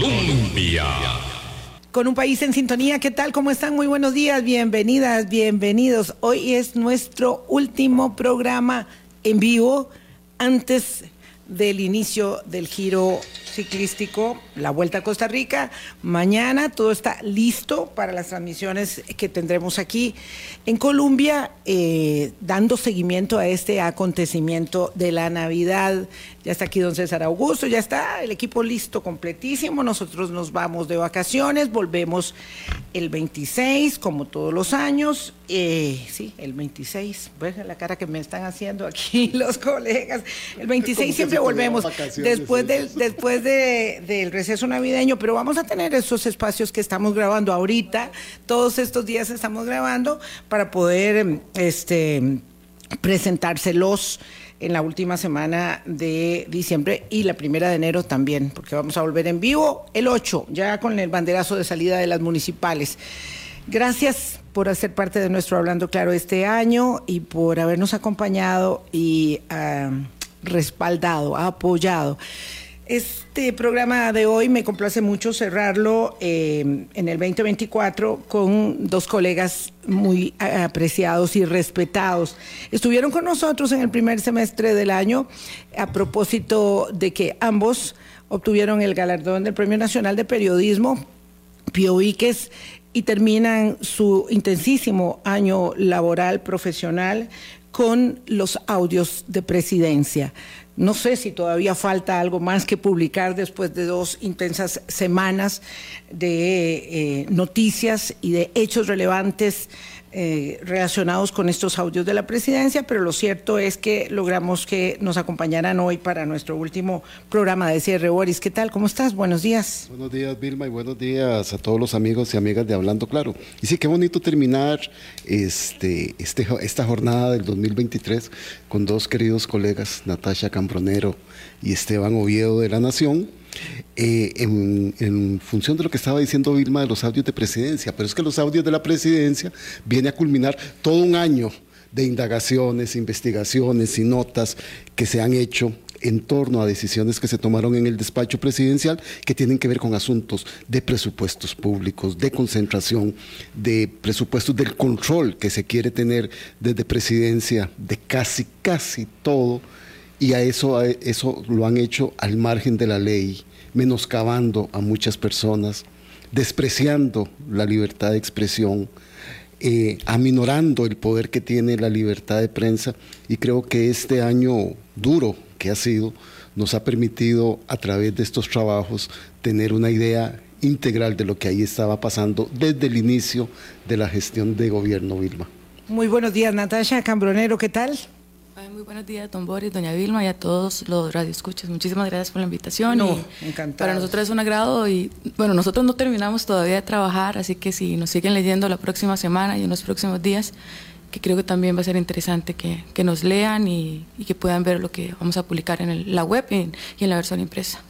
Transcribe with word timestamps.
Colombia. 0.00 0.84
Con 1.90 2.06
un 2.06 2.14
país 2.14 2.42
en 2.42 2.52
sintonía, 2.52 2.98
¿qué 2.98 3.10
tal? 3.10 3.32
¿Cómo 3.32 3.50
están? 3.50 3.74
Muy 3.74 3.86
buenos 3.86 4.12
días, 4.12 4.42
bienvenidas, 4.44 5.28
bienvenidos. 5.28 6.14
Hoy 6.20 6.54
es 6.54 6.76
nuestro 6.76 7.46
último 7.48 8.14
programa 8.14 8.86
en 9.24 9.40
vivo 9.40 9.88
antes 10.36 11.04
del 11.48 11.80
inicio 11.80 12.42
del 12.44 12.66
giro 12.66 13.20
ciclístico, 13.56 14.38
la 14.54 14.70
Vuelta 14.70 14.98
a 14.98 15.02
Costa 15.02 15.28
Rica. 15.28 15.70
Mañana 16.02 16.68
todo 16.68 16.92
está 16.92 17.22
listo 17.22 17.86
para 17.94 18.12
las 18.12 18.28
transmisiones 18.28 19.02
que 19.16 19.30
tendremos 19.30 19.78
aquí 19.78 20.14
en 20.66 20.76
Colombia, 20.76 21.52
eh, 21.64 22.32
dando 22.42 22.76
seguimiento 22.76 23.38
a 23.38 23.48
este 23.48 23.80
acontecimiento 23.80 24.92
de 24.94 25.10
la 25.10 25.30
Navidad. 25.30 26.06
Ya 26.44 26.52
está 26.52 26.66
aquí 26.66 26.80
don 26.80 26.94
César 26.94 27.22
Augusto, 27.22 27.66
ya 27.66 27.78
está 27.78 28.22
el 28.22 28.30
equipo 28.30 28.62
listo, 28.62 29.02
completísimo. 29.02 29.82
Nosotros 29.82 30.30
nos 30.30 30.52
vamos 30.52 30.86
de 30.86 30.98
vacaciones, 30.98 31.72
volvemos 31.72 32.34
el 32.92 33.08
26, 33.08 33.98
como 33.98 34.26
todos 34.26 34.52
los 34.52 34.74
años. 34.74 35.32
Eh, 35.48 36.06
sí, 36.10 36.34
el 36.38 36.52
26, 36.52 37.30
la 37.66 37.76
cara 37.76 37.96
que 37.96 38.06
me 38.06 38.18
están 38.18 38.44
haciendo 38.44 38.86
aquí 38.86 39.30
los 39.34 39.58
colegas. 39.58 40.22
El 40.58 40.66
26 40.66 41.16
siempre 41.16 41.38
volvemos, 41.38 41.84
después 42.16 42.66
del, 42.66 42.92
después 42.94 43.42
del 43.46 44.32
receso 44.32 44.66
navideño, 44.66 45.18
pero 45.18 45.34
vamos 45.34 45.56
a 45.56 45.64
tener 45.64 45.94
esos 45.94 46.26
espacios 46.26 46.72
que 46.72 46.80
estamos 46.80 47.14
grabando 47.14 47.52
ahorita, 47.52 48.10
todos 48.44 48.78
estos 48.78 49.06
días 49.06 49.30
estamos 49.30 49.66
grabando 49.66 50.20
para 50.48 50.70
poder 50.70 51.40
este, 51.54 52.40
presentárselos 53.00 54.20
en 54.58 54.72
la 54.72 54.82
última 54.82 55.16
semana 55.16 55.82
de 55.84 56.46
diciembre 56.48 57.04
y 57.10 57.22
la 57.22 57.34
primera 57.34 57.68
de 57.68 57.76
enero 57.76 58.02
también, 58.02 58.50
porque 58.50 58.74
vamos 58.74 58.96
a 58.96 59.02
volver 59.02 59.26
en 59.26 59.40
vivo 59.40 59.86
el 59.94 60.08
8, 60.08 60.46
ya 60.50 60.80
con 60.80 60.98
el 60.98 61.08
banderazo 61.08 61.56
de 61.56 61.64
salida 61.64 61.98
de 61.98 62.06
las 62.06 62.20
municipales. 62.20 62.98
Gracias 63.68 64.40
por 64.52 64.68
hacer 64.68 64.94
parte 64.94 65.18
de 65.20 65.28
nuestro 65.28 65.58
Hablando 65.58 65.88
Claro 65.90 66.12
este 66.12 66.46
año 66.46 67.02
y 67.06 67.20
por 67.20 67.60
habernos 67.60 67.94
acompañado 67.94 68.84
y 68.92 69.40
ah, 69.50 69.90
respaldado, 70.42 71.36
apoyado. 71.36 72.16
Este 72.86 73.52
programa 73.52 74.12
de 74.12 74.26
hoy 74.26 74.48
me 74.48 74.62
complace 74.62 75.00
mucho 75.00 75.32
cerrarlo 75.32 76.16
eh, 76.20 76.60
en 76.94 77.08
el 77.08 77.18
2024 77.18 78.22
con 78.28 78.86
dos 78.86 79.08
colegas 79.08 79.72
muy 79.88 80.34
apreciados 80.38 81.34
y 81.34 81.44
respetados. 81.44 82.36
Estuvieron 82.70 83.10
con 83.10 83.24
nosotros 83.24 83.72
en 83.72 83.80
el 83.80 83.90
primer 83.90 84.20
semestre 84.20 84.72
del 84.72 84.92
año 84.92 85.26
a 85.76 85.92
propósito 85.92 86.88
de 86.92 87.12
que 87.12 87.36
ambos 87.40 87.96
obtuvieron 88.28 88.80
el 88.80 88.94
galardón 88.94 89.42
del 89.42 89.54
Premio 89.54 89.78
Nacional 89.78 90.14
de 90.14 90.24
Periodismo, 90.24 91.04
Pio 91.72 91.96
Víquez, 91.96 92.52
y 92.92 93.02
terminan 93.02 93.78
su 93.80 94.26
intensísimo 94.30 95.20
año 95.24 95.72
laboral 95.76 96.40
profesional 96.40 97.30
con 97.72 98.20
los 98.26 98.60
audios 98.68 99.24
de 99.26 99.42
presidencia. 99.42 100.32
No 100.76 100.92
sé 100.92 101.16
si 101.16 101.32
todavía 101.32 101.74
falta 101.74 102.20
algo 102.20 102.38
más 102.38 102.66
que 102.66 102.76
publicar 102.76 103.34
después 103.34 103.74
de 103.74 103.86
dos 103.86 104.18
intensas 104.20 104.82
semanas 104.88 105.62
de 106.10 107.20
eh, 107.20 107.26
noticias 107.30 108.14
y 108.20 108.32
de 108.32 108.50
hechos 108.54 108.86
relevantes 108.86 109.70
eh, 110.18 110.58
relacionados 110.62 111.30
con 111.30 111.50
estos 111.50 111.78
audios 111.78 112.06
de 112.06 112.14
la 112.14 112.26
presidencia, 112.26 112.84
pero 112.84 113.02
lo 113.02 113.12
cierto 113.12 113.58
es 113.58 113.76
que 113.76 114.08
logramos 114.10 114.64
que 114.64 114.96
nos 115.02 115.18
acompañaran 115.18 115.78
hoy 115.78 115.98
para 115.98 116.24
nuestro 116.24 116.56
último 116.56 117.02
programa 117.28 117.68
de 117.68 117.80
cierre. 117.80 118.08
Boris, 118.08 118.40
¿qué 118.40 118.50
tal? 118.50 118.70
¿Cómo 118.70 118.86
estás? 118.86 119.14
Buenos 119.14 119.42
días. 119.42 119.88
Buenos 119.90 120.10
días, 120.10 120.40
Vilma, 120.40 120.66
y 120.66 120.70
buenos 120.70 120.96
días 120.96 121.52
a 121.52 121.58
todos 121.58 121.78
los 121.78 121.92
amigos 121.92 122.32
y 122.32 122.38
amigas 122.38 122.66
de 122.66 122.72
Hablando 122.72 123.06
Claro. 123.06 123.34
Y 123.60 123.66
sí, 123.66 123.76
qué 123.76 123.88
bonito 123.88 124.18
terminar 124.18 124.80
este, 125.26 126.14
este, 126.18 126.46
esta 126.62 126.86
jornada 126.86 127.32
del 127.32 127.44
2023 127.44 128.30
con 128.70 128.86
dos 128.86 129.08
queridos 129.08 129.46
colegas, 129.46 130.00
Natasha 130.06 130.48
Cambronero 130.48 131.14
y 131.60 131.74
Esteban 131.74 132.14
Oviedo 132.14 132.60
de 132.60 132.70
La 132.70 132.80
Nación 132.80 133.28
eh, 133.96 134.32
en, 134.36 135.40
función 135.40 135.76
de 135.76 135.84
lo 135.84 135.90
que 135.90 135.96
estaba 135.96 136.20
diciendo 136.20 136.54
Vilma 136.54 136.80
de 136.80 136.86
los 136.86 137.04
audios 137.04 137.24
de 137.24 137.32
presidencia, 137.32 137.94
pero 137.94 138.06
es 138.06 138.14
que 138.14 138.22
los 138.22 138.38
audios 138.38 138.64
de 138.64 138.70
la 138.70 138.82
presidencia 138.82 139.52
viene 139.84 140.08
a 140.08 140.14
culminar 140.14 140.56
todo 140.82 141.02
un 141.02 141.14
año 141.14 141.50
de 141.92 142.04
indagaciones, 142.04 142.96
investigaciones 142.96 143.98
y 143.98 144.04
notas 144.04 144.56
que 144.94 145.06
se 145.06 145.20
han 145.20 145.32
hecho 145.32 145.72
en 146.00 146.20
torno 146.20 146.60
a 146.60 146.66
decisiones 146.66 147.20
que 147.20 147.28
se 147.28 147.38
tomaron 147.38 147.74
en 147.74 147.86
el 147.86 147.96
despacho 147.96 148.38
presidencial 148.38 149.00
que 149.24 149.34
tienen 149.34 149.58
que 149.58 149.68
ver 149.68 149.78
con 149.78 149.94
asuntos 149.94 150.46
de 150.68 150.82
presupuestos 150.82 151.54
públicos, 151.54 152.18
de 152.18 152.30
concentración, 152.30 153.14
de 153.54 153.90
presupuestos 154.00 154.54
del 154.54 154.76
control 154.76 155.36
que 155.36 155.50
se 155.50 155.64
quiere 155.64 155.90
tener 155.90 156.30
desde 156.60 156.84
presidencia 156.84 157.70
de 157.76 157.96
casi, 157.96 158.46
casi 158.62 159.06
todo 159.22 159.60
y 160.18 160.32
a 160.32 160.40
eso, 160.40 160.80
eso 160.82 161.42
lo 161.48 161.66
han 161.66 161.76
hecho 161.76 162.12
al 162.18 162.36
margen 162.36 162.76
de 162.76 162.86
la 162.86 162.98
ley, 162.98 163.42
menoscabando 163.74 164.70
a 164.72 164.80
muchas 164.80 165.18
personas, 165.18 165.84
despreciando 166.32 167.28
la 167.50 167.66
libertad 167.66 168.12
de 168.12 168.18
expresión, 168.18 168.88
eh, 169.60 169.98
aminorando 170.06 170.86
el 170.86 170.96
poder 170.96 171.30
que 171.30 171.40
tiene 171.40 171.76
la 171.76 171.88
libertad 171.88 172.40
de 172.40 172.48
prensa 172.48 172.94
y 173.26 173.38
creo 173.38 173.62
que 173.62 173.88
este 173.88 174.20
año 174.20 174.74
duro 174.96 175.34
que 175.56 175.70
ha 175.70 175.74
sido 175.74 176.12
nos 176.54 176.74
ha 176.74 176.84
permitido 176.84 177.60
a 177.66 177.76
través 177.76 178.14
de 178.14 178.22
estos 178.22 178.48
trabajos 178.50 179.10
tener 179.40 179.72
una 179.72 179.90
idea 179.90 180.42
integral 180.60 181.16
de 181.16 181.24
lo 181.24 181.38
que 181.38 181.48
ahí 181.48 181.62
estaba 181.62 182.00
pasando 182.00 182.50
desde 182.52 182.86
el 182.86 182.96
inicio 182.96 183.48
de 183.88 183.96
la 183.96 184.08
gestión 184.08 184.56
de 184.56 184.68
gobierno 184.68 185.18
Vilma. 185.18 185.48
Muy 185.88 186.08
buenos 186.08 186.32
días 186.32 186.52
Natasha 186.52 187.02
Cambronero, 187.02 187.56
¿qué 187.56 187.68
tal? 187.68 187.98
Muy 188.76 188.84
buenos 188.84 189.06
días, 189.06 189.30
don 189.30 189.46
Boris, 189.46 189.72
doña 189.72 189.94
Vilma 189.94 190.22
y 190.22 190.26
a 190.26 190.38
todos 190.38 190.86
los 190.86 191.10
radioescuchas. 191.10 191.70
Muchísimas 191.70 192.10
gracias 192.10 192.30
por 192.30 192.40
la 192.40 192.44
invitación. 192.44 192.98
No, 192.98 193.18
Para 193.78 193.94
nosotros 193.94 194.24
es 194.24 194.28
un 194.28 194.38
agrado 194.38 194.86
y, 194.86 195.10
bueno, 195.38 195.54
nosotros 195.54 195.82
no 195.86 195.94
terminamos 195.94 196.44
todavía 196.44 196.74
de 196.74 196.82
trabajar, 196.82 197.38
así 197.38 197.54
que 197.54 197.72
si 197.72 197.96
nos 197.96 198.10
siguen 198.10 198.34
leyendo 198.34 198.68
la 198.68 198.76
próxima 198.76 199.16
semana 199.16 199.56
y 199.56 199.64
en 199.64 199.70
los 199.70 199.80
próximos 199.80 200.20
días, 200.20 200.52
que 201.10 201.22
creo 201.22 201.38
que 201.38 201.42
también 201.42 201.74
va 201.74 201.80
a 201.80 201.84
ser 201.84 201.96
interesante 201.96 202.52
que, 202.52 202.84
que 202.92 203.02
nos 203.02 203.24
lean 203.24 203.66
y, 203.66 204.04
y, 204.18 204.26
que 204.26 204.34
puedan 204.34 204.62
ver 204.62 204.78
lo 204.78 204.90
que 204.90 205.14
vamos 205.18 205.38
a 205.38 205.42
publicar 205.42 205.80
en 205.80 206.14
la 206.14 206.24
web 206.24 206.44
y 206.50 207.04
en 207.04 207.08
la 207.08 207.16
versión 207.16 207.40
impresa. 207.40 207.80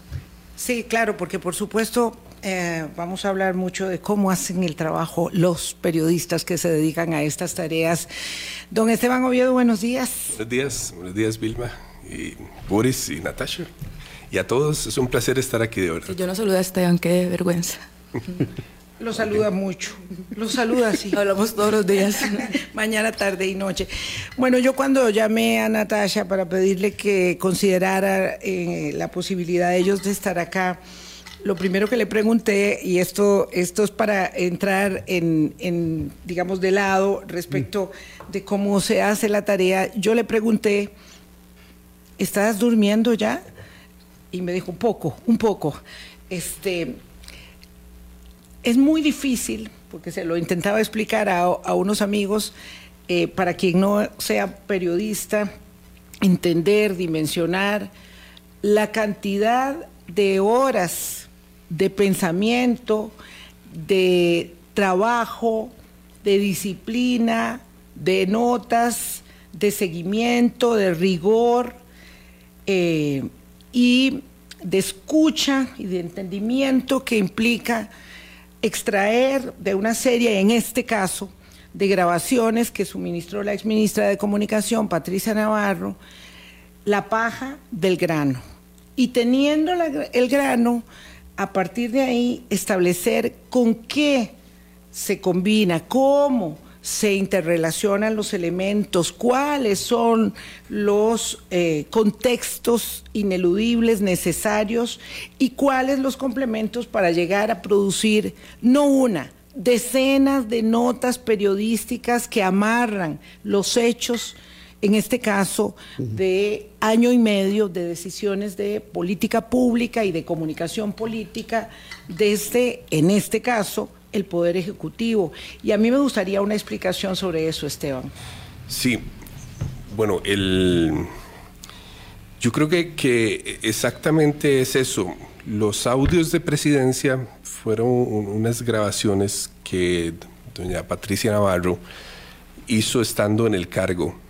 Sí, 0.54 0.84
claro, 0.84 1.16
porque 1.16 1.40
por 1.40 1.56
supuesto 1.56 2.16
eh, 2.48 2.86
vamos 2.94 3.24
a 3.24 3.30
hablar 3.30 3.54
mucho 3.54 3.88
de 3.88 3.98
cómo 3.98 4.30
hacen 4.30 4.62
el 4.62 4.76
trabajo 4.76 5.30
los 5.32 5.74
periodistas 5.74 6.44
que 6.44 6.58
se 6.58 6.68
dedican 6.68 7.12
a 7.12 7.22
estas 7.22 7.56
tareas. 7.56 8.08
Don 8.70 8.88
Esteban 8.88 9.24
Oviedo, 9.24 9.52
buenos 9.52 9.80
días. 9.80 10.10
Buenos 10.28 10.48
días, 10.48 10.92
buenos 10.94 11.14
días 11.16 11.40
Vilma 11.40 11.72
y 12.08 12.34
Boris 12.68 13.08
y 13.08 13.20
Natasha. 13.20 13.64
Y 14.30 14.38
a 14.38 14.46
todos, 14.46 14.86
es 14.86 14.96
un 14.96 15.08
placer 15.08 15.40
estar 15.40 15.60
aquí 15.60 15.80
de 15.80 15.90
verdad. 15.90 16.14
Yo 16.14 16.24
no 16.28 16.36
saludé 16.36 16.58
a 16.58 16.60
Esteban, 16.60 17.00
qué 17.00 17.28
vergüenza. 17.28 17.78
Lo 18.98 19.12
saluda 19.12 19.50
mucho, 19.50 19.90
lo 20.30 20.48
saluda 20.48 20.88
así. 20.88 21.10
Hablamos 21.16 21.54
todos 21.54 21.70
los 21.70 21.86
días. 21.86 22.18
Mañana, 22.72 23.12
tarde 23.12 23.46
y 23.46 23.54
noche. 23.54 23.88
Bueno, 24.38 24.56
yo 24.56 24.74
cuando 24.74 25.10
llamé 25.10 25.60
a 25.60 25.68
Natasha 25.68 26.26
para 26.26 26.48
pedirle 26.48 26.94
que 26.94 27.36
considerara 27.38 28.38
eh, 28.40 28.92
la 28.94 29.10
posibilidad 29.10 29.68
de 29.68 29.76
ellos 29.76 30.02
de 30.02 30.12
estar 30.12 30.38
acá, 30.38 30.80
lo 31.46 31.54
primero 31.54 31.86
que 31.86 31.96
le 31.96 32.06
pregunté, 32.06 32.80
y 32.82 32.98
esto, 32.98 33.48
esto 33.52 33.84
es 33.84 33.92
para 33.92 34.26
entrar 34.26 35.04
en, 35.06 36.10
digamos, 36.24 36.60
de 36.60 36.72
lado 36.72 37.22
respecto 37.24 37.92
de 38.32 38.42
cómo 38.42 38.80
se 38.80 39.00
hace 39.00 39.28
la 39.28 39.44
tarea, 39.44 39.94
yo 39.94 40.16
le 40.16 40.24
pregunté, 40.24 40.90
¿estás 42.18 42.58
durmiendo 42.58 43.14
ya? 43.14 43.44
Y 44.32 44.42
me 44.42 44.52
dijo, 44.52 44.72
un 44.72 44.76
poco, 44.76 45.16
un 45.24 45.38
poco. 45.38 45.80
Este, 46.30 46.96
es 48.64 48.76
muy 48.76 49.00
difícil, 49.00 49.70
porque 49.88 50.10
se 50.10 50.24
lo 50.24 50.36
intentaba 50.36 50.80
explicar 50.80 51.28
a, 51.28 51.74
unos 51.74 52.02
amigos, 52.02 52.54
eh, 53.06 53.28
para 53.28 53.54
quien 53.54 53.78
no 53.78 54.08
sea 54.18 54.56
periodista, 54.66 55.52
entender, 56.20 56.96
dimensionar 56.96 57.92
la 58.62 58.90
cantidad 58.90 59.76
de 60.08 60.40
horas 60.40 61.25
de 61.68 61.90
pensamiento, 61.90 63.10
de 63.72 64.54
trabajo, 64.74 65.70
de 66.24 66.38
disciplina, 66.38 67.60
de 67.94 68.26
notas, 68.26 69.22
de 69.52 69.70
seguimiento, 69.70 70.74
de 70.74 70.94
rigor 70.94 71.74
eh, 72.66 73.24
y 73.72 74.22
de 74.62 74.78
escucha 74.78 75.68
y 75.78 75.84
de 75.84 76.00
entendimiento 76.00 77.04
que 77.04 77.16
implica 77.16 77.90
extraer 78.62 79.54
de 79.58 79.74
una 79.74 79.94
serie, 79.94 80.40
en 80.40 80.50
este 80.50 80.84
caso, 80.84 81.30
de 81.72 81.88
grabaciones 81.88 82.70
que 82.70 82.84
suministró 82.84 83.42
la 83.42 83.52
exministra 83.52 84.08
de 84.08 84.16
Comunicación, 84.16 84.88
Patricia 84.88 85.34
Navarro, 85.34 85.96
la 86.84 87.08
paja 87.08 87.58
del 87.70 87.96
grano. 87.96 88.40
Y 88.96 89.08
teniendo 89.08 89.72
el 89.72 90.28
grano, 90.28 90.82
a 91.36 91.52
partir 91.52 91.90
de 91.90 92.02
ahí 92.02 92.44
establecer 92.50 93.34
con 93.50 93.74
qué 93.74 94.32
se 94.90 95.20
combina, 95.20 95.86
cómo 95.86 96.58
se 96.86 97.14
interrelacionan 97.14 98.14
los 98.14 98.32
elementos, 98.32 99.12
cuáles 99.12 99.80
son 99.80 100.34
los 100.68 101.42
eh, 101.50 101.86
contextos 101.90 103.04
ineludibles 103.12 104.00
necesarios 104.00 105.00
y 105.38 105.50
cuáles 105.50 105.98
los 105.98 106.16
complementos 106.16 106.86
para 106.86 107.10
llegar 107.10 107.50
a 107.50 107.60
producir 107.60 108.36
no 108.62 108.84
una, 108.84 109.32
decenas 109.56 110.48
de 110.48 110.62
notas 110.62 111.18
periodísticas 111.18 112.28
que 112.28 112.44
amarran 112.44 113.18
los 113.42 113.76
hechos, 113.76 114.36
en 114.82 114.94
este 114.94 115.20
caso 115.20 115.74
de 115.98 116.70
año 116.80 117.10
y 117.10 117.18
medio 117.18 117.68
de 117.68 117.84
decisiones 117.84 118.56
de 118.56 118.80
política 118.80 119.48
pública 119.48 120.04
y 120.04 120.12
de 120.12 120.24
comunicación 120.24 120.92
política 120.92 121.70
desde, 122.08 122.84
en 122.90 123.10
este 123.10 123.40
caso, 123.40 123.88
el 124.12 124.24
Poder 124.24 124.56
Ejecutivo. 124.56 125.32
Y 125.62 125.72
a 125.72 125.78
mí 125.78 125.90
me 125.90 125.98
gustaría 125.98 126.40
una 126.42 126.54
explicación 126.54 127.16
sobre 127.16 127.48
eso, 127.48 127.66
Esteban. 127.66 128.10
Sí, 128.68 128.98
bueno, 129.96 130.20
el, 130.24 131.06
yo 132.40 132.52
creo 132.52 132.68
que, 132.68 132.94
que 132.94 133.58
exactamente 133.62 134.60
es 134.60 134.76
eso. 134.76 135.14
Los 135.46 135.86
audios 135.86 136.32
de 136.32 136.40
presidencia 136.40 137.26
fueron 137.42 137.88
unas 137.88 138.62
grabaciones 138.62 139.50
que 139.64 140.12
doña 140.54 140.86
Patricia 140.86 141.32
Navarro 141.32 141.78
hizo 142.66 143.00
estando 143.00 143.46
en 143.46 143.54
el 143.54 143.68
cargo. 143.68 144.25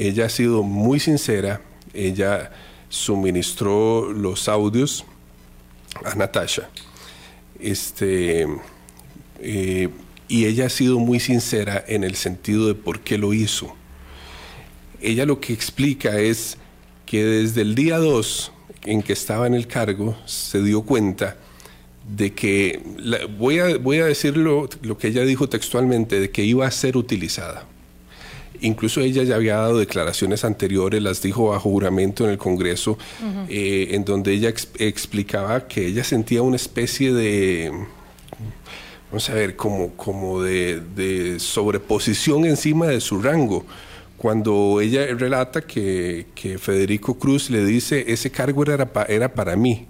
Ella 0.00 0.24
ha 0.24 0.28
sido 0.30 0.62
muy 0.62 0.98
sincera, 0.98 1.60
ella 1.92 2.50
suministró 2.88 4.10
los 4.14 4.48
audios 4.48 5.04
a 6.02 6.14
Natasha. 6.14 6.70
Este, 7.60 8.46
eh, 9.40 9.90
y 10.26 10.46
ella 10.46 10.64
ha 10.64 10.70
sido 10.70 10.98
muy 11.00 11.20
sincera 11.20 11.84
en 11.86 12.02
el 12.02 12.14
sentido 12.14 12.66
de 12.66 12.74
por 12.74 13.00
qué 13.00 13.18
lo 13.18 13.34
hizo. 13.34 13.76
Ella 15.02 15.26
lo 15.26 15.38
que 15.38 15.52
explica 15.52 16.18
es 16.18 16.56
que 17.04 17.22
desde 17.22 17.60
el 17.60 17.74
día 17.74 17.98
2 17.98 18.52
en 18.86 19.02
que 19.02 19.12
estaba 19.12 19.46
en 19.46 19.52
el 19.52 19.66
cargo 19.66 20.16
se 20.24 20.62
dio 20.62 20.80
cuenta 20.80 21.36
de 22.08 22.32
que, 22.32 22.80
voy, 23.36 23.58
a, 23.58 23.76
voy 23.76 23.98
a 23.98 24.06
decirlo 24.06 24.66
lo 24.80 24.96
que 24.96 25.08
ella 25.08 25.26
dijo 25.26 25.50
textualmente, 25.50 26.20
de 26.20 26.30
que 26.30 26.42
iba 26.42 26.66
a 26.66 26.70
ser 26.70 26.96
utilizada. 26.96 27.66
Incluso 28.62 29.00
ella 29.00 29.22
ya 29.22 29.36
había 29.36 29.56
dado 29.56 29.78
declaraciones 29.78 30.44
anteriores, 30.44 31.02
las 31.02 31.22
dijo 31.22 31.48
bajo 31.48 31.70
juramento 31.70 32.24
en 32.24 32.30
el 32.30 32.38
Congreso, 32.38 32.98
eh, 33.48 33.88
en 33.92 34.04
donde 34.04 34.32
ella 34.32 34.52
explicaba 34.78 35.66
que 35.66 35.86
ella 35.86 36.04
sentía 36.04 36.42
una 36.42 36.56
especie 36.56 37.12
de, 37.12 37.72
vamos 39.10 39.30
a 39.30 39.34
ver, 39.34 39.56
como, 39.56 39.90
como 39.96 40.42
de, 40.42 41.36
sobreposición 41.38 42.44
encima 42.44 42.86
de 42.86 43.00
su 43.00 43.20
rango. 43.20 43.64
Cuando 44.16 44.82
ella 44.82 45.06
relata 45.14 45.62
que, 45.62 46.26
Federico 46.60 47.18
Cruz 47.18 47.48
le 47.48 47.64
dice, 47.64 48.04
ese 48.08 48.30
cargo 48.30 48.62
era, 48.62 48.90
era 49.08 49.32
para 49.32 49.56
mí, 49.56 49.86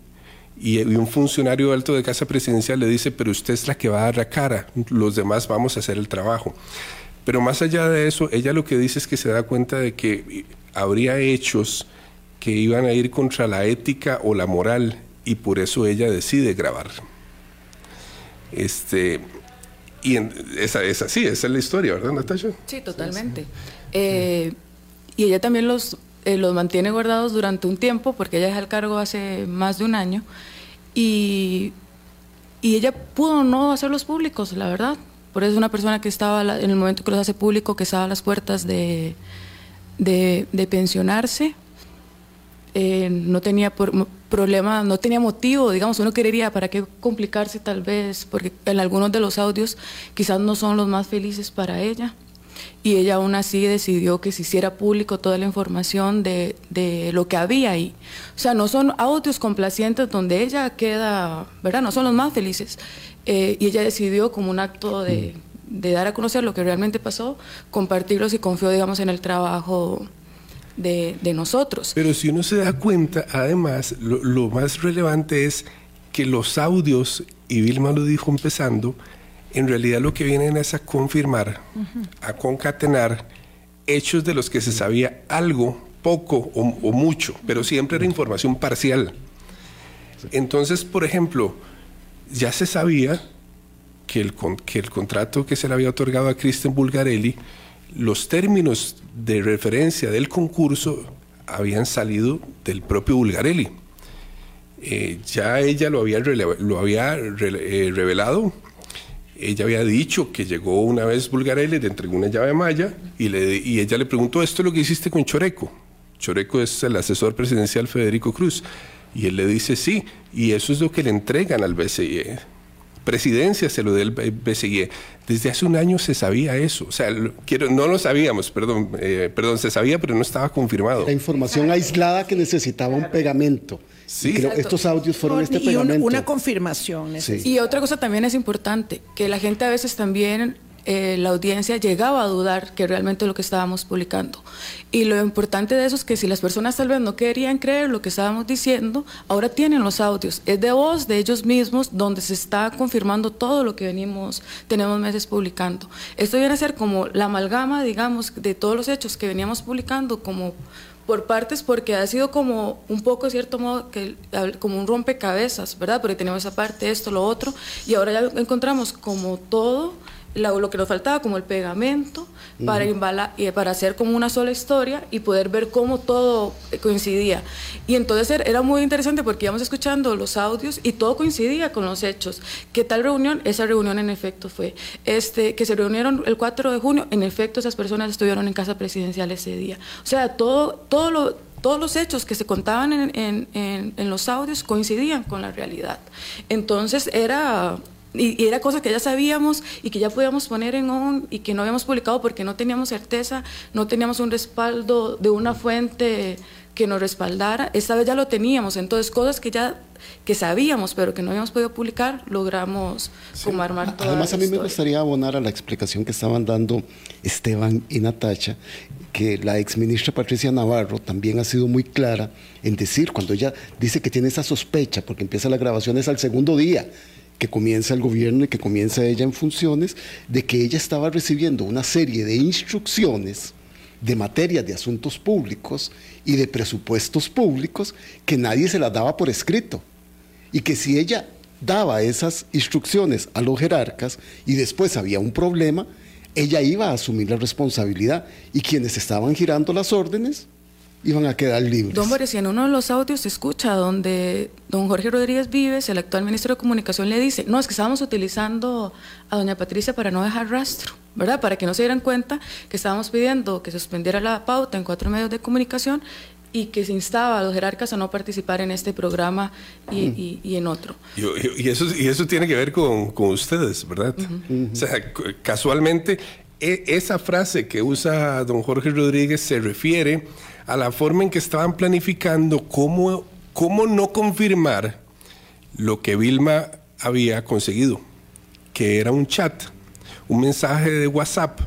y, 0.60 0.82
un 0.82 1.06
funcionario 1.06 1.72
alto 1.72 1.94
de 1.94 2.02
Casa 2.02 2.26
Presidencial 2.26 2.78
le 2.78 2.86
dice, 2.86 3.10
pero 3.10 3.30
usted 3.30 3.54
es 3.54 3.66
la 3.66 3.74
que 3.74 3.88
va 3.88 4.02
a 4.02 4.04
dar 4.04 4.16
la 4.18 4.28
cara, 4.28 4.66
los 4.90 5.16
demás 5.16 5.48
vamos 5.48 5.76
a 5.76 5.80
hacer 5.80 5.96
el 5.96 6.06
trabajo. 6.06 6.54
Pero 7.24 7.40
más 7.40 7.62
allá 7.62 7.88
de 7.88 8.08
eso, 8.08 8.28
ella 8.32 8.52
lo 8.52 8.64
que 8.64 8.78
dice 8.78 8.98
es 8.98 9.06
que 9.06 9.16
se 9.16 9.28
da 9.28 9.42
cuenta 9.42 9.78
de 9.78 9.94
que 9.94 10.44
habría 10.74 11.18
hechos 11.18 11.86
que 12.38 12.50
iban 12.50 12.86
a 12.86 12.92
ir 12.92 13.10
contra 13.10 13.46
la 13.46 13.64
ética 13.64 14.20
o 14.22 14.34
la 14.34 14.46
moral 14.46 14.98
y 15.24 15.34
por 15.36 15.58
eso 15.58 15.86
ella 15.86 16.10
decide 16.10 16.54
grabar. 16.54 16.90
Este, 18.52 19.20
y 20.02 20.16
esa 20.58 20.82
es 20.82 21.02
así, 21.02 21.26
esa 21.26 21.46
es 21.46 21.52
la 21.52 21.58
historia, 21.58 21.94
¿verdad, 21.94 22.12
Natasha? 22.12 22.48
Sí, 22.66 22.80
totalmente. 22.80 23.44
Eh, 23.92 24.54
y 25.16 25.24
ella 25.24 25.40
también 25.40 25.68
los, 25.68 25.98
eh, 26.24 26.38
los 26.38 26.54
mantiene 26.54 26.90
guardados 26.90 27.32
durante 27.32 27.66
un 27.66 27.76
tiempo, 27.76 28.14
porque 28.14 28.38
ella 28.38 28.46
deja 28.46 28.58
el 28.58 28.68
cargo 28.68 28.98
hace 28.98 29.46
más 29.46 29.78
de 29.78 29.84
un 29.84 29.94
año, 29.94 30.22
y, 30.94 31.72
y 32.62 32.76
ella 32.76 32.92
pudo 32.92 33.44
no 33.44 33.72
hacerlos 33.72 34.04
públicos, 34.04 34.52
la 34.52 34.68
verdad. 34.68 34.96
Por 35.32 35.42
eso 35.42 35.52
es 35.52 35.58
una 35.58 35.70
persona 35.70 36.00
que 36.00 36.08
estaba, 36.08 36.42
en 36.60 36.70
el 36.70 36.76
momento 36.76 37.04
que 37.04 37.10
los 37.10 37.20
hace 37.20 37.34
público, 37.34 37.76
que 37.76 37.84
estaba 37.84 38.04
a 38.04 38.08
las 38.08 38.22
puertas 38.22 38.66
de, 38.66 39.14
de, 39.98 40.66
pensionarse, 40.68 41.54
eh, 42.74 43.08
no 43.10 43.40
tenía 43.40 43.70
por, 43.74 44.06
problema, 44.30 44.82
no 44.82 44.96
tenía 44.98 45.20
motivo, 45.20 45.70
digamos, 45.72 45.98
uno 45.98 46.12
querería 46.12 46.50
para 46.50 46.68
qué 46.68 46.84
complicarse 47.00 47.58
tal 47.60 47.82
vez, 47.82 48.26
porque 48.30 48.52
en 48.64 48.80
algunos 48.80 49.12
de 49.12 49.20
los 49.20 49.38
audios 49.38 49.76
quizás 50.14 50.40
no 50.40 50.54
son 50.54 50.78
los 50.78 50.88
más 50.88 51.06
felices 51.06 51.50
para 51.50 51.82
ella. 51.82 52.14
Y 52.82 52.96
ella 52.96 53.16
aún 53.16 53.34
así 53.34 53.62
decidió 53.62 54.20
que 54.20 54.32
se 54.32 54.42
hiciera 54.42 54.74
público 54.74 55.18
toda 55.18 55.38
la 55.38 55.46
información 55.46 56.22
de, 56.22 56.56
de 56.68 57.10
lo 57.12 57.26
que 57.26 57.36
había 57.36 57.70
ahí. 57.70 57.94
O 58.36 58.38
sea, 58.38 58.54
no 58.54 58.68
son 58.68 58.92
audios 58.98 59.38
complacientes 59.38 60.10
donde 60.10 60.42
ella 60.42 60.70
queda, 60.70 61.46
¿verdad? 61.62 61.82
No 61.82 61.90
son 61.90 62.04
los 62.04 62.12
más 62.12 62.32
felices. 62.32 62.78
Eh, 63.26 63.56
y 63.60 63.66
ella 63.66 63.82
decidió 63.82 64.32
como 64.32 64.50
un 64.50 64.58
acto 64.58 65.02
de, 65.02 65.34
de 65.66 65.92
dar 65.92 66.06
a 66.06 66.14
conocer 66.14 66.44
lo 66.44 66.54
que 66.54 66.64
realmente 66.64 66.98
pasó, 66.98 67.38
compartirlos 67.70 68.32
y 68.32 68.38
confió, 68.38 68.70
digamos, 68.70 69.00
en 69.00 69.08
el 69.08 69.20
trabajo 69.20 70.06
de, 70.76 71.32
nosotros. 71.34 71.92
Pero 71.94 72.14
si 72.14 72.28
uno 72.28 72.42
se 72.42 72.56
da 72.56 72.72
cuenta, 72.72 73.26
además, 73.32 73.94
lo, 74.00 74.48
más 74.48 74.82
relevante 74.82 75.44
es 75.46 75.64
que 76.12 76.26
los 76.26 76.58
audios, 76.58 77.24
y 77.48 77.60
Vilma 77.60 77.92
lo 77.92 78.04
dijo 78.04 78.30
empezando, 78.30 78.94
en 79.52 79.68
realidad 79.68 80.00
lo 80.00 80.14
que 80.14 80.24
vienen 80.24 80.56
es 80.56 80.74
a 80.74 80.78
confirmar, 80.78 81.60
a 82.20 82.32
concatenar 82.34 83.28
hechos 83.86 84.24
de 84.24 84.34
los 84.34 84.50
que 84.50 84.60
se 84.60 84.72
sabía 84.72 85.22
algo, 85.28 85.88
poco 86.02 86.50
o, 86.54 86.92
mucho, 86.92 87.34
pero 87.46 87.62
siempre 87.62 87.96
era 87.96 88.06
información 88.06 88.56
parcial. 88.56 89.14
Entonces, 90.32 90.84
por 90.84 91.04
ejemplo, 91.04 91.54
ya 92.32 92.52
se 92.52 92.66
sabía 92.66 93.20
que 94.06 94.20
el, 94.20 94.34
que 94.64 94.78
el 94.78 94.90
contrato 94.90 95.46
que 95.46 95.56
se 95.56 95.68
le 95.68 95.74
había 95.74 95.90
otorgado 95.90 96.28
a 96.28 96.34
Kristen 96.36 96.74
Bulgarelli 96.74 97.36
los 97.96 98.28
términos 98.28 98.96
de 99.14 99.42
referencia 99.42 100.10
del 100.10 100.28
concurso 100.28 101.04
habían 101.46 101.86
salido 101.86 102.40
del 102.64 102.82
propio 102.82 103.16
Bulgarelli. 103.16 103.68
Eh, 104.82 105.18
ya 105.26 105.60
ella 105.60 105.90
lo 105.90 106.00
había, 106.00 106.20
lo 106.20 106.78
había 106.78 107.14
eh, 107.16 107.90
revelado. 107.92 108.52
Ella 109.38 109.64
había 109.64 109.84
dicho 109.84 110.32
que 110.32 110.44
llegó 110.44 110.82
una 110.82 111.04
vez 111.04 111.30
Bulgarelli, 111.30 111.80
le 111.80 111.86
entregó 111.86 112.16
una 112.16 112.28
llave 112.28 112.52
maya 112.52 112.94
y, 113.18 113.28
le, 113.28 113.56
y 113.56 113.80
ella 113.80 113.98
le 113.98 114.06
preguntó, 114.06 114.42
¿esto 114.42 114.62
es 114.62 114.66
lo 114.66 114.72
que 114.72 114.80
hiciste 114.80 115.10
con 115.10 115.24
Choreco? 115.24 115.72
Choreco 116.18 116.60
es 116.60 116.82
el 116.82 116.96
asesor 116.96 117.34
presidencial 117.34 117.88
Federico 117.88 118.32
Cruz. 118.32 118.62
Y 119.14 119.26
él 119.26 119.36
le 119.36 119.46
dice, 119.46 119.76
sí, 119.76 120.04
y 120.32 120.52
eso 120.52 120.72
es 120.72 120.80
lo 120.80 120.90
que 120.92 121.02
le 121.02 121.10
entregan 121.10 121.62
al 121.62 121.74
BCE 121.74 122.38
presidencia 123.04 123.68
se 123.68 123.82
lo 123.82 123.92
del 123.92 124.10
BCE. 124.10 124.90
Desde 125.26 125.50
hace 125.50 125.64
un 125.64 125.76
año 125.76 125.98
se 125.98 126.14
sabía 126.14 126.56
eso. 126.56 126.86
O 126.88 126.92
sea, 126.92 127.08
quiero, 127.44 127.70
no 127.70 127.86
lo 127.86 127.98
sabíamos, 127.98 128.50
perdón, 128.50 128.90
eh, 129.00 129.30
perdón, 129.34 129.58
se 129.58 129.70
sabía, 129.70 129.98
pero 129.98 130.14
no 130.14 130.22
estaba 130.22 130.48
confirmado. 130.48 131.06
La 131.06 131.12
información 131.12 131.70
aislada 131.70 132.26
que 132.26 132.36
necesitaba 132.36 132.94
un 132.94 133.10
pegamento. 133.10 133.80
Sí, 134.06 134.44
estos 134.56 134.86
audios 134.86 135.16
fueron 135.16 135.40
este 135.40 135.60
pegamento. 135.60 136.04
una 136.04 136.24
confirmación. 136.24 137.14
Y 137.44 137.58
otra 137.58 137.80
cosa 137.80 137.96
también 137.96 138.24
es 138.24 138.34
importante, 138.34 139.00
que 139.14 139.28
la 139.28 139.38
gente 139.38 139.64
a 139.64 139.70
veces 139.70 139.94
también 139.96 140.56
eh, 140.84 141.16
la 141.18 141.30
audiencia 141.30 141.76
llegaba 141.76 142.22
a 142.22 142.26
dudar 142.26 142.74
que 142.74 142.86
realmente 142.86 143.26
lo 143.26 143.34
que 143.34 143.42
estábamos 143.42 143.84
publicando. 143.84 144.42
Y 144.92 145.04
lo 145.04 145.20
importante 145.20 145.74
de 145.74 145.86
eso 145.86 145.94
es 145.94 146.04
que 146.04 146.16
si 146.16 146.26
las 146.26 146.40
personas 146.40 146.76
tal 146.76 146.88
vez 146.88 147.00
no 147.00 147.16
querían 147.16 147.58
creer 147.58 147.90
lo 147.90 148.02
que 148.02 148.08
estábamos 148.08 148.46
diciendo, 148.46 149.04
ahora 149.28 149.48
tienen 149.48 149.84
los 149.84 150.00
audios. 150.00 150.42
Es 150.46 150.60
de 150.60 150.72
voz 150.72 151.06
de 151.06 151.18
ellos 151.18 151.44
mismos 151.44 151.90
donde 151.92 152.20
se 152.20 152.34
está 152.34 152.70
confirmando 152.76 153.30
todo 153.30 153.62
lo 153.62 153.76
que 153.76 153.86
venimos, 153.86 154.42
tenemos 154.68 154.98
meses 154.98 155.26
publicando. 155.26 155.88
Esto 156.16 156.38
viene 156.38 156.54
a 156.54 156.56
ser 156.56 156.74
como 156.74 157.06
la 157.08 157.26
amalgama, 157.26 157.82
digamos, 157.84 158.32
de 158.36 158.54
todos 158.54 158.76
los 158.76 158.88
hechos 158.88 159.16
que 159.16 159.28
veníamos 159.28 159.62
publicando 159.62 160.22
como 160.22 160.54
por 161.10 161.24
partes 161.24 161.64
porque 161.64 161.96
ha 161.96 162.06
sido 162.06 162.30
como 162.30 162.78
un 162.88 163.00
poco, 163.02 163.26
de 163.26 163.32
cierto 163.32 163.58
modo, 163.58 163.90
como 164.60 164.78
un 164.78 164.86
rompecabezas, 164.86 165.76
¿verdad? 165.76 166.00
Porque 166.00 166.14
tenemos 166.14 166.44
esa 166.44 166.54
parte, 166.54 166.88
esto, 166.88 167.10
lo 167.10 167.24
otro, 167.24 167.52
y 167.84 167.94
ahora 167.94 168.12
ya 168.12 168.20
encontramos 168.40 168.92
como 168.92 169.36
todo 169.36 169.94
lo, 170.34 170.70
que 170.70 170.78
nos 170.78 170.88
faltaba 170.88 171.20
como 171.20 171.36
el 171.36 171.42
pegamento 171.42 172.26
para 172.64 172.84
y 173.36 173.50
para 173.50 173.70
hacer 173.70 173.96
como 173.96 174.16
una 174.16 174.28
sola 174.28 174.50
historia 174.50 175.04
y 175.10 175.20
poder 175.20 175.48
ver 175.48 175.70
cómo 175.70 175.98
todo 175.98 176.52
coincidía. 176.82 177.42
Y 177.86 177.96
entonces 177.96 178.40
era 178.44 178.62
muy 178.62 178.82
interesante 178.82 179.24
porque 179.24 179.46
íbamos 179.46 179.62
escuchando 179.62 180.14
los 180.14 180.36
audios 180.36 180.80
y 180.82 180.92
todo 180.92 181.16
coincidía 181.16 181.72
con 181.72 181.84
los 181.84 182.02
hechos. 182.02 182.42
¿Qué 182.72 182.84
tal 182.84 183.02
reunión? 183.02 183.40
Esa 183.44 183.66
reunión 183.66 183.98
en 183.98 184.10
efecto 184.10 184.48
fue 184.48 184.74
este 185.04 185.54
que 185.54 185.66
se 185.66 185.74
reunieron 185.74 186.22
el 186.26 186.36
4 186.36 186.70
de 186.70 186.78
junio, 186.78 187.06
en 187.10 187.22
efecto 187.22 187.60
esas 187.60 187.76
personas 187.76 188.10
estuvieron 188.10 188.46
en 188.46 188.52
casa 188.52 188.78
presidencial 188.78 189.30
ese 189.30 189.56
día. 189.56 189.78
O 190.02 190.06
sea, 190.06 190.36
todo 190.36 190.74
todo 190.88 191.10
lo 191.10 191.50
todos 191.60 191.78
los 191.78 191.96
hechos 191.96 192.24
que 192.24 192.34
se 192.34 192.46
contaban 192.46 192.92
en, 192.92 193.48
en, 193.52 194.10
los 194.10 194.28
audios 194.30 194.64
coincidían 194.64 195.24
con 195.24 195.42
la 195.42 195.52
realidad. 195.52 195.98
Entonces 196.48 197.10
era 197.12 197.76
y, 198.14 198.44
era 198.44 198.60
cosa 198.60 198.82
que 198.82 198.90
ya 198.90 198.98
sabíamos 198.98 199.62
y 199.82 199.90
que 199.90 199.98
ya 199.98 200.10
podíamos 200.10 200.48
poner 200.48 200.74
en 200.74 200.90
on 200.90 201.26
y 201.30 201.40
que 201.40 201.54
no 201.54 201.62
habíamos 201.62 201.84
publicado 201.84 202.20
porque 202.20 202.44
no 202.44 202.56
teníamos 202.56 202.88
certeza, 202.88 203.44
no 203.72 203.86
teníamos 203.86 204.20
un 204.20 204.30
respaldo 204.30 205.16
de 205.16 205.30
una 205.30 205.54
fuente 205.54 206.36
que 206.74 206.86
nos 206.86 207.00
respaldara. 207.00 207.70
Esta 207.72 207.94
vez 207.94 208.06
ya 208.06 208.14
lo 208.14 208.26
teníamos, 208.26 208.76
entonces 208.76 209.10
cosas 209.10 209.40
que 209.40 209.50
ya 209.50 209.80
que 210.24 210.34
sabíamos 210.34 210.94
pero 210.94 211.12
que 211.12 211.20
no 211.20 211.30
habíamos 211.30 211.50
podido 211.50 211.74
publicar, 211.74 212.22
logramos 212.26 213.10
como 213.44 213.62
armar. 213.62 213.94
Además 213.98 214.32
a 214.32 214.36
mí 214.38 214.46
me 214.46 214.58
gustaría 214.58 214.98
abonar 214.98 215.36
a 215.36 215.40
la 215.40 215.50
explicación 215.50 216.04
que 216.04 216.10
estaban 216.10 216.44
dando 216.44 216.82
Esteban 217.22 217.84
y 217.88 218.00
Natacha 218.00 218.56
que 219.12 219.38
la 219.38 219.58
exministra 219.58 220.14
Patricia 220.14 220.52
Navarro 220.52 220.98
también 220.98 221.38
ha 221.40 221.44
sido 221.44 221.66
muy 221.66 221.82
clara 221.82 222.30
en 222.62 222.76
decir, 222.76 223.12
cuando 223.12 223.34
ella 223.34 223.52
dice 223.78 224.00
que 224.00 224.08
tiene 224.08 224.28
esa 224.28 224.42
sospecha, 224.42 225.02
porque 225.02 225.24
empieza 225.24 225.48
la 225.48 225.56
grabación 225.56 225.98
es 225.98 226.08
al 226.08 226.18
segundo 226.18 226.56
día 226.56 226.86
que 227.40 227.48
comienza 227.48 227.94
el 227.94 228.00
gobierno 228.00 228.44
y 228.44 228.48
que 228.48 228.58
comienza 228.58 229.02
ella 229.02 229.24
en 229.24 229.32
funciones, 229.32 229.96
de 230.28 230.44
que 230.44 230.62
ella 230.62 230.76
estaba 230.76 231.08
recibiendo 231.08 231.64
una 231.64 231.82
serie 231.82 232.24
de 232.26 232.36
instrucciones 232.36 233.54
de 234.02 234.14
materia 234.14 234.62
de 234.62 234.74
asuntos 234.74 235.18
públicos 235.18 235.90
y 236.26 236.36
de 236.36 236.46
presupuestos 236.46 237.30
públicos 237.30 237.94
que 238.26 238.36
nadie 238.36 238.68
se 238.68 238.78
las 238.78 238.92
daba 238.92 239.16
por 239.16 239.30
escrito. 239.30 239.82
Y 240.52 240.60
que 240.60 240.76
si 240.76 240.98
ella 240.98 241.28
daba 241.62 242.02
esas 242.02 242.44
instrucciones 242.52 243.30
a 243.32 243.40
los 243.40 243.58
jerarcas 243.58 244.18
y 244.44 244.54
después 244.54 244.98
había 244.98 245.18
un 245.18 245.32
problema, 245.32 245.86
ella 246.34 246.60
iba 246.60 246.90
a 246.90 246.92
asumir 246.92 247.30
la 247.30 247.36
responsabilidad 247.36 248.26
y 248.52 248.60
quienes 248.60 248.98
estaban 248.98 249.34
girando 249.34 249.72
las 249.72 249.94
órdenes 249.94 250.46
iban 251.02 251.26
a 251.26 251.36
quedar 251.36 251.62
libres. 251.62 251.94
Don 251.94 252.08
Boris, 252.08 252.34
en 252.34 252.46
uno 252.46 252.64
de 252.64 252.70
los 252.70 252.90
audios 252.90 253.20
se 253.20 253.28
escucha 253.28 253.74
donde 253.74 254.50
don 254.68 254.88
Jorge 254.88 255.10
Rodríguez 255.10 255.48
Vives, 255.48 255.88
el 255.88 255.98
actual 255.98 256.24
ministro 256.24 256.54
de 256.54 256.58
Comunicación, 256.58 257.08
le 257.08 257.18
dice, 257.18 257.44
no, 257.46 257.58
es 257.58 257.66
que 257.66 257.72
estábamos 257.72 258.00
utilizando 258.02 258.92
a 259.30 259.36
doña 259.36 259.56
Patricia 259.56 259.94
para 259.94 260.10
no 260.10 260.22
dejar 260.22 260.50
rastro, 260.50 260.94
¿verdad? 261.14 261.40
Para 261.40 261.56
que 261.56 261.66
no 261.66 261.74
se 261.74 261.82
dieran 261.82 262.00
cuenta 262.00 262.40
que 262.68 262.76
estábamos 262.76 263.10
pidiendo 263.10 263.62
que 263.62 263.70
suspendiera 263.70 264.20
la 264.20 264.44
pauta 264.44 264.76
en 264.76 264.84
cuatro 264.84 265.08
medios 265.10 265.30
de 265.30 265.38
comunicación 265.38 266.02
y 266.52 266.66
que 266.66 266.84
se 266.84 266.92
instaba 266.92 267.38
a 267.38 267.42
los 267.42 267.54
jerarcas 267.54 267.92
a 267.92 267.96
no 267.96 268.10
participar 268.10 268.60
en 268.60 268.70
este 268.70 268.92
programa 268.92 269.52
y, 269.90 270.40
y, 270.42 270.56
en 270.56 270.66
otro. 270.66 270.96
Y, 271.16 271.68
eso, 271.68 271.86
y 271.96 272.08
eso 272.08 272.26
tiene 272.26 272.46
que 272.48 272.56
ver 272.56 272.72
con, 272.72 273.12
con 273.12 273.28
ustedes, 273.28 273.86
¿verdad? 273.86 274.14
O 274.72 274.74
sea, 274.74 275.12
casualmente, 275.42 276.18
e, 276.58 276.84
esa 276.88 277.18
frase 277.18 277.68
que 277.68 277.82
usa 277.82 278.44
don 278.44 278.62
Jorge 278.62 278.90
Rodríguez 278.90 279.40
se 279.40 279.60
refiere 279.60 280.26
a 280.66 280.76
la 280.76 280.92
forma 280.92 281.22
en 281.22 281.30
que 281.30 281.38
estaban 281.38 281.76
planificando 281.76 282.68
cómo, 282.68 283.24
cómo 283.52 283.86
no 283.86 284.12
confirmar 284.12 285.00
lo 285.76 286.02
que 286.02 286.16
Vilma 286.16 286.66
había 287.00 287.44
conseguido, 287.44 288.00
que 288.72 289.00
era 289.00 289.12
un 289.12 289.26
chat, 289.26 289.64
un 290.28 290.40
mensaje 290.40 290.90
de 290.90 291.06
WhatsApp 291.06 291.60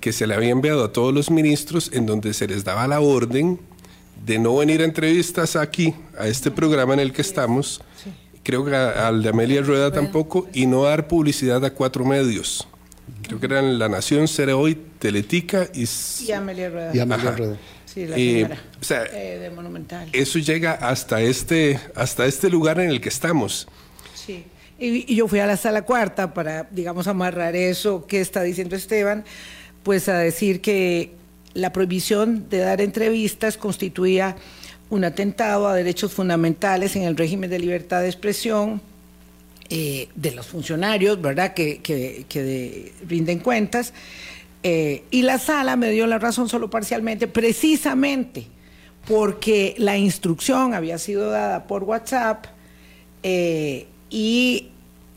que 0.00 0.12
se 0.12 0.26
le 0.26 0.34
había 0.34 0.50
enviado 0.50 0.84
a 0.84 0.92
todos 0.92 1.14
los 1.14 1.30
ministros 1.30 1.90
en 1.92 2.06
donde 2.06 2.34
se 2.34 2.46
les 2.46 2.64
daba 2.64 2.86
la 2.86 3.00
orden 3.00 3.58
de 4.24 4.38
no 4.38 4.56
venir 4.56 4.82
a 4.82 4.84
entrevistas 4.84 5.56
aquí, 5.56 5.94
a 6.18 6.26
este 6.28 6.50
programa 6.50 6.94
en 6.94 7.00
el 7.00 7.12
que 7.12 7.22
estamos, 7.22 7.82
creo 8.42 8.64
que 8.64 8.74
al 8.74 9.22
de 9.22 9.30
Amelia 9.30 9.62
Rueda 9.62 9.92
tampoco, 9.92 10.48
y 10.52 10.66
no 10.66 10.84
dar 10.84 11.08
publicidad 11.08 11.64
a 11.64 11.72
cuatro 11.72 12.04
medios. 12.04 12.66
Creo 13.22 13.40
que 13.40 13.46
eran 13.46 13.78
La 13.78 13.88
Nación, 13.88 14.28
Cere 14.28 14.52
Hoy, 14.52 14.78
Teletica 14.98 15.68
y... 15.74 15.86
Y 16.24 16.32
Amelia 16.32 16.70
Rueda. 16.70 16.94
Y 16.94 17.00
Amelia 17.00 17.30
Rueda. 17.32 17.56
Sí, 17.94 18.06
la 18.06 18.56
o 18.80 18.84
sea, 18.84 19.04
eh, 19.12 19.38
de 19.38 19.50
Monumental. 19.50 20.08
Eso 20.12 20.40
llega 20.40 20.72
hasta 20.72 21.20
este, 21.20 21.78
hasta 21.94 22.26
este 22.26 22.50
lugar 22.50 22.80
en 22.80 22.90
el 22.90 23.00
que 23.00 23.08
estamos. 23.08 23.68
Sí. 24.14 24.44
Y, 24.78 25.12
y, 25.12 25.16
yo 25.16 25.28
fui 25.28 25.38
a 25.38 25.46
la 25.46 25.56
sala 25.56 25.82
cuarta 25.82 26.34
para, 26.34 26.66
digamos, 26.72 27.06
amarrar 27.06 27.54
eso 27.54 28.06
que 28.06 28.20
está 28.20 28.42
diciendo 28.42 28.74
Esteban, 28.74 29.24
pues 29.84 30.08
a 30.08 30.18
decir 30.18 30.60
que 30.60 31.12
la 31.54 31.72
prohibición 31.72 32.48
de 32.48 32.58
dar 32.58 32.80
entrevistas 32.80 33.56
constituía 33.56 34.36
un 34.90 35.04
atentado 35.04 35.68
a 35.68 35.74
derechos 35.74 36.12
fundamentales 36.12 36.96
en 36.96 37.02
el 37.02 37.16
régimen 37.16 37.48
de 37.48 37.58
libertad 37.58 38.02
de 38.02 38.08
expresión 38.08 38.82
eh, 39.70 40.08
de 40.14 40.32
los 40.32 40.46
funcionarios, 40.46 41.20
¿verdad?, 41.20 41.54
que, 41.54 41.78
que, 41.80 42.92
rinden 43.08 43.38
cuentas. 43.38 43.92
Eh, 44.66 45.04
y 45.10 45.22
la 45.22 45.38
sala 45.38 45.76
me 45.76 45.90
dio 45.90 46.06
la 46.06 46.18
razón 46.18 46.48
solo 46.48 46.70
parcialmente, 46.70 47.28
precisamente 47.28 48.46
porque 49.06 49.74
la 49.76 49.98
instrucción 49.98 50.72
había 50.72 50.96
sido 50.96 51.28
dada 51.28 51.66
por 51.66 51.84
WhatsApp 51.84 52.46
eh, 53.22 53.86
y 54.08 54.68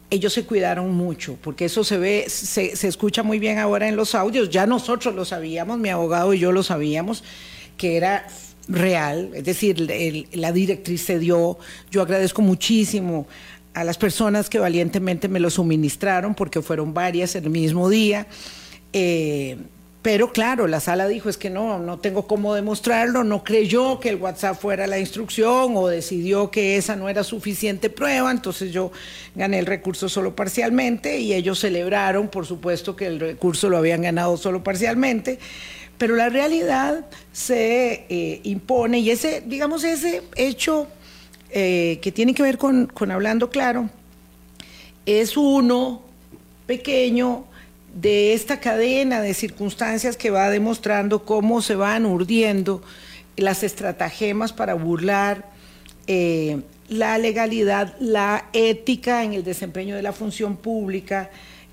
ellos 0.09 0.33
se 0.33 0.45
cuidaron 0.45 0.93
mucho, 0.93 1.37
porque 1.41 1.65
eso 1.65 1.85
se 1.85 1.97
ve, 1.97 2.25
se, 2.27 2.87
escucha 2.87 3.23
muy 3.23 3.39
bien 3.39 3.57
ahora 3.57 3.87
en 3.87 3.95
los 3.95 4.15
audios, 4.15 4.49
ya 4.49 4.65
nosotros 4.65 5.15
lo 5.15 5.23
sabíamos, 5.23 5.79
mi 5.79 5.89
abogado 5.89 6.33
y 6.33 6.39
yo 6.39 6.51
lo 6.51 6.63
sabíamos, 6.63 7.23
que 7.77 7.95
era 7.97 8.27
real, 8.67 9.31
es 9.33 9.45
decir, 9.45 9.79
la 10.33 10.51
directriz 10.51 11.03
se 11.03 11.19
dio, 11.19 11.57
yo 11.89 12.01
agradezco 12.01 12.41
muchísimo 12.41 13.27
a 13.73 13.83
las 13.83 13.97
personas 13.97 14.49
que 14.49 14.59
valientemente 14.59 15.29
me 15.29 15.39
lo 15.39 15.49
suministraron, 15.49 16.35
porque 16.35 16.61
fueron 16.61 16.93
varias 16.93 17.35
el 17.35 17.49
mismo 17.49 17.89
día. 17.89 18.27
Eh, 18.93 19.57
pero 20.07 20.31
claro, 20.31 20.67
la 20.67 20.79
sala 20.79 21.05
dijo 21.05 21.27
es 21.27 21.35
que 21.35 21.49
no, 21.49 21.79
no 21.79 21.99
tengo 21.99 22.27
cómo 22.27 22.53
demostrarlo, 22.53 23.25
no 23.25 23.43
creyó 23.43 23.99
que 23.99 24.07
el 24.07 24.15
WhatsApp 24.15 24.57
fuera 24.57 24.87
la 24.87 24.99
instrucción 24.99 25.73
o 25.75 25.87
decidió 25.89 26.49
que 26.49 26.77
esa 26.77 26.95
no 26.95 27.09
era 27.09 27.25
suficiente 27.25 27.89
prueba, 27.89 28.31
entonces 28.31 28.71
yo 28.71 28.93
gané 29.35 29.59
el 29.59 29.65
recurso 29.65 30.07
solo 30.07 30.33
parcialmente 30.33 31.19
y 31.19 31.33
ellos 31.33 31.59
celebraron, 31.59 32.29
por 32.29 32.45
supuesto, 32.45 32.95
que 32.95 33.07
el 33.07 33.19
recurso 33.19 33.67
lo 33.67 33.75
habían 33.75 34.03
ganado 34.03 34.37
solo 34.37 34.63
parcialmente, 34.63 35.39
pero 35.97 36.15
la 36.15 36.29
realidad 36.29 37.05
se 37.33 38.05
eh, 38.07 38.39
impone 38.43 38.99
y 38.99 39.09
ese, 39.09 39.43
digamos, 39.45 39.83
ese 39.83 40.23
hecho 40.37 40.87
eh, 41.49 41.99
que 42.01 42.13
tiene 42.13 42.33
que 42.33 42.43
ver 42.43 42.57
con, 42.57 42.87
con 42.87 43.11
hablando 43.11 43.49
claro, 43.49 43.89
es 45.05 45.35
uno 45.35 46.01
pequeño 46.65 47.43
de 48.01 48.33
esta 48.33 48.59
cadena 48.59 49.21
de 49.21 49.33
circunstancias 49.33 50.17
que 50.17 50.29
va 50.29 50.49
demostrando 50.51 51.25
cómo 51.25 51.61
se 51.63 51.75
van 51.75 52.05
urdiendo 52.05 52.83
las 53.35 53.63
estratagemas 53.63 54.53
para 54.53 54.75
burlar 54.75 55.49
eh, 56.05 56.61
la 56.89 57.17
legalidad, 57.17 57.95
la 57.99 58.45
ética 58.53 59.23
en 59.23 59.33
el 59.33 59.43
desempeño 59.43 59.95
de 59.95 60.03
la 60.03 60.13
función 60.13 60.57
pública. 60.57 61.31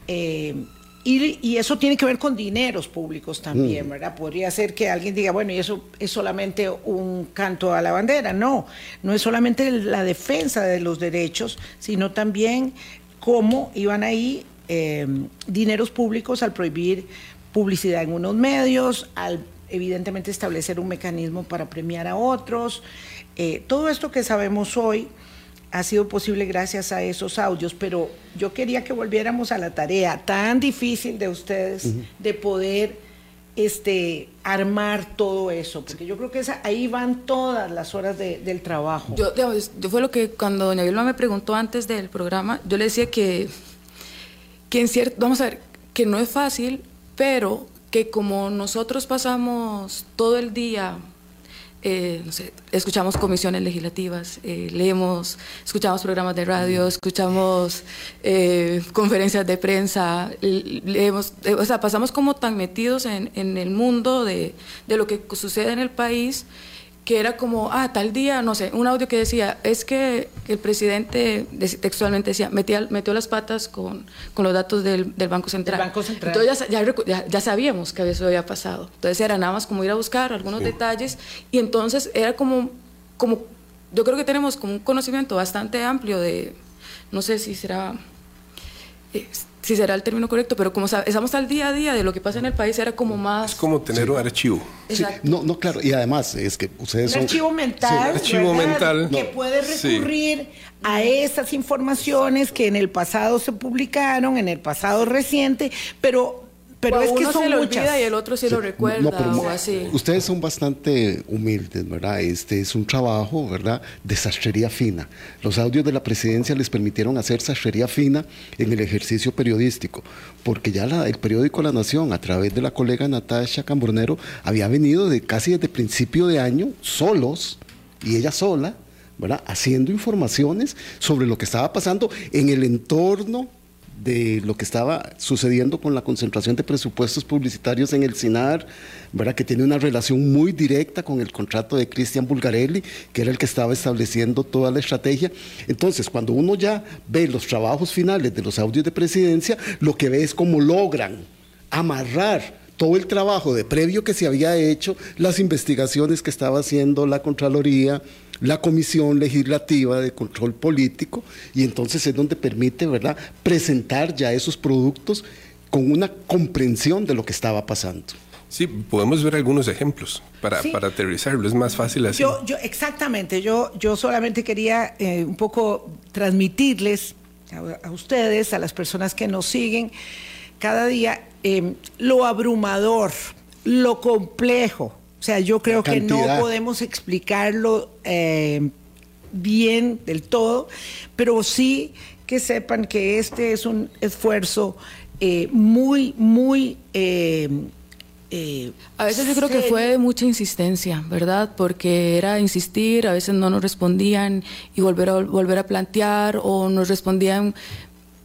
Eh, 0.09 0.65
y, 1.05 1.57
eso 1.59 1.77
tiene 1.79 1.99
que 1.99 2.07
ver 2.07 2.19
con 2.19 2.35
dineros 2.35 2.89
públicos 2.89 3.43
también, 3.43 3.87
mm. 3.87 3.91
¿verdad? 3.91 4.15
Podría 4.15 4.51
ser 4.51 4.75
que 4.75 4.89
alguien 4.89 5.15
diga, 5.15 5.31
bueno, 5.31 5.53
y 5.53 5.59
eso 5.59 5.85
es 5.99 6.11
solamente 6.11 6.71
un 6.71 7.29
canto 7.35 7.75
a 7.75 7.83
la 7.83 7.93
bandera. 7.93 8.33
No, 8.33 8.67
no 9.03 9.13
es 9.13 9.21
solamente 9.21 9.71
la 9.71 10.03
defensa 10.03 10.63
de 10.63 10.81
los 10.81 10.99
derechos, 10.99 11.59
sino 11.79 12.13
también 12.13 12.73
cómo 13.21 13.71
iban 13.75 14.03
ahí 14.03 14.47
eh, 14.69 15.07
dineros 15.47 15.91
públicos 15.91 16.43
al 16.43 16.53
prohibir 16.53 17.07
publicidad 17.53 18.03
en 18.03 18.13
unos 18.13 18.35
medios, 18.35 19.09
al 19.15 19.45
evidentemente 19.69 20.31
establecer 20.31 20.81
un 20.81 20.89
mecanismo 20.89 21.43
para 21.43 21.71
premiar 21.71 22.07
a 22.07 22.17
otros. 22.17 22.83
Eh, 23.37 23.63
todo 23.67 23.89
esto 23.89 24.11
que 24.11 24.23
sabemos 24.23 24.77
hoy 24.77 25.09
ha 25.71 25.83
sido 25.83 26.09
posible 26.09 26.45
gracias 26.47 26.93
a 26.93 27.03
esos 27.03 27.39
audios, 27.39 27.75
pero 27.75 28.09
yo 28.37 28.53
quería 28.53 28.85
que 28.85 28.93
volviéramos 28.93 29.51
a 29.51 29.59
la 29.59 29.75
tarea 29.75 30.23
tan 30.25 30.61
difícil 30.61 31.19
de 31.19 31.29
ustedes 31.29 31.95
de 32.19 32.35
poder 32.35 32.97
este, 33.57 34.29
armar 34.45 35.17
todo 35.17 35.51
eso, 35.51 35.85
porque 35.85 36.07
yo 36.07 36.17
creo 36.17 36.31
que 36.31 36.41
esa, 36.41 36.61
ahí 36.63 36.87
van 36.87 37.27
todas 37.27 37.71
las 37.71 37.95
horas 37.95 38.17
del 38.19 38.63
trabajo. 38.63 39.15
Yo, 39.17 39.33
yo 39.35 39.91
fue 39.91 40.01
lo 40.01 40.11
que 40.11 40.31
cuando 40.31 40.65
doña 40.67 40.85
Vilma 40.85 41.05
me 41.05 41.15
preguntó 41.15 41.55
antes 41.55 41.89
del 41.89 42.09
programa, 42.09 42.61
yo 42.69 42.77
le 42.77 42.85
decía 42.85 43.11
que 43.11 43.49
que 44.75 44.89
cierto, 44.89 45.15
vamos 45.21 45.41
a 45.41 45.45
ver, 45.45 45.61
que 45.93 46.05
no 46.05 46.19
es 46.19 46.29
fácil, 46.29 46.83
pero 47.15 47.69
que 47.93 48.11
como 48.11 48.51
nosotros 48.51 49.07
pasamos 49.07 50.05
todo 50.17 50.37
el 50.37 50.53
día, 50.53 50.99
eh, 51.85 52.23
no 52.27 52.33
sé, 52.33 52.53
escuchamos 52.73 53.17
comisiones 53.17 53.63
legislativas, 53.63 54.41
eh, 54.43 54.71
leemos, 54.73 55.39
escuchamos 55.65 56.03
programas 56.03 56.35
de 56.35 56.45
radio, 56.45 56.89
escuchamos 56.89 57.85
eh, 58.25 58.83
conferencias 58.93 59.47
de 59.47 59.57
prensa, 59.59 60.33
leemos, 60.41 61.35
o 61.57 61.65
sea, 61.65 61.79
pasamos 61.79 62.11
como 62.11 62.35
tan 62.35 62.57
metidos 62.57 63.07
en, 63.07 63.31
en 63.37 63.57
el 63.57 63.71
mundo 63.71 64.25
de, 64.25 64.57
de, 64.89 64.97
lo 64.97 65.07
que 65.07 65.23
sucede 65.37 65.71
en 65.71 65.79
el 65.79 65.91
país 65.91 66.47
que 67.05 67.21
era 67.21 67.37
como, 67.37 67.71
ah, 67.71 67.93
tal 67.93 68.13
día, 68.13 68.41
no 68.41 68.55
sé, 68.55 68.71
un 68.73 68.87
audio 68.87 69.07
que 69.09 69.19
decía, 69.19 69.59
es 69.63 69.85
que 69.85 70.31
el 70.49 70.59
presidente 70.59 71.47
textualmente 71.81 72.31
decía, 72.31 72.49
metió, 72.49 72.87
metió 72.89 73.13
las 73.13 73.29
patas 73.29 73.69
con, 73.69 74.07
con 74.33 74.45
los 74.45 74.55
datos 74.55 74.83
del, 74.83 75.15
del, 75.15 75.29
Banco 75.29 75.51
Central. 75.51 75.79
Banco 75.79 76.03
Central. 76.03 76.35
Entonces 76.35 76.67
ya, 76.69 77.27
ya, 77.27 77.41
sabíamos 77.41 77.93
que 77.93 78.09
eso 78.09 78.27
había 78.27 78.47
pasado. 78.47 78.89
Entonces 78.95 79.21
era 79.21 79.37
nada 79.37 79.53
más 79.53 79.67
como 79.67 79.85
ir 79.85 79.91
a 79.91 79.95
buscar 79.95 80.33
algunos 80.33 80.61
detalles 80.61 81.19
y 81.51 81.59
entonces 81.59 82.11
era 82.15 82.37
como, 82.37 82.71
como, 83.19 83.43
yo 83.93 84.03
creo 84.05 84.17
que 84.17 84.25
tenemos 84.25 84.57
como 84.57 84.73
un 84.73 84.79
conocimiento 84.79 85.37
bastante 85.37 85.85
amplio 85.85 86.19
de, 86.19 86.55
no 87.13 87.21
sé 87.21 87.39
si 87.39 87.55
será... 87.55 87.95
Eh, 89.13 89.29
si 89.65 89.77
será 89.77 89.95
el 89.95 90.03
término 90.03 90.29
correcto, 90.29 90.57
pero 90.57 90.73
como 90.73 90.87
estamos 90.87 91.35
al 91.35 91.49
día 91.49 91.69
a 91.69 91.73
día 91.73 91.95
de 91.95 92.05
lo 92.05 92.13
que 92.13 92.21
pasa 92.21 92.39
en 92.39 92.45
el 92.45 92.53
país, 92.53 92.79
era 92.79 92.93
como 92.93 93.17
más... 93.17 93.53
Es 93.53 93.57
como 93.57 93.81
tener 93.81 94.11
un 94.11 94.19
archivo. 94.19 94.63
no, 95.23 95.43
no, 95.43 95.59
claro, 95.59 95.81
y 95.83 95.93
además 95.93 96.35
es 96.35 96.59
que 96.59 96.71
ustedes 96.79 97.15
un 97.17 97.23
Archivo 97.23 97.51
mental, 97.51 98.11
un 98.11 98.17
archivo 98.17 98.55
mental. 98.55 99.09
Que 99.11 99.25
puede 99.25 99.63
recurrir 99.63 100.49
a 100.83 101.03
esas 101.03 101.55
informaciones 101.55 102.53
que 102.53 102.67
en 102.67 102.77
el 102.77 102.91
pasado 102.91 103.39
se 103.39 103.53
publicaron, 103.53 104.37
en 104.37 104.49
el 104.49 104.61
pasado 104.61 105.07
reciente, 105.07 105.73
pero 106.03 106.44
pero 106.91 107.03
es 107.03 107.13
que 107.13 107.25
son 107.25 107.45
se 107.45 107.49
lo 107.49 107.61
olvida 107.61 108.01
y 108.01 108.03
el 108.05 108.15
otro 108.15 108.37
sí, 108.37 108.49
lo 108.49 108.61
recuerda 108.61 109.11
o 109.11 109.49
así. 109.49 109.89
Ustedes 109.93 110.25
son 110.25 110.41
bastante 110.41 111.23
humildes, 111.29 111.89
¿verdad? 111.89 112.21
Este 112.21 112.61
es 112.61 112.75
un 112.75 112.87
trabajo, 112.87 113.49
¿verdad? 113.49 113.83
De 114.03 114.17
sastrería 114.17 114.71
fina. 114.71 115.09
Los 115.43 115.59
audios 115.59 115.85
de 115.85 115.93
la 115.93 116.03
presidencia 116.03 116.55
les 116.55 116.71
permitieron 116.71 117.17
hacer 117.19 117.41
sastrería 117.41 117.89
fina 117.89 118.25
en 118.59 118.73
el 118.73 118.81
ejercicio 118.81 119.33
periodístico, 119.33 120.03
porque 120.43 120.73
ya 120.73 120.85
el 121.07 121.19
periódico 121.19 121.63
La 121.63 121.73
Nación, 121.73 122.13
a 122.13 122.21
través 122.21 122.55
de 122.55 122.63
la 122.63 122.73
colega 122.73 123.09
Natasha 123.09 123.63
Cambronero, 123.63 124.19
había 124.43 124.69
venido 124.69 125.09
de 125.09 125.21
casi 125.21 125.53
desde 125.53 125.69
principio 125.69 126.27
de 126.27 126.41
año, 126.41 126.69
solos, 126.81 127.59
y 128.05 128.17
ella 128.17 128.31
sola, 128.31 128.75
¿verdad? 129.19 129.43
Haciendo 129.47 129.93
informaciones 129.93 130.77
sobre 130.99 131.27
lo 131.27 131.39
que 131.39 131.45
estaba 131.45 131.73
pasando 131.73 132.11
en 132.33 132.49
el 132.49 132.65
entorno 132.65 133.49
de 134.05 134.43
lo 134.45 134.55
que 134.55 134.65
estaba 134.65 135.15
sucediendo 135.17 135.81
con 135.81 135.95
la 135.95 136.03
concentración 136.03 136.55
de 136.57 136.63
presupuestos 136.63 137.25
publicitarios 137.25 137.93
en 137.95 138.03
el 138.03 138.15
SINAR, 138.15 138.67
¿verdad? 139.13 139.35
que 139.35 139.45
tiene 139.45 139.65
una 139.65 139.79
relación 139.79 140.31
muy 140.31 140.53
directa 140.53 141.03
con 141.03 141.21
el 141.23 141.33
contrato 141.33 141.77
de 141.77 141.89
Cristian 141.89 142.27
Bulgarelli, 142.27 142.83
que 143.13 143.23
era 143.23 143.31
el 143.31 143.39
que 143.39 143.47
estaba 143.47 143.73
estableciendo 143.73 144.45
toda 144.45 144.71
la 144.71 144.79
estrategia. 144.79 145.33
Entonces, 145.67 146.11
cuando 146.11 146.35
uno 146.35 146.55
ya 146.55 146.85
ve 147.09 147.27
los 147.27 147.47
trabajos 147.47 147.93
finales 147.93 148.35
de 148.35 148.43
los 148.43 148.59
audios 148.59 148.85
de 148.85 148.91
presidencia, 148.91 149.57
lo 149.81 149.97
que 149.97 150.11
ve 150.11 150.23
es 150.23 150.35
cómo 150.35 150.61
logran 150.61 151.25
amarrar 151.71 152.63
todo 152.77 152.97
el 152.97 153.07
trabajo 153.07 153.55
de 153.55 153.65
previo 153.65 154.05
que 154.05 154.15
se 154.15 154.27
había 154.27 154.57
hecho, 154.57 154.97
las 155.17 155.39
investigaciones 155.39 156.23
que 156.23 156.31
estaba 156.31 156.61
haciendo 156.61 157.07
la 157.07 157.23
Contraloría, 157.23 158.03
la 158.41 158.61
Comisión 158.61 159.19
Legislativa 159.19 160.01
de 160.01 160.13
Control 160.13 160.55
Político, 160.55 161.23
y 161.55 161.65
entonces 161.65 162.07
es 162.07 162.15
donde 162.15 162.37
permite, 162.37 162.87
¿verdad?, 162.87 163.17
presentar 163.43 164.15
ya 164.15 164.33
esos 164.33 164.57
productos 164.57 165.25
con 165.71 165.91
una 165.91 166.09
comprensión 166.09 167.05
de 167.05 167.15
lo 167.15 167.25
que 167.25 167.33
estaba 167.33 167.67
pasando. 167.67 168.07
Sí, 168.49 168.69
podemos 168.69 169.25
ver 169.25 169.35
algunos 169.35 169.67
ejemplos 169.67 170.23
para, 170.41 170.63
para 170.71 170.89
aterrizarlo, 170.89 171.49
es 171.49 171.55
más 171.55 171.75
fácil 171.75 172.07
así. 172.07 172.23
Yo, 172.23 172.45
yo 172.45 172.57
exactamente, 172.63 173.43
yo, 173.43 173.73
yo 173.79 173.97
solamente 173.97 174.45
quería 174.45 174.95
eh, 175.01 175.25
un 175.25 175.35
poco 175.35 175.91
transmitirles 176.13 177.17
a, 177.83 177.91
ustedes, 177.91 178.53
a 178.53 178.61
las 178.61 178.73
personas 178.73 179.15
que 179.15 179.27
nos 179.27 179.47
siguen 179.47 179.91
cada 180.61 180.87
día, 180.87 181.27
eh, 181.43 181.75
lo 181.99 182.25
abrumador, 182.25 183.11
lo 183.65 184.01
complejo, 184.01 184.95
sea, 185.25 185.41
yo 185.41 185.61
creo 185.61 185.83
que 185.83 186.01
no 186.03 186.19
podemos 186.39 186.83
explicarlo 186.83 187.89
eh, 188.05 188.69
bien 189.33 189.99
del 190.05 190.23
todo, 190.23 190.69
pero 191.17 191.43
sí 191.43 191.95
que 192.27 192.41
sepan 192.41 192.85
que 192.85 193.19
este 193.19 193.53
es 193.53 193.65
un 193.65 193.89
esfuerzo 194.03 194.77
eh, 195.21 195.49
muy, 195.51 196.15
muy... 196.19 196.77
Eh, 196.93 197.49
a 198.99 199.05
veces 199.05 199.29
yo 199.29 199.35
creo 199.35 199.49
que 199.49 199.63
fue 199.63 199.87
de 199.87 199.97
mucha 199.97 200.25
insistencia, 200.25 201.05
¿verdad? 201.09 201.53
Porque 201.57 202.19
era 202.19 202.41
insistir, 202.41 203.07
a 203.07 203.13
veces 203.13 203.35
no 203.35 203.49
nos 203.49 203.63
respondían 203.63 204.43
y 204.75 204.81
volver 204.81 205.09
a, 205.09 205.21
volver 205.21 205.59
a 205.59 205.67
plantear 205.67 206.41
o 206.43 206.69
nos 206.69 206.89
respondían 206.89 207.55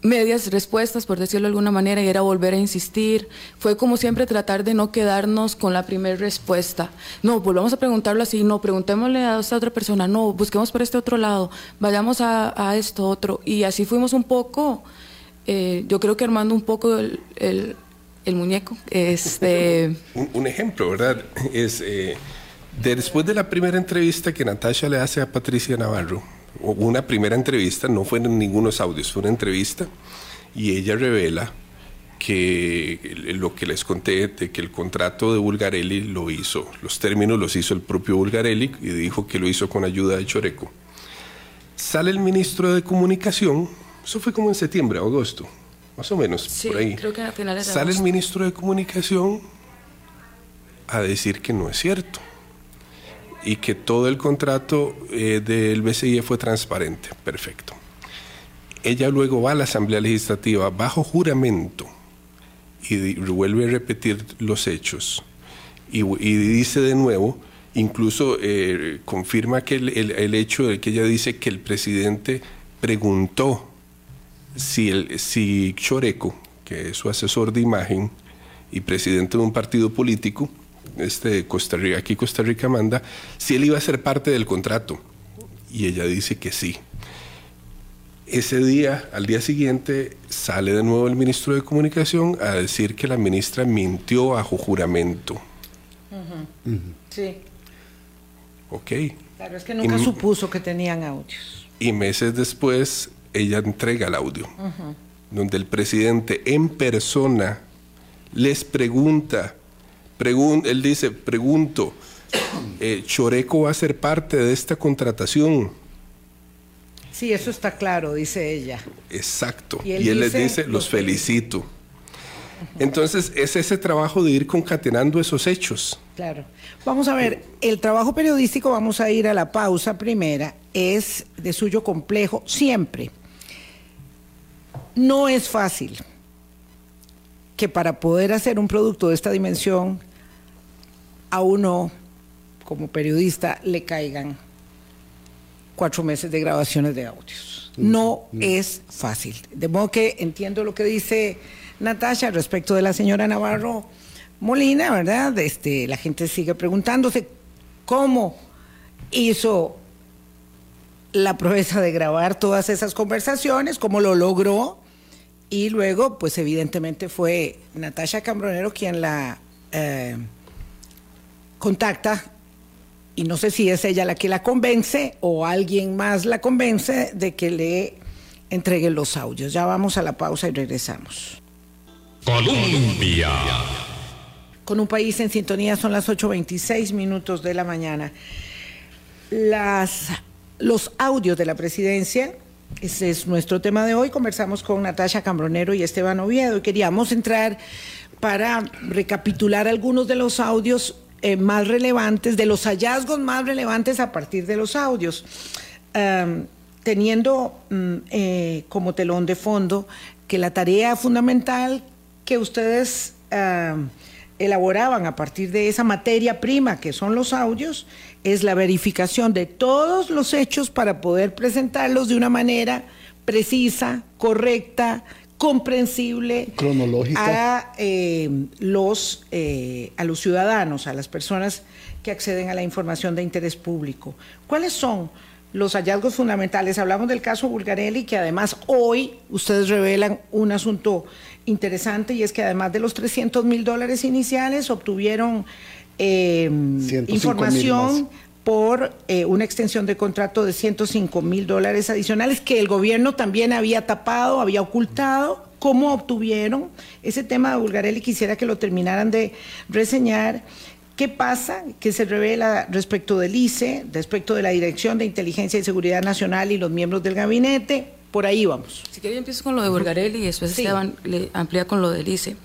medias 0.01 0.49
respuestas, 0.51 1.05
por 1.05 1.19
decirlo 1.19 1.47
de 1.47 1.51
alguna 1.51 1.71
manera, 1.71 2.01
y 2.01 2.07
era 2.07 2.21
volver 2.21 2.53
a 2.53 2.57
insistir. 2.57 3.27
Fue 3.57 3.75
como 3.75 3.97
siempre 3.97 4.25
tratar 4.25 4.63
de 4.63 4.73
no 4.73 4.91
quedarnos 4.91 5.55
con 5.55 5.73
la 5.73 5.85
primera 5.85 6.15
respuesta. 6.15 6.89
No, 7.23 7.39
volvamos 7.41 7.73
a 7.73 7.77
preguntarlo 7.77 8.23
así, 8.23 8.43
no, 8.43 8.61
preguntémosle 8.61 9.19
a 9.19 9.39
esta 9.39 9.57
otra 9.57 9.71
persona, 9.71 10.07
no, 10.07 10.33
busquemos 10.33 10.71
por 10.71 10.81
este 10.81 10.97
otro 10.97 11.17
lado, 11.17 11.51
vayamos 11.79 12.21
a, 12.21 12.75
esto 12.75 13.07
otro. 13.07 13.41
Y 13.45 13.63
así 13.63 13.85
fuimos 13.85 14.13
un 14.13 14.23
poco, 14.23 14.83
eh, 15.47 15.83
yo 15.87 15.99
creo 15.99 16.15
que 16.15 16.23
armando 16.23 16.55
un 16.55 16.61
poco 16.61 16.97
el, 16.97 17.19
el, 17.35 18.35
muñeco. 18.35 18.77
Este... 18.89 19.95
Un, 20.33 20.47
ejemplo, 20.47 20.91
¿verdad? 20.91 21.23
Es 21.51 21.81
eh, 21.85 22.15
después 22.81 23.25
de 23.25 23.33
la 23.33 23.49
primera 23.49 23.77
entrevista 23.77 24.33
que 24.33 24.45
Natasha 24.45 24.87
le 24.87 24.99
hace 24.99 25.19
a 25.19 25.31
Patricia 25.31 25.75
Navarro, 25.77 26.21
una 26.61 27.05
primera 27.05 27.35
entrevista, 27.35 27.87
no 27.87 28.03
fue 28.03 28.19
en 28.19 28.37
ningunos 28.37 28.81
audios, 28.81 29.11
fue 29.11 29.21
una 29.21 29.29
entrevista, 29.29 29.87
y 30.55 30.75
ella 30.75 30.95
revela 30.95 31.53
que 32.17 33.15
lo 33.33 33.55
que 33.55 33.65
les 33.65 33.85
conté 33.85 34.27
de 34.27 34.51
que 34.51 34.59
el 34.59 34.71
contrato 34.71 35.31
de 35.31 35.39
Bulgarelli 35.39 36.01
lo 36.01 36.29
hizo, 36.29 36.69
los 36.81 36.99
términos 36.99 37.39
los 37.39 37.55
hizo 37.55 37.73
el 37.73 37.81
propio 37.81 38.17
Bulgarelli 38.17 38.71
y 38.81 38.89
dijo 38.89 39.25
que 39.25 39.39
lo 39.39 39.47
hizo 39.47 39.69
con 39.69 39.85
ayuda 39.85 40.17
de 40.17 40.25
Choreco. 40.25 40.69
Sale 41.77 42.11
el 42.11 42.19
ministro 42.19 42.73
de 42.73 42.83
Comunicación, 42.83 43.69
eso 44.03 44.19
fue 44.19 44.33
como 44.33 44.49
en 44.49 44.55
septiembre, 44.55 44.99
agosto, 44.99 45.47
más 45.95 46.11
o 46.11 46.17
menos, 46.17 46.47
por 46.67 46.77
ahí. 46.77 46.95
Creo 46.95 47.13
que 47.13 47.21
a 47.21 47.31
finales 47.31 47.67
de 47.67 47.73
Sale 47.73 47.91
el 47.91 48.01
ministro 48.01 48.43
de 48.43 48.51
Comunicación 48.51 49.41
a 50.87 50.99
decir 51.01 51.41
que 51.41 51.53
no 51.53 51.69
es 51.69 51.77
cierto 51.77 52.19
y 53.43 53.57
que 53.57 53.75
todo 53.75 54.07
el 54.07 54.17
contrato 54.17 54.95
eh, 55.11 55.41
del 55.43 55.81
BCIE 55.81 56.21
fue 56.21 56.37
transparente. 56.37 57.09
Perfecto. 57.23 57.73
Ella 58.83 59.09
luego 59.09 59.41
va 59.41 59.51
a 59.51 59.55
la 59.55 59.65
Asamblea 59.65 60.01
Legislativa 60.01 60.69
bajo 60.69 61.03
juramento 61.03 61.85
y 62.89 63.15
vuelve 63.15 63.65
a 63.65 63.67
repetir 63.69 64.25
los 64.39 64.67
hechos 64.67 65.23
y, 65.91 66.03
dice 66.35 66.81
de 66.81 66.95
nuevo, 66.95 67.37
incluso 67.73 68.37
eh, 68.41 68.99
confirma 69.05 69.61
que 69.61 69.75
el, 69.75 70.35
hecho 70.35 70.67
de 70.67 70.79
que 70.79 70.91
ella 70.91 71.03
dice 71.03 71.37
que 71.37 71.49
el 71.49 71.59
presidente 71.59 72.41
preguntó 72.79 73.69
si, 74.55 74.89
el, 74.89 75.19
si 75.19 75.73
Choreco, 75.73 76.35
que 76.63 76.89
es 76.89 76.97
su 76.97 77.09
asesor 77.09 77.51
de 77.53 77.61
imagen 77.61 78.11
y 78.71 78.81
presidente 78.81 79.37
de 79.37 79.43
un 79.43 79.53
partido 79.53 79.91
político, 79.91 80.49
este 81.01 81.45
Costa 81.47 81.77
Rica, 81.77 81.97
aquí 81.97 82.15
Costa 82.15 82.43
Rica 82.43 82.69
manda, 82.69 83.01
si 83.37 83.55
él 83.55 83.65
iba 83.65 83.77
a 83.77 83.81
ser 83.81 84.01
parte 84.01 84.31
del 84.31 84.45
contrato. 84.45 84.99
Y 85.71 85.85
ella 85.85 86.05
dice 86.05 86.37
que 86.37 86.51
sí. 86.51 86.77
Ese 88.25 88.63
día, 88.63 89.09
al 89.11 89.25
día 89.25 89.41
siguiente, 89.41 90.17
sale 90.29 90.73
de 90.73 90.83
nuevo 90.83 91.07
el 91.07 91.15
ministro 91.15 91.55
de 91.55 91.63
Comunicación 91.63 92.37
a 92.41 92.51
decir 92.51 92.95
que 92.95 93.07
la 93.07 93.17
ministra 93.17 93.65
mintió 93.65 94.29
bajo 94.29 94.57
juramento. 94.57 95.41
Sí. 97.09 97.37
Ok. 98.69 98.91
Claro, 99.37 99.57
es 99.57 99.63
que 99.63 99.73
nunca 99.73 99.97
supuso 99.97 100.49
que 100.49 100.59
tenían 100.59 101.03
audios. 101.03 101.67
Y 101.79 101.91
meses 101.91 102.35
después, 102.35 103.09
ella 103.33 103.59
entrega 103.59 104.07
el 104.07 104.15
audio, 104.15 104.47
donde 105.31 105.57
el 105.57 105.65
presidente 105.65 106.41
en 106.45 106.69
persona 106.69 107.61
les 108.33 108.63
pregunta 108.63 109.55
él 110.19 110.81
dice, 110.81 111.11
pregunto, 111.11 111.93
eh, 112.79 113.03
¿Choreco 113.05 113.61
va 113.61 113.71
a 113.71 113.73
ser 113.73 113.99
parte 113.99 114.37
de 114.37 114.53
esta 114.53 114.75
contratación? 114.75 115.71
Sí, 117.11 117.33
eso 117.33 117.49
está 117.49 117.71
claro, 117.71 118.13
dice 118.13 118.53
ella. 118.53 118.79
Exacto. 119.09 119.79
Y 119.83 119.91
él, 119.91 120.19
les 120.19 120.33
dice, 120.33 120.65
los 120.67 120.89
felicito. 120.89 121.65
Entonces, 122.77 123.31
es 123.35 123.55
ese 123.55 123.77
trabajo 123.77 124.23
de 124.23 124.31
ir 124.31 124.47
concatenando 124.47 125.19
esos 125.19 125.47
hechos. 125.47 125.99
Claro. 126.15 126.43
Vamos 126.85 127.07
a 127.07 127.15
ver, 127.15 127.43
el 127.61 127.79
trabajo 127.79 128.13
periodístico, 128.13 128.71
vamos 128.71 128.99
a 128.99 129.09
ir 129.09 129.27
a 129.27 129.33
la 129.33 129.51
pausa 129.51 129.97
primera, 129.97 130.55
es 130.73 131.25
de 131.37 131.53
suyo 131.53 131.83
complejo 131.83 132.43
siempre. 132.45 133.11
No 134.95 135.29
es 135.29 135.47
fácil 135.47 135.97
que 137.55 137.69
para 137.69 137.99
poder 137.99 138.33
hacer 138.33 138.59
un 138.59 138.67
producto 138.67 139.09
de 139.09 139.15
esta 139.15 139.31
dimensión 139.31 139.99
a 141.29 141.41
uno 141.41 141.91
como 142.63 142.87
periodista 142.87 143.59
le 143.63 143.83
caigan 143.83 144.37
cuatro 145.75 146.03
meses 146.03 146.29
de 146.31 146.39
grabaciones 146.39 146.95
de 146.95 147.05
audios. 147.05 147.71
No 147.77 148.23
es 148.39 148.81
fácil. 148.89 149.35
De 149.53 149.67
modo 149.67 149.89
que 149.89 150.17
entiendo 150.19 150.63
lo 150.63 150.75
que 150.75 150.83
dice 150.83 151.37
Natasha 151.79 152.31
respecto 152.31 152.75
de 152.75 152.81
la 152.81 152.93
señora 152.93 153.27
Navarro 153.27 153.85
Molina, 154.39 154.91
¿verdad? 154.91 155.37
Este, 155.39 155.87
la 155.87 155.97
gente 155.97 156.27
sigue 156.27 156.55
preguntándose 156.55 157.27
cómo 157.85 158.37
hizo 159.11 159.77
la 161.13 161.37
proeza 161.37 161.81
de 161.81 161.91
grabar 161.91 162.37
todas 162.37 162.69
esas 162.69 162.93
conversaciones, 162.93 163.79
cómo 163.79 163.99
lo 164.01 164.15
logró, 164.15 164.77
y 165.49 165.69
luego, 165.69 166.19
pues 166.19 166.37
evidentemente 166.37 167.09
fue 167.09 167.57
Natasha 167.73 168.21
Cambronero 168.21 168.71
quien 168.71 169.01
la 169.01 169.39
eh, 169.71 170.17
contacta, 171.59 172.23
y 173.15 173.23
no 173.23 173.37
sé 173.37 173.51
si 173.51 173.69
es 173.69 173.83
ella 173.85 174.05
la 174.05 174.15
que 174.15 174.29
la 174.29 174.41
convence 174.41 175.17
o 175.19 175.45
alguien 175.45 175.95
más 175.97 176.25
la 176.25 176.39
convence 176.39 177.11
de 177.13 177.35
que 177.35 177.51
le 177.51 177.93
entregue 178.49 178.89
los 178.89 179.17
audios. 179.17 179.53
Ya 179.53 179.65
vamos 179.65 179.97
a 179.97 180.01
la 180.01 180.13
pausa 180.13 180.47
y 180.47 180.51
regresamos. 180.51 181.41
Colombia. 182.23 183.29
Con 184.63 184.79
un 184.79 184.87
país 184.87 185.19
en 185.19 185.29
sintonía 185.29 185.75
son 185.75 185.91
las 185.91 186.07
8.26 186.07 186.93
minutos 186.93 187.43
de 187.43 187.53
la 187.53 187.63
mañana. 187.63 188.13
Las, 189.31 190.07
los 190.57 190.93
audios 190.97 191.37
de 191.37 191.45
la 191.45 191.55
presidencia, 191.55 192.35
ese 192.81 193.09
es 193.09 193.27
nuestro 193.27 193.61
tema 193.61 193.85
de 193.85 193.95
hoy. 193.95 194.09
Conversamos 194.09 194.63
con 194.63 194.81
Natasha 194.83 195.23
Cambronero 195.23 195.73
y 195.73 195.83
Esteban 195.83 196.19
Oviedo 196.19 196.57
y 196.57 196.61
queríamos 196.61 197.11
entrar 197.11 197.57
para 198.19 198.63
recapitular 198.81 199.67
algunos 199.67 200.07
de 200.07 200.15
los 200.15 200.39
audios 200.39 200.95
eh, 201.21 201.37
más 201.37 201.67
relevantes, 201.67 202.37
de 202.37 202.45
los 202.45 202.65
hallazgos 202.65 203.19
más 203.19 203.45
relevantes 203.45 203.99
a 203.99 204.11
partir 204.11 204.45
de 204.45 204.57
los 204.57 204.75
audios. 204.75 205.25
Teniendo 206.83 207.59
mm, 207.69 207.95
eh, 208.09 208.65
como 208.69 208.95
telón 208.95 209.25
de 209.25 209.35
fondo 209.35 209.87
que 210.27 210.37
la 210.37 210.51
tarea 210.51 210.95
fundamental 210.95 211.83
que 212.25 212.37
ustedes 212.37 213.15
elaboraban 214.39 215.05
a 215.05 215.15
partir 215.15 215.51
de 215.51 215.67
esa 215.67 215.83
materia 215.83 216.39
prima 216.39 216.79
que 216.79 216.93
son 216.93 217.13
los 217.13 217.33
audios 217.33 217.85
es 218.23 218.43
la 218.43 218.55
verificación 218.55 219.33
de 219.33 219.45
todos 219.45 220.09
los 220.09 220.33
hechos 220.33 220.69
para 220.69 221.01
poder 221.01 221.35
presentarlos 221.35 222.07
de 222.07 222.15
una 222.15 222.29
manera 222.29 222.85
precisa, 223.29 224.01
correcta, 224.17 225.03
comprensible 225.39 226.49
cronológica 226.53 227.59
a 227.59 227.73
eh, 227.77 228.29
los 228.59 229.25
eh, 229.31 229.93
a 229.95 230.03
los 230.03 230.19
ciudadanos, 230.19 230.85
a 230.85 230.93
las 230.93 231.07
personas 231.07 231.63
que 232.03 232.11
acceden 232.11 232.49
a 232.49 232.53
la 232.53 232.61
información 232.61 233.15
de 233.15 233.23
interés 233.23 233.55
público. 233.55 234.13
¿Cuáles 234.47 234.73
son 234.73 235.09
los 235.53 235.73
hallazgos 235.75 236.15
fundamentales? 236.15 236.77
Hablamos 236.77 237.07
del 237.07 237.21
caso 237.21 237.47
Bulgarelli, 237.47 238.03
que 238.03 238.17
además 238.17 238.57
hoy 238.67 239.13
ustedes 239.29 239.69
revelan 239.69 240.19
un 240.31 240.51
asunto 240.51 241.05
interesante 241.45 242.13
y 242.13 242.23
es 242.23 242.33
que 242.33 242.43
además 242.43 242.73
de 242.73 242.81
los 242.81 242.93
300 242.93 243.45
mil 243.45 243.63
dólares 243.63 244.03
iniciales 244.03 244.69
obtuvieron 244.69 245.45
eh, 245.97 246.51
información 247.07 248.09
por 248.43 248.93
eh, 249.07 249.25
una 249.25 249.43
extensión 249.43 249.85
de 249.85 249.97
contrato 249.97 250.45
de 250.45 250.53
105 250.53 251.21
mil 251.21 251.45
dólares 251.45 251.89
adicionales 251.89 252.41
que 252.41 252.59
el 252.59 252.67
gobierno 252.67 253.13
también 253.15 253.53
había 253.53 253.85
tapado, 253.85 254.41
había 254.41 254.61
ocultado. 254.61 255.45
¿Cómo 255.59 255.93
obtuvieron 255.93 256.69
ese 257.03 257.23
tema 257.23 257.51
de 257.51 257.57
Bulgarelli? 257.57 257.99
Quisiera 257.99 258.37
que 258.37 258.45
lo 258.45 258.57
terminaran 258.57 259.11
de 259.11 259.33
reseñar. 259.67 260.43
¿Qué 260.95 261.09
pasa? 261.09 261.63
Que 261.79 261.91
se 261.91 262.05
revela 262.05 262.65
respecto 262.69 263.19
del 263.19 263.35
ICE, 263.35 263.85
respecto 263.91 264.35
de 264.35 264.41
la 264.41 264.49
Dirección 264.49 264.97
de 264.97 265.05
Inteligencia 265.05 265.59
y 265.59 265.63
Seguridad 265.63 266.01
Nacional 266.01 266.51
y 266.51 266.57
los 266.57 266.71
miembros 266.71 267.03
del 267.03 267.13
gabinete. 267.13 267.87
Por 268.11 268.25
ahí 268.25 268.45
vamos. 268.45 268.83
Si 268.89 269.01
quiere, 269.01 269.15
yo 269.15 269.19
empiezo 269.19 269.43
con 269.43 269.55
lo 269.55 269.61
de 269.61 269.69
Bulgarelli 269.69 270.19
y 270.19 270.25
después 270.25 270.51
sí. 270.51 270.63
Esteban 270.63 270.95
le 271.03 271.29
amplía 271.33 271.65
con 271.67 271.81
lo 271.81 271.91
del 271.91 272.07
ICE. 272.07 272.35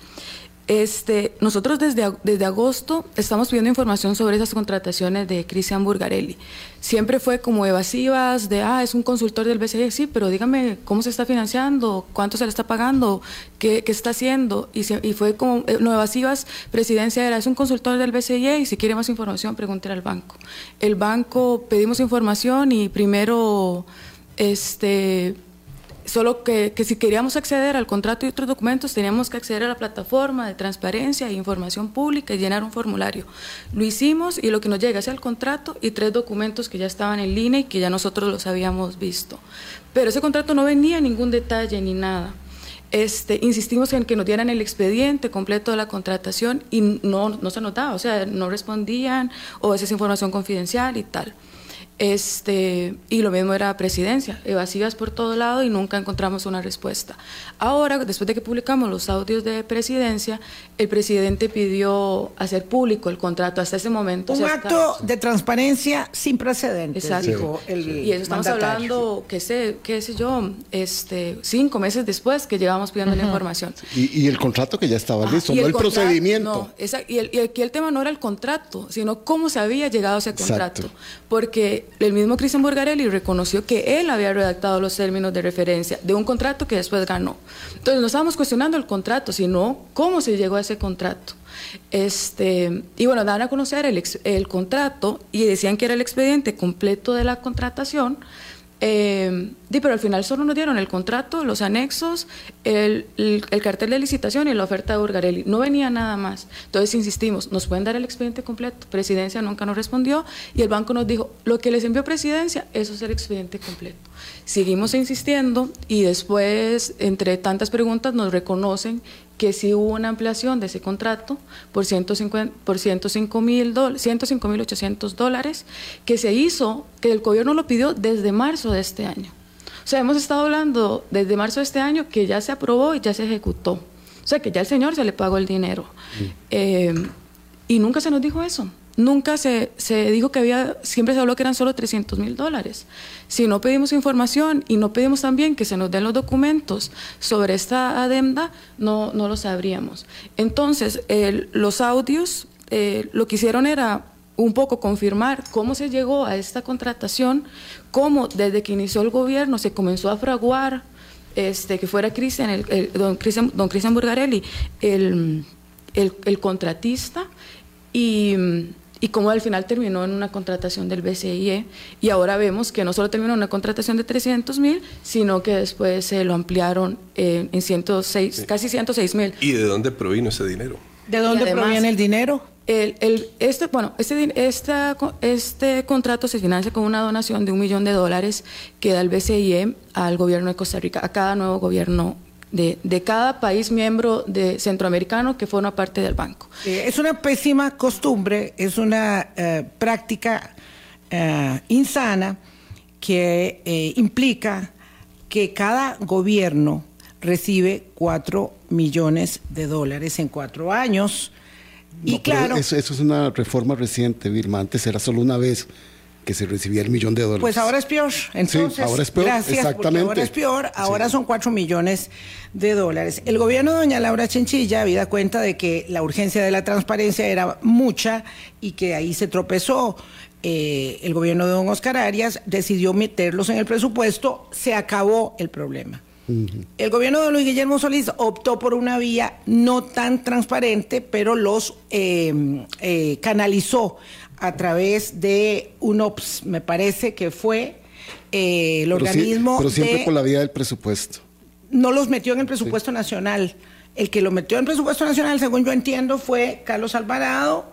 Este, 0.67 1.35
nosotros 1.41 1.77
desde, 1.77 2.11
desde 2.23 2.45
agosto 2.45 3.05
estamos 3.15 3.49
pidiendo 3.49 3.69
información 3.69 4.15
sobre 4.15 4.37
esas 4.37 4.51
contrataciones 4.55 5.27
de 5.27 5.45
Cristian 5.45 5.83
Burgarelli. 5.83 6.37
Siempre 6.79 7.19
fue 7.19 7.39
como 7.39 7.67
evasivas 7.67 8.49
de, 8.49 8.63
ah, 8.63 8.81
es 8.81 8.95
un 8.95 9.03
consultor 9.03 9.45
del 9.45 9.59
BCE, 9.59 9.91
sí, 9.91 10.07
pero 10.07 10.29
dígame 10.29 10.79
cómo 10.83 11.03
se 11.03 11.11
está 11.11 11.23
financiando, 11.25 12.07
cuánto 12.13 12.37
se 12.37 12.45
le 12.45 12.49
está 12.49 12.65
pagando, 12.65 13.21
qué, 13.59 13.83
qué 13.83 13.91
está 13.91 14.09
haciendo. 14.09 14.69
Y, 14.73 14.83
fue 15.13 15.35
como, 15.35 15.63
no 15.79 15.93
evasivas, 15.93 16.47
presidencia 16.71 17.27
era, 17.27 17.37
es 17.37 17.45
un 17.45 17.53
consultor 17.53 17.99
del 17.99 18.11
BCE 18.11 18.59
y 18.59 18.65
si 18.65 18.75
quiere 18.75 18.95
más 18.95 19.07
información, 19.07 19.55
pregúntele 19.55 19.93
al 19.93 20.01
banco. 20.01 20.35
El 20.79 20.95
banco 20.95 21.65
pedimos 21.69 21.99
información 21.99 22.71
y 22.71 22.89
primero, 22.89 23.85
este 24.37 25.35
Solo 26.05 26.43
que, 26.43 26.71
que, 26.73 26.83
si 26.83 26.97
queríamos 26.97 27.35
acceder 27.35 27.75
al 27.75 27.87
contrato 27.87 28.25
y 28.25 28.29
otros 28.29 28.47
documentos, 28.47 28.93
teníamos 28.93 29.31
que 29.31 29.37
acceder 29.37 29.63
a 29.63 29.67
la 29.67 29.75
plataforma 29.75 30.47
de 30.47 30.53
transparencia 30.53 31.27
e 31.27 31.33
información 31.33 31.89
pública 31.89 32.35
y 32.35 32.37
llenar 32.37 32.63
un 32.63 32.71
formulario. 32.71 33.25
Lo 33.73 33.83
hicimos 33.83 34.37
y 34.37 34.51
lo 34.51 34.61
que 34.61 34.69
nos 34.69 34.77
llega 34.77 34.99
es 34.99 35.07
el 35.07 35.19
contrato 35.19 35.75
y 35.81 35.91
tres 35.91 36.13
documentos 36.13 36.69
que 36.69 36.77
ya 36.77 36.85
estaban 36.85 37.19
en 37.19 37.33
línea 37.33 37.61
y 37.61 37.63
que 37.63 37.79
ya 37.79 37.89
nosotros 37.89 38.31
los 38.31 38.45
habíamos 38.45 38.99
visto. 38.99 39.39
Pero 39.93 40.09
ese 40.09 40.21
contrato 40.21 40.53
no 40.53 40.63
venía 40.63 41.01
ningún 41.01 41.31
detalle 41.31 41.81
ni 41.81 41.95
nada. 41.95 42.35
Este, 42.91 43.39
insistimos 43.41 43.91
en 43.93 44.05
que 44.05 44.15
nos 44.15 44.25
dieran 44.25 44.49
el 44.49 44.61
expediente 44.61 45.31
completo 45.31 45.71
de 45.71 45.77
la 45.77 45.87
contratación 45.87 46.63
y 46.69 46.81
no, 47.01 47.29
no 47.29 47.49
se 47.49 47.61
notaba, 47.61 47.95
o 47.95 47.99
sea, 47.99 48.25
no 48.25 48.49
respondían 48.49 49.31
o 49.59 49.73
esa 49.73 49.85
es 49.85 49.91
información 49.91 50.29
confidencial 50.29 50.95
y 50.97 51.03
tal. 51.03 51.33
Este, 51.97 52.95
y 53.09 53.21
lo 53.21 53.31
mismo 53.31 53.53
era 53.53 53.77
presidencia, 53.77 54.41
evasivas 54.43 54.95
por 54.95 55.11
todo 55.11 55.37
lado 55.37 55.63
y 55.63 55.69
nunca 55.69 55.97
encontramos 55.97 56.45
una 56.45 56.61
respuesta. 56.61 57.17
Ahora, 57.57 57.99
después 57.99 58.27
de 58.27 58.33
que 58.33 58.41
publicamos 58.41 58.89
los 58.89 59.07
audios 59.07 59.45
de 59.45 59.63
presidencia, 59.63 60.41
el 60.77 60.89
presidente 60.89 61.47
pidió 61.47 62.33
hacer 62.35 62.65
público 62.65 63.09
el 63.09 63.17
contrato 63.17 63.61
hasta 63.61 63.77
ese 63.77 63.89
momento. 63.89 64.33
Un 64.33 64.43
o 64.43 64.45
sea, 64.45 64.55
acto 64.55 64.97
de 65.03 65.15
transparencia 65.15 66.09
sin 66.11 66.37
precedentes, 66.37 67.05
Exacto. 67.05 67.27
dijo 67.27 67.61
el 67.67 67.87
Y 67.87 68.11
eso 68.11 68.23
estamos 68.23 68.45
mandatario. 68.45 68.75
hablando, 68.75 69.25
qué 69.29 69.39
sé, 69.39 69.77
qué 69.81 70.01
sé 70.01 70.15
yo, 70.15 70.51
este, 70.71 71.39
cinco 71.43 71.79
meses 71.79 72.05
después 72.05 72.45
que 72.45 72.59
llevamos 72.59 72.91
pidiendo 72.91 73.13
uh 73.13 73.17
-huh. 73.17 73.21
la 73.21 73.25
información. 73.27 73.73
Y, 73.95 74.23
y, 74.23 74.27
el 74.27 74.37
contrato 74.37 74.77
que 74.77 74.89
ya 74.89 74.97
estaba 74.97 75.31
listo, 75.31 75.53
ah, 75.53 75.55
no 75.55 75.61
el, 75.61 75.67
el 75.67 75.73
procedimiento. 75.73 76.51
No, 76.51 76.69
esa, 76.77 76.99
y, 77.07 77.19
el, 77.19 77.29
y, 77.31 77.39
aquí 77.39 77.61
el 77.61 77.71
tema 77.71 77.89
no 77.89 78.01
era 78.01 78.09
el 78.09 78.19
contrato, 78.19 78.87
sino 78.89 79.23
cómo 79.23 79.47
se 79.47 79.59
había 79.59 79.87
llegado 79.87 80.15
a 80.17 80.19
ese 80.19 80.35
contrato. 80.35 80.81
Exacto. 80.81 80.99
Porque 81.29 81.84
el 81.99 82.13
mismo 82.13 82.37
Cristian 82.37 82.61
Borgarelli 82.61 83.07
reconoció 83.07 83.65
que 83.65 83.99
él 83.99 84.09
había 84.09 84.33
redactado 84.33 84.79
los 84.79 84.95
términos 84.95 85.33
de 85.33 85.41
referencia 85.41 85.99
de 86.03 86.13
un 86.13 86.23
contrato 86.23 86.67
que 86.67 86.75
después 86.75 87.05
ganó. 87.05 87.37
Entonces 87.73 88.01
no 88.01 88.07
estábamos 88.07 88.35
cuestionando 88.35 88.77
el 88.77 88.85
contrato, 88.85 89.31
sino 89.31 89.79
cómo 89.93 90.21
se 90.21 90.37
llegó 90.37 90.55
a 90.55 90.61
ese 90.61 90.77
contrato. 90.77 91.33
Este, 91.91 92.83
y 92.97 93.05
bueno, 93.05 93.23
dan 93.23 93.41
a 93.41 93.47
conocer 93.47 93.85
el, 93.85 94.03
el 94.23 94.47
contrato 94.47 95.19
y 95.31 95.45
decían 95.45 95.77
que 95.77 95.85
era 95.85 95.93
el 95.93 96.01
expediente 96.01 96.55
completo 96.55 97.13
de 97.13 97.23
la 97.23 97.37
contratación, 97.37 98.17
eh, 98.87 99.49
pero 99.71 99.93
al 99.93 99.99
final 99.99 100.23
solo 100.23 100.43
nos 100.43 100.53
dieron 100.53 100.77
el 100.77 100.87
contrato, 100.87 101.43
los 101.43 101.63
anexos, 101.63 102.27
el, 102.63 103.07
el, 103.17 103.43
el, 103.49 103.61
cartel 103.63 103.89
de 103.89 103.97
licitación 103.97 104.47
y 104.47 104.53
la 104.53 104.63
oferta 104.63 104.93
de 104.93 104.99
Burgarelli. 104.99 105.43
No 105.47 105.57
venía 105.57 105.89
nada 105.89 106.17
más. 106.17 106.47
Entonces 106.67 106.93
insistimos, 106.93 107.51
nos 107.51 107.65
pueden 107.65 107.83
dar 107.83 107.95
el 107.95 108.03
expediente 108.03 108.43
completo. 108.43 108.85
Presidencia 108.91 109.41
nunca 109.41 109.65
nos 109.65 109.75
respondió 109.75 110.23
y 110.53 110.61
el 110.61 110.67
banco 110.67 110.93
nos 110.93 111.07
dijo, 111.07 111.31
lo 111.45 111.57
que 111.57 111.71
les 111.71 111.83
envió 111.83 112.03
Presidencia, 112.03 112.67
eso 112.73 112.93
es 112.93 113.01
el 113.01 113.09
expediente 113.09 113.57
completo. 113.57 113.97
Seguimos 114.45 114.93
insistiendo 114.93 115.69
y 115.87 116.03
después, 116.03 116.93
entre 116.99 117.37
tantas 117.37 117.71
preguntas, 117.71 118.13
nos 118.13 118.31
reconocen 118.31 119.01
que 119.37 119.53
sí 119.53 119.73
hubo 119.73 119.93
una 119.93 120.09
ampliación 120.09 120.59
de 120.59 120.67
ese 120.67 120.81
contrato 120.81 121.37
por 121.71 121.85
105 121.85 122.51
por 122.63 122.79
105 122.79 123.41
mil 123.41 123.73
105.800 123.73 125.15
dólares 125.15 125.65
que 126.05 126.17
se 126.17 126.33
hizo, 126.33 126.85
que 127.01 127.11
el 127.11 127.19
gobierno 127.19 127.53
lo 127.53 127.67
pidió 127.67 127.93
desde 127.93 128.31
marzo 128.31 128.71
de 128.71 128.79
este 128.79 129.05
año. 129.05 129.31
O 129.83 129.87
sea, 129.87 129.99
hemos 129.99 130.17
estado 130.17 130.41
hablando 130.41 131.05
desde 131.11 131.37
marzo 131.37 131.59
de 131.59 131.63
este 131.63 131.79
año 131.79 132.07
que 132.09 132.25
ya 132.25 132.41
se 132.41 132.51
aprobó 132.51 132.95
y 132.95 133.01
ya 133.01 133.13
se 133.13 133.25
ejecutó. 133.25 133.73
O 133.73 134.27
sea, 134.27 134.39
que 134.39 134.51
ya 134.51 134.61
el 134.61 134.67
señor 134.67 134.95
se 134.95 135.03
le 135.03 135.13
pagó 135.13 135.37
el 135.37 135.45
dinero. 135.45 135.85
Eh, 136.49 136.93
y 137.67 137.79
nunca 137.79 138.01
se 138.01 138.09
nos 138.09 138.21
dijo 138.21 138.41
eso. 138.41 138.67
Nunca 138.97 139.37
se, 139.37 139.71
se, 139.75 140.09
dijo 140.11 140.31
que 140.31 140.39
había, 140.39 140.77
siempre 140.83 141.13
se 141.13 141.19
habló 141.19 141.35
que 141.35 141.43
eran 141.43 141.55
solo 141.55 141.75
300 141.75 142.17
mil 142.17 142.35
dólares. 142.35 142.85
Si 143.27 143.47
no 143.47 143.59
pedimos 143.59 143.91
información 143.91 144.63
y 144.67 144.77
no 144.77 144.93
pedimos 144.93 145.21
también 145.21 145.55
que 145.55 145.65
se 145.65 145.75
nos 145.75 145.91
den 145.91 146.03
los 146.03 146.13
documentos 146.13 146.91
sobre 147.19 147.55
esta 147.55 148.03
adenda, 148.03 148.51
no, 148.77 149.11
no 149.13 149.27
lo 149.27 149.35
sabríamos. 149.35 150.05
Entonces, 150.37 151.01
los 151.51 151.81
audios 151.81 152.47
eh, 152.71 153.09
lo 153.13 153.27
que 153.27 153.35
hicieron 153.35 153.67
era 153.67 154.05
un 154.37 154.53
poco 154.53 154.79
confirmar 154.79 155.43
cómo 155.51 155.75
se 155.75 155.89
llegó 155.89 156.25
a 156.25 156.35
esta 156.35 156.61
contratación, 156.61 157.43
cómo 157.91 158.27
desde 158.27 158.63
que 158.63 158.73
inició 158.73 159.01
el 159.01 159.09
gobierno 159.09 159.57
se 159.57 159.71
comenzó 159.71 160.09
a 160.09 160.17
fraguar 160.17 160.83
este, 161.35 161.79
que 161.79 161.87
fuera 161.87 162.13
Cristian, 162.13 162.49
el, 162.49 162.65
el, 162.69 162.91
don 162.93 163.17
Cristian 163.17 163.51
don 163.53 163.93
Burgarelli, 163.93 164.43
el, 164.81 165.45
el, 165.93 166.13
el 166.25 166.39
contratista, 166.39 167.27
y, 167.93 168.35
y 169.05 169.09
cómo 169.09 169.29
al 169.29 169.39
final 169.39 169.67
terminó 169.67 170.03
en 170.03 170.09
una 170.09 170.31
contratación 170.31 170.89
del 170.89 171.03
BCIE 171.03 171.65
y 172.01 172.09
ahora 172.09 172.37
vemos 172.37 172.71
que 172.71 172.83
no 172.83 172.91
solo 172.91 173.11
terminó 173.11 173.33
en 173.33 173.37
una 173.37 173.47
contratación 173.49 173.97
de 173.97 174.03
300 174.03 174.57
mil, 174.57 174.81
sino 175.03 175.43
que 175.43 175.55
después 175.57 176.05
se 176.05 176.23
lo 176.23 176.33
ampliaron 176.33 176.97
en, 177.13 177.49
en 177.51 177.61
106, 177.61 178.35
sí. 178.35 178.45
casi 178.47 178.67
106 178.67 179.13
mil. 179.13 179.35
¿Y 179.41 179.51
de 179.51 179.61
dónde 179.61 179.91
provino 179.91 180.29
ese 180.29 180.47
dinero? 180.47 180.79
¿De 181.07 181.19
dónde 181.19 181.43
además, 181.43 181.65
proviene 181.65 181.89
el 181.89 181.97
dinero? 181.97 182.41
El, 182.65 182.95
el, 182.99 183.29
este, 183.37 183.67
bueno, 183.67 183.93
este, 183.99 184.47
esta, 184.47 184.97
este 185.21 185.85
contrato 185.85 186.27
se 186.27 186.39
financia 186.39 186.73
con 186.73 186.81
una 186.81 187.01
donación 187.01 187.45
de 187.45 187.51
un 187.51 187.59
millón 187.59 187.83
de 187.83 187.91
dólares 187.91 188.43
que 188.79 188.91
da 188.91 189.01
el 189.01 189.09
BCIE 189.09 189.75
al 189.93 190.17
gobierno 190.17 190.49
de 190.49 190.55
Costa 190.55 190.79
Rica, 190.79 190.99
a 191.03 191.09
cada 191.09 191.35
nuevo 191.35 191.59
gobierno 191.59 192.17
de, 192.55 192.77
de, 192.83 193.03
cada 193.03 193.41
país 193.41 193.69
miembro 193.69 194.23
de 194.27 194.59
centroamericano 194.59 195.37
que 195.37 195.45
forma 195.45 195.75
parte 195.75 195.99
del 195.99 196.13
banco. 196.13 196.49
Es 196.65 196.97
una 196.97 197.21
pésima 197.21 197.75
costumbre, 197.75 198.53
es 198.55 198.77
una 198.77 199.27
eh, 199.35 199.65
práctica 199.77 200.55
eh, 201.09 201.59
insana 201.67 202.37
que 203.01 203.61
eh, 203.65 203.93
implica 203.97 204.71
que 205.27 205.53
cada 205.53 205.97
gobierno 205.99 206.85
recibe 207.19 207.89
cuatro 207.93 208.53
millones 208.69 209.41
de 209.49 209.67
dólares 209.67 210.17
en 210.19 210.29
cuatro 210.29 210.71
años. 210.71 211.33
No, 212.03 212.13
y 212.13 212.19
claro, 212.19 212.55
eso, 212.55 212.77
eso, 212.77 212.93
es 212.93 213.01
una 213.01 213.31
reforma 213.31 213.75
reciente, 213.75 214.29
Vilma. 214.29 214.61
Antes 214.61 214.87
era 214.87 214.99
solo 214.99 215.19
una 215.19 215.35
vez 215.35 215.67
que 216.25 216.33
se 216.33 216.45
recibía 216.47 216.81
el 216.81 216.89
millón 216.89 217.15
de 217.15 217.21
dólares. 217.21 217.41
Pues 217.41 217.57
ahora 217.57 217.77
es 217.77 217.85
peor. 217.85 218.11
Entonces, 218.33 218.75
sí, 218.75 218.81
ahora 218.81 219.03
es 219.03 219.11
peor. 219.11 219.27
Gracias, 219.27 219.57
Exactamente. 219.59 220.07
ahora 220.07 220.23
es 220.23 220.29
peor. 220.31 220.71
Ahora 220.75 221.05
sí. 221.05 221.11
son 221.11 221.23
cuatro 221.23 221.51
millones 221.51 222.09
de 222.53 222.73
dólares. 222.73 223.21
El 223.25 223.37
gobierno 223.37 223.71
de 223.71 223.77
doña 223.77 223.99
Laura 223.99 224.27
Chinchilla 224.27 224.81
había 224.81 225.05
cuenta 225.05 225.39
de 225.39 225.55
que 225.55 225.85
la 225.87 226.01
urgencia 226.01 226.43
de 226.43 226.51
la 226.51 226.63
transparencia 226.63 227.27
era 227.27 227.59
mucha 227.61 228.25
y 228.59 228.71
que 228.71 228.95
ahí 228.95 229.13
se 229.13 229.27
tropezó. 229.27 229.95
Eh, 230.43 230.99
el 231.03 231.13
gobierno 231.13 231.45
de 231.45 231.53
don 231.53 231.69
Oscar 231.69 231.97
Arias 231.97 232.41
decidió 232.45 232.93
meterlos 232.93 233.49
en 233.49 233.57
el 233.57 233.65
presupuesto, 233.65 234.47
se 234.51 234.73
acabó 234.73 235.35
el 235.39 235.49
problema. 235.49 236.01
Uh 236.27 236.33
-huh. 236.33 236.65
El 236.77 236.89
gobierno 236.89 237.21
de 237.21 237.31
Luis 237.31 237.45
Guillermo 237.45 237.77
Solís 237.77 238.11
optó 238.17 238.57
por 238.57 238.73
una 238.73 238.97
vía 238.97 239.37
no 239.45 239.83
tan 239.83 240.23
transparente, 240.23 241.01
pero 241.01 241.35
los 241.35 241.75
eh, 241.91 242.33
eh, 242.79 243.19
canalizó 243.21 243.97
a 244.37 244.55
través 244.57 245.21
de 245.21 245.73
UNOPS, 245.79 246.45
me 246.45 246.61
parece 246.61 247.13
que 247.15 247.31
fue 247.31 247.79
eh, 248.31 248.81
el 248.83 248.89
pero 248.89 248.95
organismo. 248.97 249.51
Sí, 249.53 249.57
pero 249.59 249.69
siempre 249.69 249.97
de, 249.99 250.05
por 250.05 250.13
la 250.13 250.21
vía 250.21 250.39
del 250.39 250.49
presupuesto. 250.51 251.19
No 251.69 251.91
los 251.91 252.09
metió 252.09 252.33
en 252.33 252.39
el 252.41 252.45
presupuesto 252.45 252.91
sí. 252.91 252.95
nacional. 252.95 253.55
El 253.95 254.09
que 254.09 254.21
lo 254.21 254.31
metió 254.31 254.57
en 254.57 254.63
el 254.63 254.65
presupuesto 254.65 255.05
nacional, 255.05 255.39
según 255.39 255.63
yo 255.65 255.71
entiendo, 255.71 256.17
fue 256.17 256.63
Carlos 256.65 256.95
Alvarado 256.95 257.65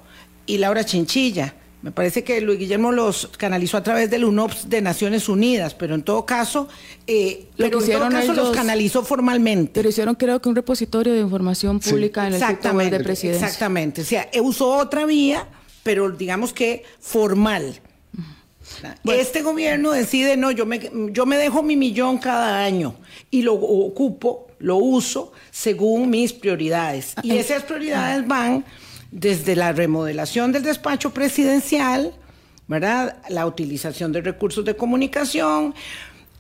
y 0.47 0.59
Laura 0.59 0.85
Chinchilla. 0.85 1.55
Me 1.83 1.91
parece 1.91 2.23
que 2.23 2.41
Luis 2.41 2.61
Guillermo 2.61 2.93
los 2.93 3.29
canalizó 3.37 3.77
a 3.77 3.83
través 3.83 4.09
del 4.09 4.25
UNOPS 4.25 4.71
de 4.71 4.81
Naciones 4.81 5.29
Unidas, 5.29 5.75
pero 5.75 5.97
en 5.97 6.03
todo 6.05 6.25
caso, 6.25 6.69
eh, 7.09 7.49
Lo 7.57 7.57
pero 7.57 7.57
que 7.57 7.65
en 7.65 7.71
todo 7.73 7.81
hicieron 7.83 8.11
caso 8.13 8.33
ellos- 8.33 8.37
los 8.49 8.57
canalizó 8.57 9.05
formalmente. 9.05 9.73
Pero 9.75 9.89
hicieron 9.89 10.15
creo 10.15 10.41
que 10.41 10.49
un 10.49 10.55
repositorio 10.55 11.13
de 11.13 11.19
información 11.19 11.81
pública 11.81 12.29
en 12.29 12.35
el 12.35 12.41
sitio 12.41 12.73
web 12.73 12.89
de 12.89 13.01
presidencia. 13.01 13.45
Exactamente. 13.45 14.03
O 14.03 14.05
sea, 14.05 14.29
usó 14.45 14.77
otra 14.77 15.07
vía, 15.07 15.49
pero 15.83 16.11
digamos 16.11 16.53
que 16.53 16.85
formal. 17.01 17.81
Bueno. 19.03 19.21
Este 19.21 19.43
gobierno 19.43 19.93
decide, 19.93 20.37
no, 20.37 20.51
yo 20.51 20.65
me, 20.67 20.91
yo 21.11 21.27
me 21.27 21.37
dejo 21.37 21.63
mi 21.63 21.77
millón 21.77 22.19
cada 22.19 22.65
año 22.65 22.95
y 23.31 23.43
lo 23.43 23.55
ocupo, 23.55 24.49
lo 24.61 24.77
uso 24.77 25.33
según 25.51 26.09
mis 26.11 26.33
prioridades. 26.33 27.15
Y 27.23 27.33
Ah, 27.33 27.35
esas 27.35 27.65
prioridades 27.65 28.27
van 28.27 28.65
desde 29.11 29.57
la 29.57 29.73
remodelación 29.73 30.53
del 30.53 30.63
despacho 30.63 31.13
presidencial, 31.13 32.15
¿verdad? 32.67 33.17
La 33.29 33.47
utilización 33.47 34.13
de 34.13 34.23
recursos 34.23 34.65
de 34.65 34.75
comunicación, 34.75 35.75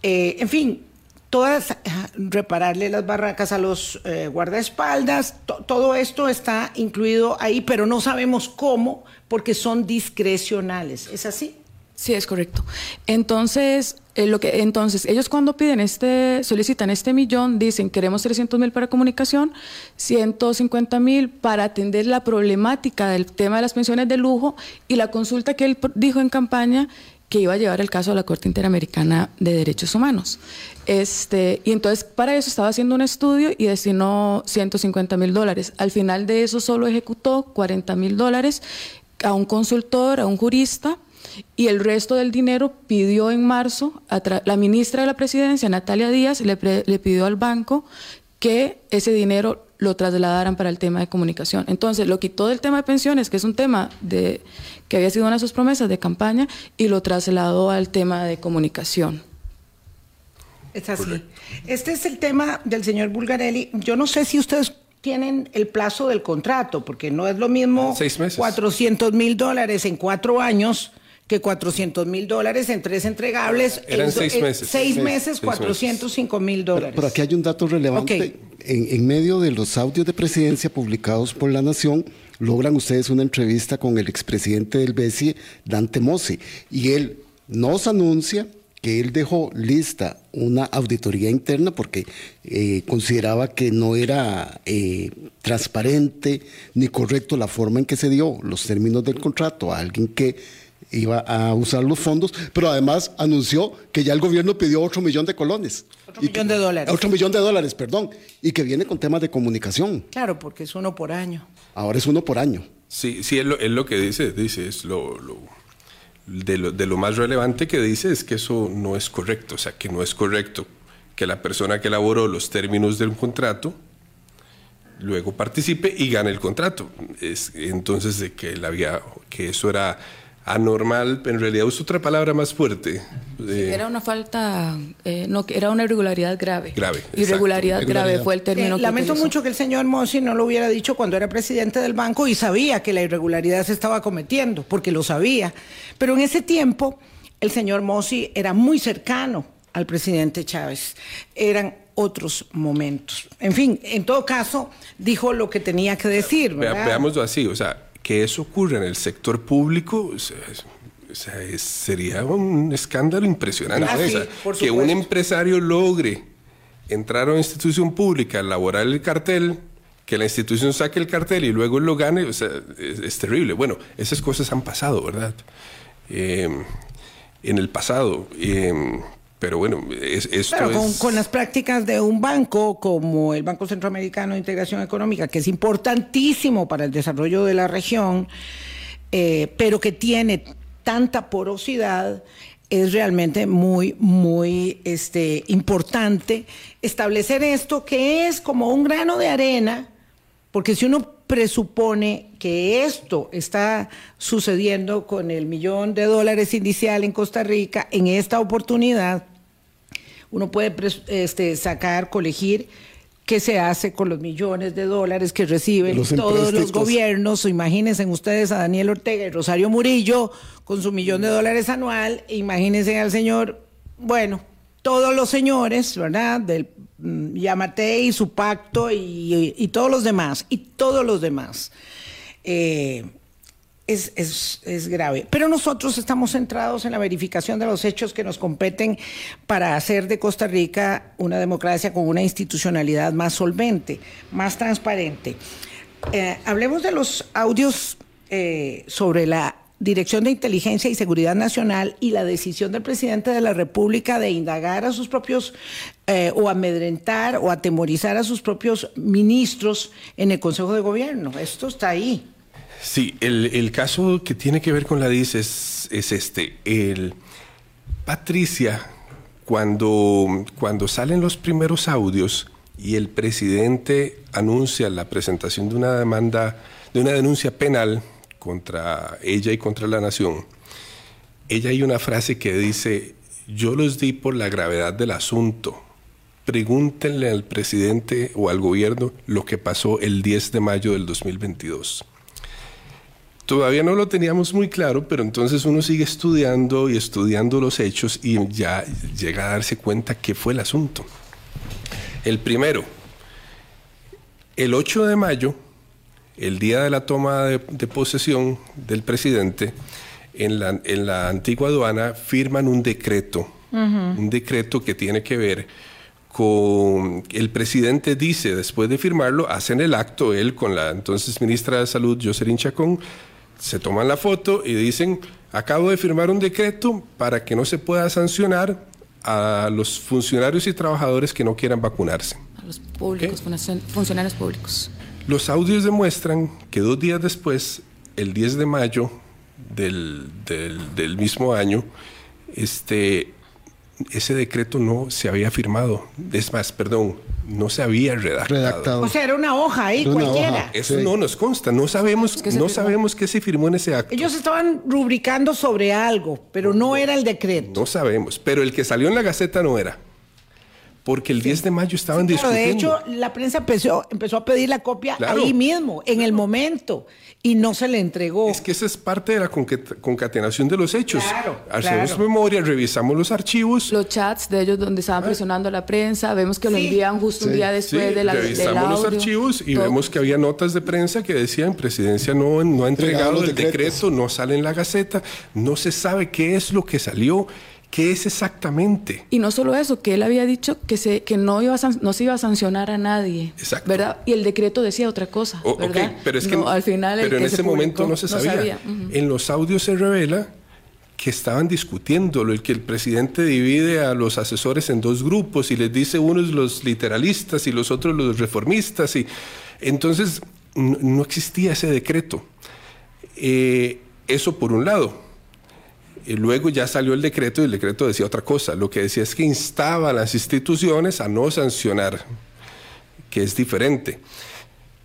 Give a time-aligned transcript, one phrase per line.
[0.03, 0.85] eh, en fin,
[1.33, 7.63] todas, ah, repararle las barracas a los eh, guardaespaldas, to- todo esto está incluido ahí,
[7.63, 11.09] pero no sabemos cómo, porque son discrecionales.
[11.11, 11.57] ¿Es así?
[11.95, 12.65] Sí, es correcto.
[13.07, 18.59] Entonces, eh, lo que, entonces, ellos cuando piden este, solicitan este millón, dicen queremos 300
[18.61, 19.53] mil para comunicación,
[19.97, 24.55] 150 mil para atender la problemática del tema de las pensiones de lujo
[24.89, 26.89] y la consulta que él dijo en campaña
[27.33, 30.39] que iba a llevar el caso a la Corte Interamericana de Derechos Humanos.
[30.85, 35.73] Este, y entonces para eso estaba haciendo un estudio y destinó 150 mil dólares.
[35.79, 38.63] Al final de eso solo ejecutó 40 mil dólares
[39.25, 40.99] a un consultor, a un jurista,
[41.57, 46.11] y el resto del dinero pidió en marzo, a la ministra de la presidencia, Natalia
[46.11, 47.87] Díaz, le, le pidió al banco
[48.41, 51.65] que ese dinero lo trasladaran para el tema de comunicación.
[51.67, 54.41] Entonces lo quitó del tema de pensiones, que es un tema de,
[54.87, 58.39] que había sido una de sus promesas de campaña, y lo trasladó al tema de
[58.39, 59.23] comunicación.
[60.73, 61.25] Es así.
[61.67, 63.71] Este es el tema del señor Bulgarelli.
[63.75, 67.95] Yo no sé si ustedes tienen el plazo del contrato, porque no es lo mismo
[67.99, 68.39] Seis meses.
[68.39, 70.93] 400 mil dólares en cuatro años
[71.27, 73.81] que 400 mil dólares en tres entregables.
[73.89, 74.69] Eran en do- seis meses.
[74.69, 75.41] Seis Seis- meses, seis meses.
[75.41, 76.93] 405 mil dólares.
[76.95, 78.37] pero aquí hay un dato relevante.
[78.65, 82.05] En medio de los audios de presidencia publicados por La Nación,
[82.39, 86.39] logran ustedes una entrevista con el expresidente del BESI, Dante Mossi,
[86.71, 88.47] y él nos anuncia
[88.81, 92.05] que él dejó lista una auditoría interna porque
[92.45, 96.41] eh, consideraba que no era eh, transparente
[96.75, 100.37] ni correcto la forma en que se dio los términos del contrato a alguien que
[100.93, 105.27] iba a usar los fondos, pero además anunció que ya el gobierno pidió otro millón
[105.27, 105.87] de colones.
[106.07, 106.95] Otro Y millón que- de dólares.
[106.95, 108.11] Otro millón de dólares, perdón.
[108.43, 110.05] Y que viene con temas de comunicación.
[110.11, 111.47] Claro, porque es uno por año.
[111.75, 112.65] Ahora es uno por año.
[112.89, 115.39] Sí, sí, es lo, es lo que dice, dice, es lo, lo-
[116.27, 119.59] de, lo, de lo más relevante que dice es que eso no es correcto, o
[119.59, 120.67] sea, que no es correcto
[121.17, 123.75] que la persona que elaboró los términos del contrato
[125.01, 126.91] luego participe y gane el contrato.
[127.21, 129.99] Es, entonces, de que, él había, que eso era
[130.45, 133.01] anormal, en realidad uso otra palabra más fuerte.
[133.49, 136.73] eh, Era una falta, eh, no, era una irregularidad grave.
[136.75, 137.21] Grave, exacto.
[137.21, 138.25] Irregularidad grave Irregularidad.
[138.25, 139.25] fue el término Eh, que lamento utilizó.
[139.27, 142.35] mucho que el señor Mossi no lo hubiera dicho cuando era presidente del banco y
[142.35, 145.55] sabía que la irregularidad se estaba cometiendo, porque lo sabía.
[145.99, 146.99] Pero en ese tiempo,
[147.41, 150.97] el señor Mossi era muy cercano al presidente Chávez.
[151.35, 153.29] Eran otros momentos.
[153.39, 156.55] En fin, en todo caso, dijo lo que tenía que decir.
[156.55, 160.37] Veámoslo así, o sea, que eso ocurra en el sector público o sea,
[161.43, 163.87] es- sería un escándalo impresionante.
[163.91, 164.17] Ah, sí,
[164.59, 166.25] que un empresario logre
[166.89, 169.59] entrar a una institución pública, elaborar el cartel,
[170.07, 173.53] que la institución saque el cartel y luego lo gane, o sea, es, es terrible.
[173.53, 175.35] Bueno, esas cosas han pasado, ¿verdad?
[176.11, 176.49] Eh,
[177.43, 178.27] en el pasado.
[178.39, 178.73] eh,
[179.43, 180.99] pero bueno, es, esto Claro, con, es...
[180.99, 185.49] con las prácticas de un banco como el Banco Centroamericano de Integración Económica, que es
[185.49, 188.29] importantísimo para el desarrollo de la región,
[189.11, 190.45] eh, pero que tiene
[190.85, 192.23] tanta porosidad,
[192.71, 196.47] es realmente muy, muy este, importante
[196.81, 199.89] establecer esto que es como un grano de arena,
[200.53, 207.11] porque si uno presupone que esto está sucediendo con el millón de dólares inicial en
[207.11, 209.32] Costa Rica en esta oportunidad,
[210.33, 210.75] uno puede
[211.07, 212.69] este, sacar, colegir
[213.25, 217.45] qué se hace con los millones de dólares que reciben Los todos los gobiernos.
[217.45, 220.33] Imagínense ustedes a Daniel Ortega y Rosario Murillo
[220.65, 222.25] con su millón de dólares anual.
[222.29, 223.65] Imagínense al señor,
[223.99, 224.41] bueno,
[224.81, 226.41] todos los señores, ¿verdad?
[226.41, 226.69] Del
[226.99, 231.71] mm, Yamate y su pacto y, y todos los demás, y todos los demás.
[232.43, 233.05] Eh,
[233.87, 235.27] es, es- es grave.
[235.31, 238.99] Pero nosotros estamos centrados en la verificación de los hechos que nos competen
[239.47, 245.37] para hacer de Costa Rica una democracia con una institucionalidad más solvente, más transparente.
[246.13, 247.97] Eh, hablemos de los audios
[248.31, 253.41] eh, sobre la Dirección de Inteligencia y Seguridad Nacional y la decisión del presidente de
[253.41, 255.55] la República de indagar a sus propios
[256.07, 261.33] eh, o amedrentar o atemorizar a sus propios ministros en el Consejo de Gobierno.
[261.37, 262.32] Esto está ahí.
[262.83, 266.59] Sí, el, el caso que tiene que ver con la DIS es, es este.
[266.65, 267.15] El,
[268.05, 268.85] Patricia,
[269.45, 276.61] cuando, cuando salen los primeros audios y el presidente anuncia la presentación de una demanda,
[276.93, 278.03] de una denuncia penal
[278.41, 280.45] contra ella y contra la nación,
[281.49, 283.15] ella hay una frase que dice,
[283.47, 285.81] yo los di por la gravedad del asunto.
[286.45, 292.05] Pregúntenle al presidente o al gobierno lo que pasó el 10 de mayo del 2022.
[293.53, 298.19] Todavía no lo teníamos muy claro, pero entonces uno sigue estudiando y estudiando los hechos
[298.23, 298.83] y ya
[299.15, 301.05] llega a darse cuenta qué fue el asunto.
[302.25, 302.83] El primero,
[304.57, 305.55] el 8 de mayo,
[306.39, 309.75] el día de la toma de, de posesión del presidente,
[310.33, 315.67] en la, en la antigua aduana firman un decreto, un decreto que tiene que ver
[316.29, 321.81] con el presidente dice, después de firmarlo, hacen el acto, él con la entonces ministra
[321.81, 322.99] de Salud, Jocelyn Chacón,
[323.63, 325.21] se toman la foto y dicen,
[325.53, 328.85] acabo de firmar un decreto para que no se pueda sancionar
[329.23, 332.37] a los funcionarios y trabajadores que no quieran vacunarse.
[332.61, 333.41] A los públicos,
[333.89, 334.91] funcionarios públicos.
[335.29, 337.83] Los audios demuestran que dos días después,
[338.17, 339.11] el 10 de mayo
[339.77, 341.85] del, del- del mismo año,
[342.55, 343.33] este,
[344.11, 346.07] ese decreto no se había firmado.
[346.33, 348.49] Es más, perdón, no se había redactado.
[348.61, 349.01] Redactado.
[349.03, 350.51] O sea, era una hoja ahí, una cualquiera.
[350.51, 350.71] hoja.
[350.73, 351.05] Eso Sí.
[351.05, 352.69] no nos consta, no sabemos, que no firmó.
[352.69, 354.15] sabemos qué se firmó en ese acto.
[354.15, 357.81] Ellos estaban rubricando sobre algo, pero no era el decreto.
[357.81, 359.99] No sabemos, pero el que salió en la Gaceta no era.
[361.05, 362.99] Porque el 10 de mayo estaban de discutiendo.
[363.01, 365.43] hecho, la prensa empezó, empezó a pedir la copia Claro.
[365.43, 367.07] ahí mismo, en el momento,
[367.43, 368.49] y no se le entregó.
[368.49, 371.25] Es que esa es parte de la concat- concatenación de los hechos.
[371.25, 372.23] Claro, Hacemos claro.
[372.29, 376.61] memoria, revisamos los archivos, Los chats de ellos donde estaban presionando a la prensa, vemos
[376.61, 376.85] que lo Sí.
[376.87, 377.57] envían justo un Sí.
[377.57, 379.83] día Sí, después de la, del revisamos los archivos y Todo.
[379.85, 383.73] vemos que había notas de prensa que decían presidencia no, no ha entregado el decretos.
[383.73, 385.21] decreto, no sale en la gaceta,
[385.55, 387.49] no se sabe qué es lo que salió,
[387.93, 389.25] qué es exactamente.
[389.31, 392.13] Y no solo eso, que él había dicho que se que no iba a no
[392.13, 393.89] se iba a sancionar a nadie, Exacto.
[393.89, 394.17] ¿verdad?
[394.27, 396.17] Y el decreto decía otra cosa, O- ¿verdad?
[396.25, 398.27] pero es que No, al final el pero en que se ese momento no se
[398.27, 398.79] sabía.
[399.13, 400.49] En los audios se revela
[401.19, 405.77] que estaban discutiéndolo, el que el presidente divide a los asesores en dos grupos y
[405.77, 409.27] les dice unos los literalistas y los otros los reformistas y
[409.81, 410.41] entonces
[410.75, 412.43] no existía ese decreto.
[413.37, 415.13] Eh, eso por un lado.
[416.27, 418.75] Y luego ya salió el decreto y el decreto decía otra cosa.
[418.75, 422.25] Lo que decía es que instaba a las instituciones a no sancionar,
[423.31, 424.21] que es diferente.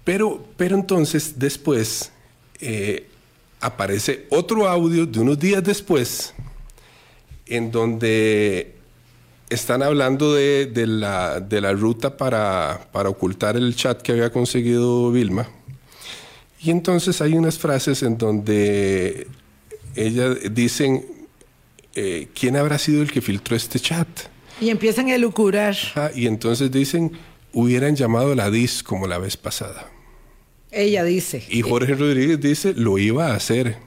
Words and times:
Pero, 0.03 0.45
pero 0.56 0.75
entonces 0.75 1.38
después 1.38 2.12
eh, 2.60 3.08
aparece 3.60 4.27
otro 4.30 4.67
audio 4.67 5.06
de 5.06 5.19
unos 5.19 5.39
días 5.39 5.63
después 5.63 6.34
en 7.45 7.71
donde 7.71 8.75
están 9.49 9.82
hablando 9.82 10.34
de, 10.34 10.65
de 10.67 10.88
la, 10.88 11.39
de 11.39 11.62
la 11.62 11.71
ruta 11.71 12.17
para, 12.17 12.88
para 12.91 13.10
ocultar 13.10 13.56
el 13.56 13.75
chat 13.75 14.01
que 14.01 14.12
había 14.12 14.32
conseguido 14.32 15.12
Vilma. 15.12 15.47
Y 16.60 16.71
entonces 16.71 17.21
hay 17.21 17.34
unas 17.34 17.58
frases 17.58 18.03
en 18.03 18.17
donde 18.17 19.27
ellas 19.97 20.38
dicen, 20.51 21.05
eh, 21.95 22.27
¿quién 22.39 22.55
habrá 22.55 22.77
sido 22.77 23.01
el 23.01 23.12
que 23.12 23.21
filtró 23.21 23.55
este 23.55 23.79
chat? 23.79 24.07
Y 24.62 24.69
empiezan 24.69 25.07
a 25.10 25.15
elucurar. 25.15 25.75
Ah, 25.95 26.10
y 26.15 26.27
entonces 26.27 26.71
dicen, 26.71 27.12
hubieran 27.53 27.95
llamado 27.95 28.31
a 28.31 28.36
la 28.36 28.49
DIS 28.49 28.83
como 28.83 29.07
la 29.07 29.17
vez 29.17 29.38
pasada. 29.38 29.89
Ella 30.72 31.03
dice. 31.03 31.43
Y 31.49 31.61
Jorge 31.61 31.95
Rodríguez 31.95 32.39
dice, 32.39 32.74
lo 32.76 32.97
iba 32.97 33.28
a 33.28 33.36
hacer. 33.36 33.78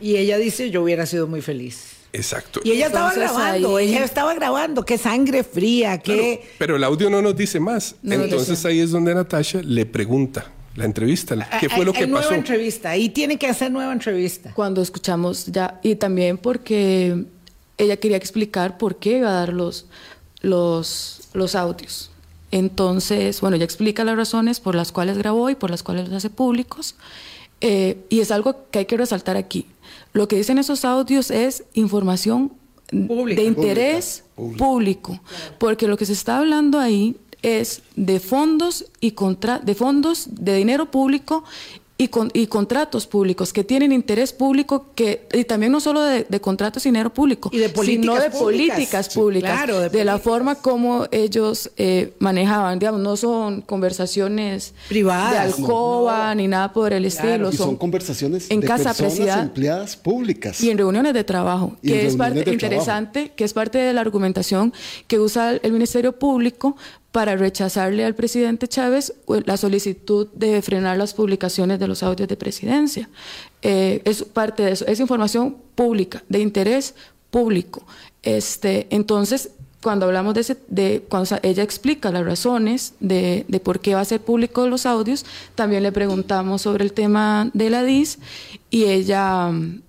Y 0.00 0.16
ella 0.16 0.38
dice, 0.38 0.70
yo 0.70 0.82
hubiera 0.82 1.06
sido 1.06 1.26
muy 1.26 1.40
feliz. 1.42 1.92
Exacto. 2.12 2.60
Y 2.64 2.70
ella 2.72 2.86
estaba 2.86 3.12
grabando, 3.12 3.76
ahí- 3.76 3.88
ella 3.88 4.04
estaba 4.04 4.32
grabando, 4.34 4.84
qué 4.84 4.96
sangre 4.96 5.44
fría, 5.44 5.98
Claro, 5.98 6.20
qué... 6.22 6.48
pero 6.58 6.76
el 6.76 6.84
audio 6.84 7.10
no 7.10 7.20
nos 7.20 7.36
dice 7.36 7.60
más. 7.60 7.96
No 8.02 8.14
entonces 8.14 8.64
ahí 8.64 8.80
es 8.80 8.90
donde 8.90 9.14
Natasha 9.14 9.60
le 9.62 9.84
pregunta, 9.86 10.50
la 10.78 10.84
entrevista, 10.84 11.34
¿qué 11.60 11.68
fue 11.68 11.80
Hay- 11.80 11.84
lo 11.84 11.92
que 11.92 11.98
hay 12.00 12.06
pasó? 12.06 12.20
nueva 12.28 12.36
entrevista, 12.36 12.96
y 12.96 13.08
tiene 13.10 13.36
que 13.38 13.46
hacer 13.46 13.70
nueva 13.70 13.92
entrevista. 13.92 14.52
Cuando 14.54 14.80
escuchamos 14.80 15.46
ya, 15.46 15.78
y 15.82 15.96
también 15.96 16.38
porque 16.38 17.24
ella 17.76 17.96
quería 17.98 18.16
explicar 18.16 18.78
por 18.78 18.96
qué 18.96 19.18
iba 19.18 19.28
a 19.28 19.32
dar 19.32 19.52
los, 19.52 19.86
los, 20.40 21.20
los 21.34 21.54
audios. 21.54 22.10
Entonces, 22.50 23.40
bueno, 23.40 23.56
ella 23.56 23.64
explica 23.64 24.04
las 24.04 24.16
razones 24.16 24.60
por 24.60 24.74
las 24.74 24.90
cuales 24.92 25.18
grabó 25.18 25.50
y 25.50 25.54
por 25.54 25.70
las 25.70 25.82
cuales 25.82 26.06
los 26.08 26.16
hace 26.16 26.30
públicos. 26.30 26.94
Eh, 27.60 27.98
y 28.08 28.20
es 28.20 28.30
algo 28.30 28.66
que 28.70 28.78
hay 28.80 28.84
que 28.86 28.96
resaltar 28.96 29.36
aquí. 29.36 29.66
Lo 30.12 30.28
que 30.28 30.36
dicen 30.36 30.58
esos 30.58 30.84
audios 30.84 31.30
es 31.30 31.64
información 31.74 32.52
Pública. 33.06 33.42
de 33.42 33.46
interés 33.48 34.24
Pública. 34.34 34.64
público, 34.64 35.20
porque 35.58 35.86
lo 35.88 35.96
que 35.98 36.06
se 36.06 36.14
está 36.14 36.38
hablando 36.38 36.78
ahí 36.78 37.16
es 37.42 37.82
de 37.96 38.20
fondos 38.20 38.86
y 39.00 39.12
contra 39.12 39.58
de 39.58 39.74
fondos 39.74 40.26
de 40.30 40.56
dinero 40.56 40.90
público 40.90 41.44
y, 42.00 42.08
con, 42.08 42.30
y 42.32 42.46
contratos 42.46 43.08
públicos 43.08 43.52
que 43.52 43.64
tienen 43.64 43.90
interés 43.90 44.32
público 44.32 44.86
que 44.94 45.26
y 45.34 45.42
también 45.42 45.72
no 45.72 45.80
solo 45.80 46.00
de, 46.02 46.24
de 46.28 46.40
contratos 46.40 46.86
y 46.86 46.90
dinero 46.90 47.12
público 47.12 47.50
Y 47.52 47.58
de 47.58 47.68
sino 47.70 48.14
de 48.14 48.30
públicas. 48.30 48.38
políticas 48.40 49.06
Sí, 49.06 49.18
públicas. 49.18 49.50
claro, 49.52 49.80
de 49.80 49.88
de, 49.88 50.04
la 50.04 50.18
forma 50.20 50.54
como 50.54 51.06
ellos 51.10 51.72
eh, 51.76 52.14
manejaban 52.20 52.78
digamos 52.78 53.00
no 53.00 53.16
son 53.16 53.62
conversaciones 53.62 54.74
Privadas, 54.88 55.32
de 55.32 55.38
alcoba 55.38 56.32
ni 56.36 56.46
nada 56.46 56.72
por 56.72 56.92
el 56.92 57.04
estilo 57.04 57.48
Y 57.50 57.56
son 57.56 57.66
son 57.66 57.76
conversaciones 57.76 58.48
en 58.48 58.60
de 58.60 58.66
casa 58.68 58.94
personas 58.94 59.42
empleadas 59.42 59.96
públicas. 59.96 60.60
y 60.60 60.70
en 60.70 60.78
reuniones 60.78 61.14
de 61.14 61.24
trabajo, 61.24 61.76
Y 61.82 61.88
que 61.88 62.06
es 62.06 62.14
parte 62.14 62.48
interesante, 62.48 63.32
que 63.34 63.42
es 63.42 63.52
parte 63.52 63.78
de 63.78 63.92
la 63.92 64.02
argumentación 64.02 64.72
que 65.08 65.18
usa 65.18 65.50
el 65.60 65.72
Ministerio 65.72 66.12
Público 66.16 66.76
para 67.18 67.34
rechazarle 67.34 68.04
al 68.04 68.14
presidente 68.14 68.68
Chávez 68.68 69.12
eh, 69.26 69.42
la 69.44 69.56
solicitud 69.56 70.28
de 70.34 70.62
frenar 70.62 70.96
las 70.96 71.14
publicaciones 71.14 71.80
de 71.80 71.88
los 71.88 72.04
audios 72.04 72.28
de 72.28 72.36
presidencia. 72.36 73.10
Eh, 73.60 74.02
es 74.04 74.22
parte 74.22 74.62
de 74.62 74.70
eso, 74.70 74.86
es 74.86 75.00
información 75.00 75.56
pública, 75.74 76.22
de 76.28 76.38
interés 76.38 76.94
público. 77.32 77.84
Este, 78.22 78.86
entonces, 78.90 79.50
cuando 79.82 80.06
hablamos 80.06 80.32
de, 80.34 80.42
ese, 80.42 80.58
de 80.68 81.04
cuando 81.08 81.40
ella 81.42 81.64
explica 81.64 82.12
las 82.12 82.24
razones 82.24 82.94
de, 83.00 83.44
de 83.48 83.58
por 83.58 83.80
qué 83.80 83.96
va 83.96 84.02
a 84.02 84.04
ser 84.04 84.20
público 84.20 84.68
los 84.68 84.86
audios, 84.86 85.26
también 85.56 85.82
le 85.82 85.90
preguntamos 85.90 86.62
sobre 86.62 86.84
el 86.84 86.92
tema 86.92 87.50
de 87.52 87.68
la 87.68 87.82
DIS 87.82 88.20
y 88.70 88.84
ella 88.84 89.48
mm, 89.50 89.82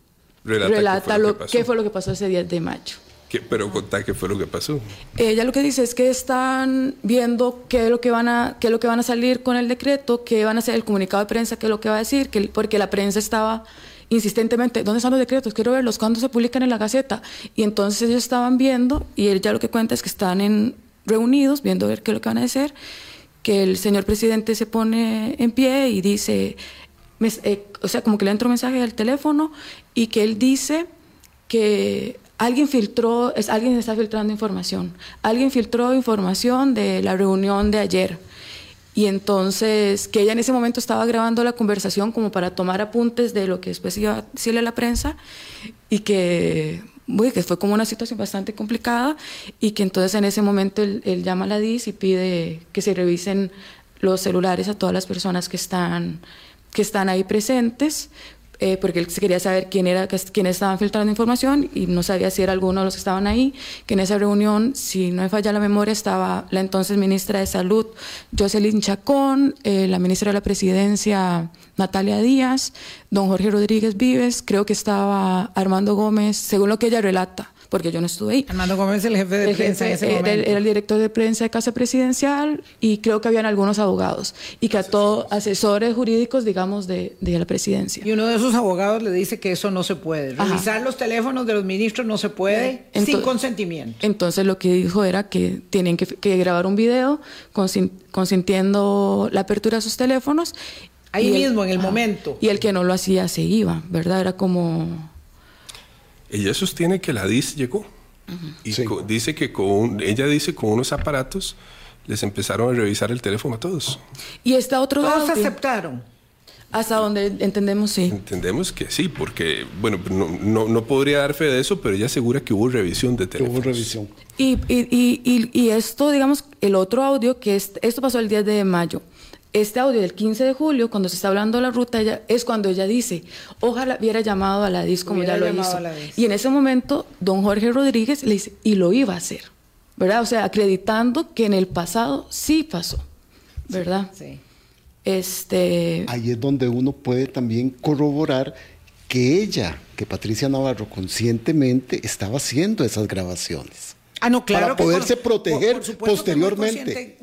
Relata 0.45 0.75
relata, 0.75 1.01
qué 1.01 1.11
fue 1.11 1.19
lo 1.19 1.27
lo, 1.27 1.45
qué 1.45 1.63
fue 1.63 1.75
lo 1.75 1.83
que 1.83 1.89
pasó 1.91 2.11
ese 2.11 2.27
10 2.27 2.49
de 2.49 2.59
mayo. 2.59 2.95
¿Qué- 3.29 3.41
pero 3.41 3.71
contá 3.71 4.03
qué 4.03 4.13
fue 4.15 4.27
lo 4.27 4.37
que 4.37 4.47
pasó. 4.47 4.79
Ella 5.17 5.43
lo 5.43 5.51
que 5.51 5.61
dice 5.61 5.83
es 5.83 5.93
que 5.93 6.09
están 6.09 6.95
viendo 7.03 7.63
qué 7.69 7.83
es 7.85 7.89
lo 7.91 8.01
que 8.01 8.09
van 8.11 8.27
a 8.27 8.57
qué 8.59 8.67
es 8.67 8.71
lo 8.71 8.79
que 8.79 8.87
van 8.87 8.99
a 8.99 9.03
salir 9.03 9.43
con 9.43 9.55
el 9.55 9.67
decreto, 9.67 10.23
qué 10.23 10.45
van 10.45 10.55
a 10.57 10.59
hacer 10.59 10.73
el 10.75 10.83
comunicado 10.83 11.23
de 11.23 11.27
prensa, 11.27 11.55
qué 11.57 11.67
es 11.67 11.69
lo 11.69 11.79
que 11.79 11.89
va 11.89 11.95
a 11.95 11.99
decir, 11.99 12.29
que, 12.29 12.41
porque 12.47 12.79
la 12.79 12.89
prensa 12.89 13.19
estaba 13.19 13.63
insistentemente, 14.09 14.83
¿dónde 14.83 14.97
están 14.97 15.11
los 15.11 15.19
decretos? 15.19 15.53
Quiero 15.53 15.71
verlos, 15.73 15.99
¿cuándo 15.99 16.19
se 16.19 16.29
publican 16.29 16.63
en 16.63 16.69
la 16.71 16.79
Gaceta? 16.79 17.21
Y 17.55 17.61
entonces 17.61 18.01
ellos 18.09 18.23
estaban 18.23 18.57
viendo 18.57 19.05
y 19.15 19.27
él 19.27 19.39
ya 19.41 19.53
lo 19.53 19.59
que 19.59 19.69
cuenta 19.69 19.93
es 19.93 20.01
que 20.01 20.09
están 20.09 20.41
en 20.41 20.73
reunidos 21.05 21.61
viendo 21.61 21.87
ver 21.87 22.01
qué 22.01 22.09
es 22.11 22.15
lo 22.15 22.21
que 22.21 22.29
van 22.29 22.39
a 22.39 22.43
hacer, 22.45 22.73
que 23.43 23.61
el 23.61 23.77
señor 23.77 24.05
presidente 24.05 24.55
se 24.55 24.65
pone 24.65 25.35
en 25.37 25.51
pie 25.51 25.89
y 25.89 26.01
dice, 26.01 26.57
me- 27.19 27.29
eh, 27.43 27.63
o 27.83 27.87
sea, 27.87 28.01
como 28.01 28.17
que 28.17 28.25
le 28.25 28.31
entra 28.31 28.47
un 28.47 28.51
mensaje 28.53 28.81
al 28.81 28.95
teléfono 28.95 29.51
y 29.93 30.07
que 30.07 30.23
él 30.23 30.39
dice 30.39 30.87
que 31.47 32.19
alguien 32.39 32.67
filtró, 32.67 33.33
alguien 33.49 33.77
está 33.77 33.95
filtrando 33.95 34.33
información. 34.33 34.93
Alguien 35.21 35.51
filtró 35.51 35.93
información 35.93 36.73
de 36.73 37.03
la 37.03 37.15
reunión 37.15 37.69
de 37.69 37.79
ayer. 37.79 38.17
Y 38.95 39.05
entonces, 39.05 40.07
que 40.07 40.21
ella 40.21 40.31
en 40.31 40.39
ese 40.39 40.51
momento 40.51 40.79
estaba 40.79 41.05
grabando 41.05 41.43
la 41.43 41.53
conversación 41.53 42.11
como 42.11 42.31
para 42.31 42.55
tomar 42.55 42.81
apuntes 42.81 43.33
de 43.33 43.45
lo 43.45 43.61
que 43.61 43.69
después 43.69 43.97
iba 43.97 44.17
a 44.17 44.25
decirle 44.33 44.59
a 44.59 44.63
la 44.63 44.73
prensa 44.73 45.15
y 45.89 45.99
que 45.99 46.81
fue 47.45 47.59
como 47.59 47.73
una 47.73 47.85
situación 47.85 48.17
bastante 48.17 48.53
complicada 48.53 49.17
y 49.59 49.71
que 49.71 49.83
entonces 49.83 50.15
en 50.15 50.25
ese 50.25 50.41
momento 50.41 50.81
él, 50.81 51.01
él 51.05 51.23
llama 51.23 51.45
a 51.45 51.47
la 51.47 51.59
DIS 51.59 51.87
y 51.87 51.93
pide 51.93 52.61
que 52.71 52.81
se 52.81 52.93
revisen 52.93 53.51
los 53.99 54.21
celulares 54.21 54.67
a 54.69 54.75
todas 54.75 54.93
las 54.93 55.05
personas 55.05 55.49
que 55.49 55.57
están, 55.57 56.19
que 56.71 56.81
están 56.81 57.09
ahí 57.09 57.23
presentes 57.23 58.09
eh, 58.59 58.77
porque 58.77 58.99
él 58.99 59.07
quería 59.07 59.39
saber 59.39 59.67
quién 59.69 59.87
era, 59.87 60.07
quiénes 60.07 60.57
estaban 60.57 60.77
filtrando 60.77 61.09
información 61.09 61.69
y 61.73 61.87
no 61.87 62.03
sabía 62.03 62.29
si 62.29 62.41
era 62.41 62.51
alguno 62.51 62.81
de 62.81 62.85
los 62.85 62.95
que 62.95 62.99
estaban 62.99 63.25
ahí, 63.25 63.53
que 63.85 63.93
en 63.93 64.01
esa 64.01 64.17
reunión, 64.17 64.75
si 64.75 65.11
no 65.11 65.21
me 65.21 65.29
falla 65.29 65.53
la 65.53 65.59
memoria, 65.59 65.91
estaba 65.91 66.45
la 66.51 66.59
entonces 66.59 66.97
ministra 66.97 67.39
de 67.39 67.47
Salud, 67.47 67.87
Jocelyn 68.37 68.81
Chacón, 68.81 69.55
eh, 69.63 69.87
la 69.87 69.99
ministra 69.99 70.29
de 70.29 70.33
la 70.33 70.41
Presidencia, 70.41 71.49
Natalia 71.77 72.17
Díaz, 72.19 72.73
don 73.09 73.27
Jorge 73.27 73.49
Rodríguez 73.49 73.95
Vives, 73.95 74.43
creo 74.45 74.65
que 74.65 74.73
estaba 74.73 75.51
Armando 75.55 75.95
Gómez, 75.95 76.35
según 76.35 76.69
lo 76.69 76.79
que 76.79 76.87
ella 76.87 77.01
relata, 77.01 77.53
porque 77.69 77.91
yo 77.91 78.01
no 78.01 78.07
estuve 78.07 78.33
ahí. 78.33 78.45
Armando 78.49 78.75
Gómez, 78.75 79.05
el 79.05 79.15
jefe 79.15 79.37
de 79.37 79.49
El 79.51 79.55
prensa 79.55 79.85
en 79.85 79.91
jefe 79.91 80.05
ese 80.07 80.11
era, 80.15 80.21
momento. 80.25 80.49
era 80.49 80.57
el 80.57 80.63
director 80.63 80.97
de 80.99 81.09
prensa 81.09 81.43
de 81.45 81.49
Casa 81.51 81.71
Presidencial 81.71 82.63
y 82.81 82.97
creo 82.97 83.21
que 83.21 83.27
habían 83.27 83.45
algunos 83.45 83.77
abogados 83.79 84.33
y 84.59 84.69
que 84.69 84.77
a 84.79 84.83
todos 84.83 85.25
asesores 85.31 85.93
jurídicos, 85.95 86.45
digamos, 86.45 86.87
de, 86.87 87.15
de 87.21 87.37
la 87.37 87.45
presidencia. 87.45 88.01
Y 88.05 88.11
uno 88.11 88.25
de 88.25 88.35
esos 88.35 88.55
abogados 88.55 89.03
le 89.03 89.11
dice 89.11 89.39
que 89.39 89.51
eso 89.51 89.69
no 89.71 89.83
se 89.83 89.95
puede. 89.95 90.33
Ajá. 90.33 90.45
Revisar 90.45 90.81
los 90.81 90.97
teléfonos 90.97 91.45
de 91.45 91.53
los 91.53 91.63
ministros 91.63 92.07
no 92.07 92.17
se 92.17 92.29
puede 92.29 92.85
sin 92.93 93.05
Ento- 93.05 93.21
consentimiento. 93.21 93.97
Entonces 94.05 94.45
lo 94.45 94.57
que 94.57 94.73
dijo 94.73 95.03
era 95.03 95.29
que 95.29 95.61
tienen 95.69 95.95
que, 95.95 96.07
que 96.07 96.37
grabar 96.37 96.65
un 96.65 96.75
video 96.75 97.21
consin- 97.53 97.91
consintiendo 98.11 99.29
la 99.31 99.41
apertura 99.41 99.77
de 99.77 99.81
sus 99.81 99.95
teléfonos. 99.97 100.55
Ahí 101.11 101.27
y 101.29 101.35
el- 101.35 101.49
mismo, 101.49 101.63
en 101.63 101.69
el 101.71 101.77
ajá. 101.79 101.87
momento. 101.87 102.37
Y 102.41 102.47
el 102.49 102.59
que 102.59 102.73
no 102.73 102.83
lo 102.83 102.93
hacía 102.93 103.27
se 103.27 103.41
iba, 103.41 103.83
¿verdad? 103.89 104.21
Era 104.21 104.33
como... 104.33 105.09
Ella 106.29 106.53
sostiene 106.53 106.99
que 107.01 107.13
la 107.13 107.25
DIS 107.27 107.55
llegó. 107.55 107.85
Y 108.63 108.73
Sí. 108.73 108.83
dice 109.07 109.33
que 109.33 109.51
con, 109.51 110.01
ella 110.01 110.27
dice 110.27 110.53
con 110.53 110.71
unos 110.71 110.91
aparatos 110.93 111.55
les 112.05 112.21
empezaron 112.23 112.73
a 112.73 112.77
revisar 112.77 113.11
el 113.11 113.21
teléfono 113.21 113.55
a 113.55 113.59
todos. 113.59 113.99
Y 114.43 114.53
está 114.53 114.81
otro 114.81 115.01
Todos 115.01 115.29
audio. 115.29 115.33
aceptaron. 115.33 116.03
Hasta 116.71 116.97
donde 116.97 117.25
entendemos, 117.39 117.89
sí. 117.89 118.03
Entendemos 118.03 118.71
que 118.71 118.91
sí, 118.91 119.07
porque, 119.09 119.65
bueno, 119.81 119.99
no, 120.11 120.27
no, 120.29 120.67
no 120.67 120.85
podría 120.85 121.17
dar 121.17 121.33
fe 121.33 121.45
de 121.45 121.59
eso, 121.59 121.81
pero 121.81 121.95
ella 121.95 122.05
asegura 122.05 122.41
que 122.41 122.53
hubo 122.53 122.69
revisión 122.69 123.15
de 123.15 123.27
Que 123.27 123.41
hubo 123.41 123.59
revisión. 123.59 124.07
Y, 124.37 124.51
y, 124.67 124.87
y, 124.91 125.21
y- 125.23 125.49
y 125.51 125.69
esto, 125.69 126.11
digamos, 126.11 126.43
el 126.61 126.75
otro 126.75 127.03
audio, 127.03 127.39
que 127.39 127.55
es, 127.55 127.71
esto 127.81 128.01
pasó 128.03 128.19
el 128.19 128.29
10 128.29 128.45
de 128.45 128.63
mayo. 128.63 129.01
Este 129.51 129.79
audio 129.79 129.99
del 130.01 130.13
15 130.13 130.43
de 130.43 130.53
julio, 130.53 130.91
cuando 130.91 131.09
se 131.09 131.15
está 131.15 131.29
hablando 131.29 131.57
de 131.57 131.63
la 131.63 131.71
ruta, 131.71 131.99
ella, 131.99 132.21
es 132.27 132.45
cuando 132.45 132.69
ella 132.69 132.85
dice, 132.85 133.23
ojalá 133.61 133.97
hubiera 133.99 134.21
llamado 134.21 134.63
a 134.63 134.69
la 134.69 134.83
DIS 134.83 135.03
como 135.03 135.23
ya 135.23 135.37
lo 135.37 135.47
hizo. 135.51 135.79
Y 136.15 136.25
en 136.25 136.31
ese 136.33 136.49
momento, 136.49 137.07
don 137.19 137.41
Jorge 137.41 137.71
Rodríguez 137.71 138.23
le 138.23 138.33
dice, 138.33 138.53
y 138.63 138.75
lo 138.75 138.93
iba 138.93 139.15
a 139.15 139.17
hacer, 139.17 139.41
¿verdad? 139.97 140.21
O 140.21 140.25
sea, 140.27 140.43
acreditando 140.43 141.33
que 141.33 141.45
en 141.47 141.53
el 141.55 141.65
pasado 141.67 142.27
sí 142.29 142.61
pasó, 142.61 143.03
¿verdad? 143.69 144.11
Sí. 144.13 144.39
Este, 145.03 146.05
Ahí 146.07 146.29
es 146.29 146.39
donde 146.39 146.67
uno 146.67 146.91
puede 146.91 147.25
también 147.25 147.71
corroborar 147.71 148.53
que 149.07 149.41
ella, 149.41 149.79
que 149.95 150.05
Patricia 150.05 150.47
Navarro 150.47 150.87
conscientemente 150.87 152.05
estaba 152.05 152.37
haciendo 152.37 152.83
esas 152.83 153.07
grabaciones. 153.07 153.95
Ah, 154.21 154.29
no, 154.29 154.45
claro. 154.45 154.65
Para 154.67 154.75
que 154.75 154.83
poderse 154.83 155.15
con- 155.15 155.23
proteger 155.23 155.73
por- 155.77 155.85
por 155.85 155.85
que 155.85 155.93
posteriormente. 156.15 157.17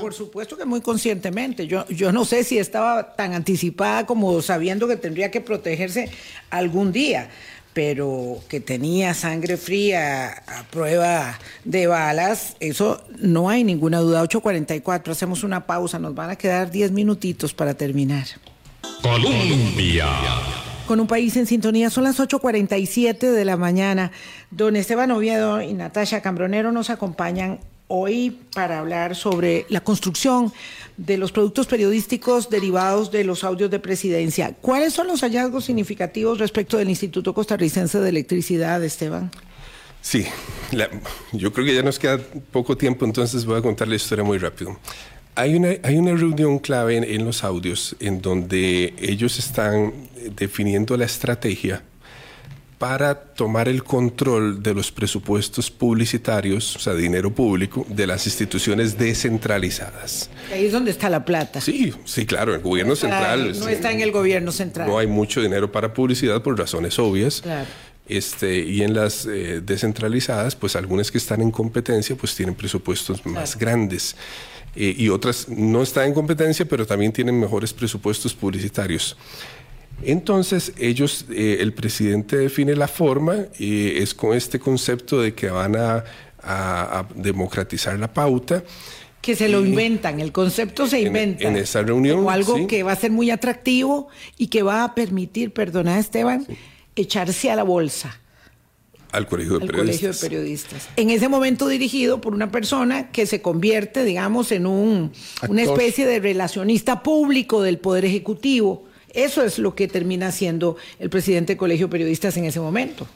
Por 0.00 0.14
supuesto 0.14 0.56
que 0.56 0.64
muy 0.64 0.80
conscientemente. 0.80 1.66
Yo, 1.66 1.86
yo 1.88 2.12
no 2.12 2.24
sé 2.24 2.44
si 2.44 2.58
estaba 2.58 3.14
tan 3.14 3.34
anticipada 3.34 4.06
como 4.06 4.40
sabiendo 4.42 4.88
que 4.88 4.96
tendría 4.96 5.30
que 5.30 5.40
protegerse 5.40 6.10
algún 6.50 6.92
día, 6.92 7.30
pero 7.72 8.40
que 8.48 8.60
tenía 8.60 9.14
sangre 9.14 9.56
fría 9.56 10.42
a 10.46 10.64
prueba 10.70 11.38
de 11.64 11.86
balas, 11.86 12.56
eso 12.60 13.02
no 13.18 13.48
hay 13.48 13.64
ninguna 13.64 13.98
duda. 14.00 14.22
8.44, 14.24 15.10
hacemos 15.10 15.44
una 15.44 15.66
pausa, 15.66 15.98
nos 15.98 16.14
van 16.14 16.30
a 16.30 16.36
quedar 16.36 16.70
10 16.70 16.92
minutitos 16.92 17.54
para 17.54 17.74
terminar. 17.74 18.26
Colombia. 19.02 20.06
Con 20.86 20.98
un 20.98 21.06
país 21.06 21.36
en 21.36 21.46
sintonía, 21.46 21.88
son 21.88 22.04
las 22.04 22.18
8.47 22.18 23.30
de 23.30 23.44
la 23.44 23.56
mañana. 23.56 24.10
Don 24.50 24.74
Esteban 24.74 25.12
Oviedo 25.12 25.62
y 25.62 25.72
Natasha 25.72 26.20
Cambronero 26.20 26.72
nos 26.72 26.90
acompañan 26.90 27.60
hoy 27.90 28.38
para 28.54 28.78
hablar 28.78 29.14
sobre 29.14 29.66
la 29.68 29.80
construcción 29.82 30.52
de 30.96 31.18
los 31.18 31.32
productos 31.32 31.66
periodísticos 31.66 32.48
derivados 32.48 33.10
de 33.10 33.24
los 33.24 33.42
audios 33.44 33.70
de 33.70 33.78
presidencia. 33.80 34.54
¿Cuáles 34.60 34.92
son 34.94 35.06
los 35.08 35.20
hallazgos 35.22 35.64
significativos 35.64 36.38
respecto 36.38 36.78
del 36.78 36.88
Instituto 36.88 37.34
Costarricense 37.34 37.98
de 38.00 38.08
Electricidad, 38.08 38.82
Esteban? 38.82 39.30
Sí, 40.02 40.24
la- 40.72 40.88
yo 41.32 41.52
creo 41.52 41.66
que 41.66 41.74
ya 41.74 41.82
nos 41.82 41.98
queda 41.98 42.18
poco 42.52 42.76
tiempo, 42.76 43.04
entonces 43.04 43.44
voy 43.44 43.58
a 43.58 43.62
contar 43.62 43.88
la 43.88 43.96
historia 43.96 44.24
muy 44.24 44.38
rápido. 44.38 44.78
Hay 45.34 45.54
una, 45.54 45.70
hay 45.82 45.96
una 45.96 46.14
reunión 46.14 46.58
clave 46.58 46.96
en, 46.96 47.04
en 47.04 47.24
los 47.24 47.44
audios 47.44 47.96
en 48.00 48.20
donde 48.22 48.94
ellos 49.00 49.38
están 49.38 49.92
definiendo 50.36 50.96
la 50.96 51.04
estrategia 51.06 51.82
para 52.80 53.14
tomar 53.14 53.68
el 53.68 53.84
control 53.84 54.62
de 54.62 54.72
los 54.72 54.90
presupuestos 54.90 55.70
publicitarios, 55.70 56.76
o 56.76 56.78
sea, 56.78 56.94
dinero 56.94 57.30
público, 57.30 57.84
de 57.90 58.06
las 58.06 58.24
instituciones 58.24 58.96
descentralizadas. 58.96 60.30
Ahí 60.50 60.64
es 60.64 60.72
donde 60.72 60.90
está 60.90 61.10
la 61.10 61.22
plata. 61.26 61.60
Sí, 61.60 61.92
sí, 62.06 62.24
claro, 62.24 62.54
el 62.54 62.62
gobierno 62.62 62.94
Está- 62.94 63.08
central. 63.08 63.58
no 63.60 63.68
está 63.68 63.92
en 63.92 64.00
el 64.00 64.12
gobierno 64.12 64.50
central. 64.50 64.88
no 64.88 64.96
hay 64.98 65.06
mucho 65.06 65.42
dinero 65.42 65.70
para 65.70 65.92
publicidad 65.92 66.42
por 66.42 66.58
razones 66.58 66.98
obvias. 66.98 67.42
Claro. 67.42 67.66
Este, 68.08 68.60
y 68.60 68.80
en 68.82 68.94
las 68.94 69.26
eh, 69.26 69.60
descentralizadas, 69.60 70.56
pues 70.56 70.74
algunas 70.74 71.10
que 71.10 71.18
están 71.18 71.42
en 71.42 71.50
competencia, 71.50 72.16
pues 72.16 72.34
tienen 72.34 72.54
presupuestos 72.54 73.26
más 73.26 73.58
grandes. 73.58 74.16
Eh, 74.74 74.94
y 74.96 75.10
otras 75.10 75.50
no 75.50 75.82
están 75.82 76.06
en 76.06 76.14
competencia, 76.14 76.64
pero 76.64 76.86
también 76.86 77.12
tienen 77.12 77.38
mejores 77.38 77.74
presupuestos 77.74 78.32
publicitarios. 78.32 79.18
Entonces, 80.02 80.72
ellos, 80.78 81.26
eh, 81.30 81.58
el 81.60 81.72
presidente 81.72 82.36
define 82.36 82.74
la 82.74 82.88
forma 82.88 83.36
y 83.58 83.98
es 83.98 84.14
con 84.14 84.34
este 84.36 84.58
concepto 84.58 85.20
de 85.20 85.34
que 85.34 85.50
van 85.50 85.76
a, 85.76 86.04
a- 86.42 87.00
a 87.00 87.08
democratizar 87.14 87.98
la 87.98 88.12
pauta. 88.12 88.62
Que 89.20 89.36
se 89.36 89.48
lo 89.50 89.64
inventan, 89.64 90.18
el 90.20 90.32
concepto 90.32 90.86
se 90.86 91.00
En- 91.00 91.08
inventa. 91.08 91.46
en 91.48 91.56
esa 91.56 91.82
reunión, 91.82 92.18
Como 92.18 92.30
algo 92.30 92.56
sí. 92.56 92.66
que 92.66 92.82
va 92.82 92.92
a 92.92 92.96
ser 92.96 93.10
muy 93.10 93.30
atractivo 93.30 94.08
y 94.38 94.46
que 94.46 94.62
va 94.62 94.82
a 94.84 94.94
permitir, 94.94 95.52
perdona 95.52 95.98
Esteban, 95.98 96.46
echarse 96.96 97.50
a 97.50 97.56
la 97.56 97.62
bolsa. 97.62 98.18
Al 99.12 99.26
colegio 99.26 99.58
de 99.58 99.64
al 99.64 99.66
periodistas. 99.70 100.00
colegio 100.00 100.12
de 100.12 100.28
periodistas. 100.28 100.88
En 100.96 101.10
ese 101.10 101.28
momento 101.28 101.66
dirigido 101.68 102.20
por 102.22 102.32
una 102.32 102.50
persona 102.50 103.10
que 103.10 103.26
se 103.26 103.42
convierte, 103.42 104.04
digamos, 104.04 104.52
en 104.52 104.66
un, 104.66 105.12
una 105.48 105.62
especie 105.62 106.06
de 106.06 106.20
relacionista 106.20 107.02
público 107.02 107.60
del 107.60 107.78
Poder 107.78 108.04
Ejecutivo. 108.06 108.86
Eso 109.14 109.42
es 109.42 109.58
lo 109.58 109.74
que 109.74 109.88
termina 109.88 110.32
siendo 110.32 110.76
el 110.98 111.10
presidente 111.10 111.52
del 111.52 111.58
Colegio 111.58 111.86
de 111.86 111.92
Periodistas 111.92 112.36
en 112.36 112.44
ese 112.44 112.60
momento. 112.60 113.06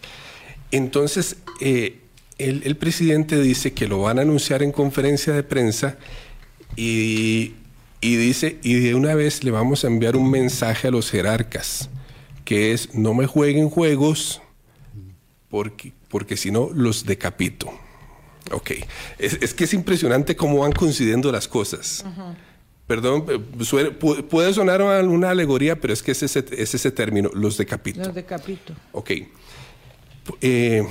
Entonces, 0.70 1.36
eh, 1.60 2.00
el, 2.38 2.62
el 2.64 2.76
presidente 2.76 3.40
dice 3.40 3.72
que 3.72 3.86
lo 3.86 4.00
van 4.02 4.18
a 4.18 4.22
anunciar 4.22 4.62
en 4.62 4.72
conferencia 4.72 5.32
de 5.32 5.42
prensa 5.42 5.96
y, 6.76 7.52
y 8.00 8.16
dice, 8.16 8.58
y 8.62 8.74
de 8.74 8.94
una 8.94 9.14
vez 9.14 9.44
le 9.44 9.50
vamos 9.50 9.84
a 9.84 9.86
enviar 9.86 10.16
un 10.16 10.30
mensaje 10.30 10.88
a 10.88 10.90
los 10.90 11.10
jerarcas, 11.10 11.88
que 12.44 12.72
es, 12.72 12.94
no 12.94 13.14
me 13.14 13.26
jueguen 13.26 13.70
juegos, 13.70 14.42
porque, 15.48 15.92
porque 16.08 16.36
si 16.36 16.50
no, 16.50 16.70
los 16.74 17.06
decapito. 17.06 17.72
Ok, 18.50 18.72
es, 19.18 19.38
es 19.40 19.54
que 19.54 19.64
es 19.64 19.72
impresionante 19.72 20.36
cómo 20.36 20.58
van 20.58 20.72
coincidiendo 20.72 21.32
las 21.32 21.48
cosas. 21.48 22.04
Suena- 23.62 23.90
pu- 23.98 24.22
puede 24.24 24.52
sonar 24.52 24.82
una 24.82 25.30
alegoría, 25.30 25.80
pero 25.80 25.92
es 25.92 26.02
que 26.02 26.12
es 26.12 26.22
ese, 26.22 26.44
es 26.56 26.74
ese 26.74 26.90
término, 26.90 27.30
los 27.34 27.56
decapito. 27.56 28.00
Los 28.00 28.14
decapito. 28.14 28.74
Ok. 28.92 29.10
Eh, 30.40 30.86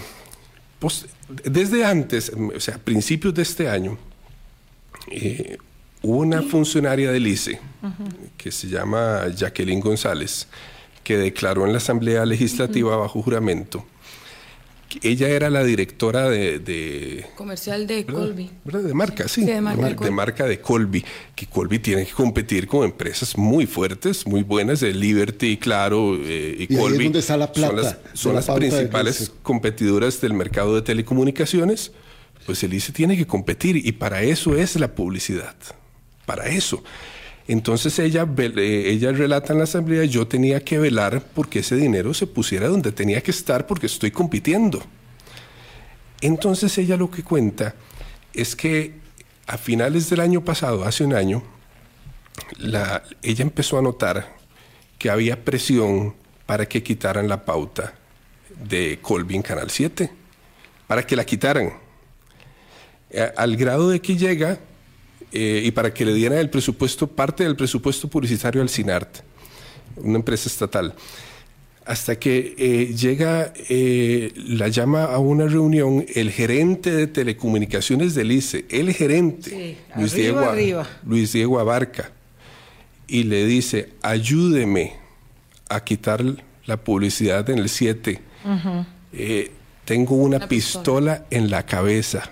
pues, 0.79 1.05
desde 1.43 1.85
antes, 1.85 2.31
o 2.55 2.59
sea, 2.59 2.75
a 2.75 2.79
principios 2.79 3.33
de 3.33 3.41
este 3.41 3.69
año, 3.69 3.97
eh, 5.11 5.57
hubo 6.01 6.17
una 6.19 6.41
funcionaria 6.43 7.11
del 7.11 7.27
ICE 7.27 7.59
que 8.37 8.51
se 8.51 8.67
llama 8.67 9.27
Jacqueline 9.35 9.79
González, 9.79 10.47
que 11.03 11.17
declaró 11.17 11.65
en 11.65 11.71
la 11.73 11.77
Asamblea 11.77 12.25
Legislativa 12.25 12.95
bajo 12.97 13.21
juramento. 13.21 13.85
Ella 15.01 15.27
era 15.29 15.49
la 15.49 15.63
directora 15.63 16.29
de, 16.29 16.59
de- 16.59 17.25
Comercial 17.35 17.87
de 17.87 18.03
¿verdad? 18.03 18.13
Colby. 18.21 18.49
¿verdad? 18.63 18.81
De 18.81 18.93
marca, 18.93 19.27
sí. 19.27 19.41
Sí, 19.41 19.47
de 19.47 19.61
marca 19.61 19.81
de 19.83 19.89
de 19.89 19.95
Colby. 19.95 20.11
marca 20.11 20.45
de 20.45 20.59
Colby. 20.61 21.05
Que 21.35 21.47
Colby 21.47 21.79
tiene 21.79 22.05
que 22.05 22.11
competir 22.11 22.67
con 22.67 22.83
empresas 22.85 23.37
muy 23.37 23.65
fuertes, 23.65 24.25
muy 24.27 24.43
buenas, 24.43 24.79
de 24.81 24.93
Liberty, 24.93 25.57
Claro 25.57 26.15
eh, 26.21 26.55
y, 26.59 26.73
Y 26.73 26.75
ahí 26.75 26.75
es 26.75 26.79
Colby. 26.79 27.03
donde 27.05 27.19
está 27.19 27.37
la 27.37 27.51
plata 27.51 27.99
Son 28.13 28.35
las, 28.35 28.45
son 28.45 28.55
principales 28.57 29.31
competidoras 29.41 30.19
del 30.21 30.33
mercado 30.33 30.75
de 30.75 30.81
telecomunicaciones. 30.81 31.91
Pues 32.45 32.61
el 32.63 32.73
ICE 32.73 32.91
tiene 32.91 33.15
que 33.17 33.25
competir 33.25 33.77
y 33.77 33.91
para 33.93 34.21
eso 34.21 34.55
es 34.57 34.75
la 34.75 34.93
publicidad. 34.95 35.55
Para 36.25 36.47
eso. 36.47 36.83
Entonces 37.47 37.99
ella, 37.99 38.25
ella 38.55 39.11
relata 39.11 39.51
en 39.51 39.59
la 39.59 39.65
asamblea, 39.65 40.05
yo 40.05 40.27
tenía 40.27 40.63
que 40.63 40.79
velar 40.79 41.21
porque 41.33 41.59
ese 41.59 41.75
dinero 41.75 42.13
se 42.13 42.25
pusiera 42.25 42.67
donde 42.69 42.91
tenía 42.91 43.21
que 43.21 43.31
estar 43.31 43.67
porque 43.67 43.87
estoy 43.87 44.11
compitiendo. 44.11 44.81
Entonces 46.21 46.77
ella 46.77 46.95
lo 46.95 47.11
que 47.11 47.23
cuenta 47.23 47.75
es 48.33 48.55
que 48.55 48.93
a 49.45 49.57
finales 49.57 50.09
del 50.09 50.21
año 50.21 50.43
pasado, 50.45 50.85
hace 50.85 51.03
un 51.03 51.13
año, 51.13 51.43
la- 52.57 53.03
ella 53.21 53.41
empezó 53.43 53.77
a 53.77 53.81
notar 53.81 54.35
que 54.97 55.09
había 55.09 55.43
presión 55.43 56.15
para 56.45 56.65
que 56.65 56.81
quitaran 56.81 57.27
la 57.27 57.43
pauta 57.43 57.93
de 58.69 58.99
Colby 59.01 59.35
en 59.35 59.41
Canal 59.41 59.69
7, 59.69 60.09
para 60.87 61.05
que 61.05 61.15
la 61.17 61.25
quitaran. 61.25 61.73
Al 63.35 63.57
grado 63.57 63.89
de 63.89 63.99
que 64.01 64.15
llega 64.17 64.59
eh, 65.33 65.63
y 65.65 65.71
para 65.71 65.93
que 65.93 66.05
le 66.05 66.13
dieran 66.13 66.37
el 66.37 66.49
presupuesto, 66.49 67.07
parte 67.07 67.43
del 67.43 67.55
presupuesto 67.55 68.07
publicitario 68.07 68.61
al 68.61 68.69
CINART, 68.69 69.17
una 69.97 70.17
empresa 70.17 70.47
estatal. 70.47 70.93
Hasta 71.85 72.17
que 72.17 72.55
eh, 72.57 72.93
llega, 72.95 73.51
eh, 73.67 74.31
la 74.35 74.69
llama 74.69 75.03
a 75.03 75.17
una 75.17 75.47
reunión 75.47 76.05
el 76.15 76.31
gerente 76.31 76.91
de 76.91 77.07
telecomunicaciones 77.07 78.15
del 78.15 78.31
ICE, 78.31 78.65
el 78.69 78.93
gerente, 78.93 79.49
Sí, 79.49 79.77
Luis, 79.97 80.13
arriba, 80.13 80.15
Diego, 80.15 80.39
arriba. 80.49 80.89
Luis 81.05 81.33
Diego 81.33 81.59
Abarca, 81.59 82.11
y 83.07 83.23
le 83.23 83.45
dice, 83.45 83.89
ayúdeme 84.01 84.93
a 85.67 85.83
quitar 85.83 86.23
la 86.65 86.77
publicidad 86.77 87.49
en 87.49 87.57
el 87.59 87.67
7. 87.67 88.21
Eh, 89.11 89.51
tengo 89.83 90.15
una, 90.15 90.37
Una 90.37 90.47
pistola. 90.47 91.15
pistola. 91.17 91.25
en 91.31 91.49
la 91.49 91.65
cabeza. 91.65 92.31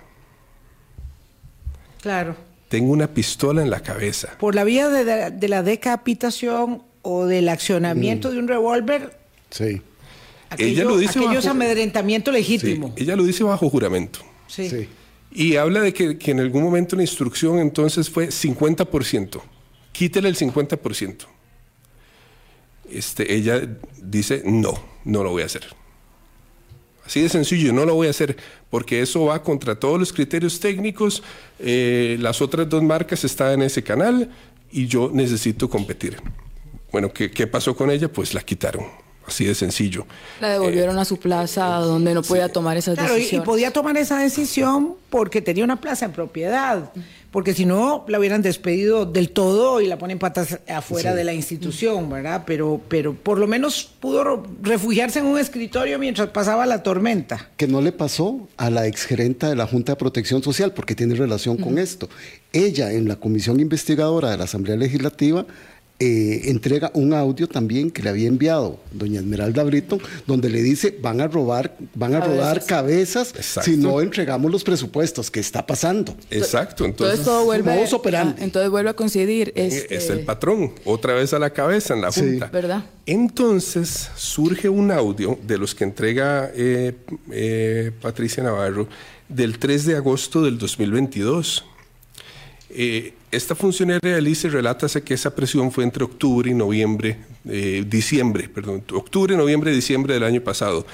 Claro. 2.01 2.35
Tengo 2.71 2.93
una 2.93 3.07
pistola 3.13 3.61
en 3.61 3.69
la 3.69 3.81
cabeza. 3.81 4.37
Por 4.39 4.55
la 4.55 4.63
vía 4.63 4.87
de, 4.87 5.03
la- 5.03 5.29
de 5.29 5.47
la 5.49 5.61
decapitación 5.61 6.83
o 7.01 7.25
del 7.25 7.49
accionamiento 7.49 8.31
de 8.31 8.39
un 8.39 8.47
revólver, 8.47 9.19
Sí, 9.49 9.81
aquello, 10.49 10.85
lo 10.87 10.97
dice 10.97 11.19
aquello 11.19 11.39
es 11.39 11.45
bajo- 11.45 11.49
amedrentamiento 11.51 12.31
Sí, 12.31 12.37
legítimo. 12.37 12.93
ella 12.95 13.17
lo 13.17 13.23
dice 13.25 13.43
bajo 13.43 13.69
juramento. 13.69 14.21
Sí. 14.47 14.69
sí. 14.69 14.87
Y 15.33 15.57
habla 15.57 15.81
de 15.81 15.93
que, 15.93 16.17
que 16.17 16.31
en 16.31 16.39
algún 16.39 16.63
momento 16.63 16.95
la 16.95 17.01
instrucción 17.01 17.59
entonces 17.59 18.09
fue 18.09 18.29
50%. 18.29 19.41
Quítele 19.91 20.29
el 20.29 20.37
50%. 20.37 21.25
Este, 22.89 23.33
ella 23.33 23.61
dice, 24.01 24.43
no, 24.45 24.73
no 25.05 25.23
lo 25.23 25.31
voy 25.31 25.43
a 25.43 25.45
hacer. 25.47 25.65
Así 27.11 27.19
de 27.19 27.27
sencillo, 27.27 27.73
no 27.73 27.83
lo 27.85 27.93
voy 27.93 28.07
a 28.07 28.11
hacer 28.11 28.37
porque 28.69 29.01
eso 29.01 29.25
va 29.25 29.43
contra 29.43 29.75
todos 29.75 29.99
los 29.99 30.13
criterios 30.13 30.61
técnicos. 30.61 31.21
eh, 31.59 32.15
las 32.21 32.41
otras 32.41 32.69
dos 32.69 32.81
marcas 32.81 33.25
están 33.25 33.51
en 33.51 33.63
ese 33.63 33.83
canal 33.83 34.29
y 34.71 34.87
yo 34.87 35.11
necesito 35.13 35.69
competir. 35.69 36.15
Bueno, 36.89 37.11
¿qué, 37.11 37.29
qué 37.29 37.47
pasó 37.47 37.75
con 37.75 37.91
ella? 37.91 38.07
Pues 38.07 38.33
la 38.33 38.39
quitaron. 38.39 38.85
Así 39.27 39.45
de 39.45 39.55
sencillo. 39.55 40.05
La 40.41 40.49
devolvieron 40.49 40.97
a 40.99 41.05
su 41.05 41.17
plaza 41.17 41.65
donde 41.77 42.13
no 42.13 42.21
podía 42.23 42.49
tomar 42.49 42.75
esas 42.77 42.95
Claro, 42.97 43.17
y- 43.17 43.27
y 43.31 43.39
podía 43.41 43.71
tomar 43.71 43.95
esa 43.97 44.19
decisión 44.19 44.95
porque 45.09 45.41
tenía 45.41 45.63
una 45.63 45.79
plaza 45.79 46.05
en 46.05 46.11
propiedad, 46.11 46.91
porque 47.31 47.53
si 47.53 47.65
no 47.65 48.03
la 48.09 48.19
hubieran 48.19 48.41
despedido 48.41 49.05
del 49.05 49.29
todo 49.29 49.79
y 49.79 49.87
la 49.87 49.97
ponen 49.97 50.19
patas 50.19 50.59
afuera 50.67 51.13
de 51.15 51.23
la 51.23 51.33
institución, 51.33 52.09
¿verdad? 52.09 52.43
Pero, 52.45 52.81
pero 52.89 53.13
por 53.13 53.37
lo 53.37 53.47
menos 53.47 53.89
pudo 54.01 54.43
refugiarse 54.61 55.19
en 55.19 55.25
un 55.27 55.37
escritorio 55.37 55.97
mientras 55.99 56.27
pasaba 56.29 56.65
la 56.65 56.83
tormenta. 56.83 57.49
que 57.57 57.67
no 57.67 57.79
le 57.81 57.91
pasó 57.91 58.47
a 58.57 58.69
la 58.69 58.87
exgerenta 58.87 59.47
de 59.49 59.55
la 59.55 59.67
Junta 59.67 59.93
de 59.93 59.95
Protección 59.97 60.41
Social, 60.43 60.73
porque 60.73 60.95
tiene 60.95 61.13
relación 61.15 61.57
con 61.57 61.77
esto. 61.77 62.09
Ella, 62.53 62.91
en 62.91 63.07
la 63.07 63.15
comisión 63.17 63.59
investigadora 63.59 64.31
de 64.31 64.37
la 64.37 64.43
Asamblea 64.45 64.75
Legislativa, 64.75 65.45
eh, 66.03 66.49
entrega 66.49 66.89
un 66.95 67.13
audio 67.13 67.47
también 67.47 67.91
que 67.91 68.01
le 68.01 68.09
había 68.09 68.27
enviado 68.27 68.79
doña 68.91 69.19
Esmeralda 69.19 69.63
Brito, 69.63 69.99
donde 70.25 70.49
le 70.49 70.63
dice, 70.63 70.97
van 70.99 71.21
a 71.21 71.27
robar, 71.27 71.77
van 71.93 72.15
a 72.15 72.19
rodar 72.21 72.65
cabezas 72.65 73.33
Exacto. 73.35 73.69
si 73.69 73.77
no 73.77 74.01
entregamos 74.01 74.51
los 74.51 74.63
presupuestos. 74.63 75.29
¿Qué 75.29 75.39
está 75.39 75.67
pasando? 75.67 76.17
Exacto. 76.31 76.85
Entonces 76.85 77.19
Entonces, 77.19 77.25
todo 77.25 77.45
vuelve, 77.45 77.75
modus 77.75 77.93
operandi. 77.93 78.33
ah, 78.39 78.43
entonces 78.43 78.71
vuelve 78.71 78.89
a 78.89 78.93
coincidir. 78.95 79.53
Este, 79.55 79.93
es 79.95 80.09
el 80.09 80.21
patrón, 80.21 80.73
otra 80.85 81.13
vez 81.13 81.33
a 81.33 81.39
la 81.39 81.51
cabeza 81.51 81.93
en 81.93 82.01
la 82.01 82.11
Sí. 82.11 82.21
Junta. 82.21 82.47
¿Verdad? 82.47 82.83
Entonces 83.05 84.09
surge 84.15 84.69
un 84.69 84.91
audio 84.91 85.37
de 85.45 85.57
los 85.59 85.75
que 85.75 85.83
entrega 85.83 86.49
eh, 86.55 86.95
eh, 87.31 87.91
Patricia 88.01 88.41
Navarro 88.41 88.87
del 89.29 89.59
3 89.59 89.85
de 89.85 89.95
agosto 89.97 90.41
del 90.41 90.57
2022. 90.57 91.63
Eh, 92.71 93.13
esta 93.31 93.55
funcionaria 93.55 94.15
del 94.15 94.27
ICE 94.27 94.49
relata 94.49 94.87
que 95.01 95.13
esa 95.13 95.33
presión 95.33 95.71
fue 95.71 95.83
entre 95.83 96.03
octubre 96.03 96.51
y 96.51 96.53
noviembre, 96.53 97.17
eh, 97.47 97.83
diciembre, 97.87 98.49
perdón, 98.49 98.83
octubre, 98.93 99.35
noviembre, 99.37 99.71
diciembre 99.71 100.13
del 100.13 100.23
año 100.23 100.41
pasado. 100.41 100.85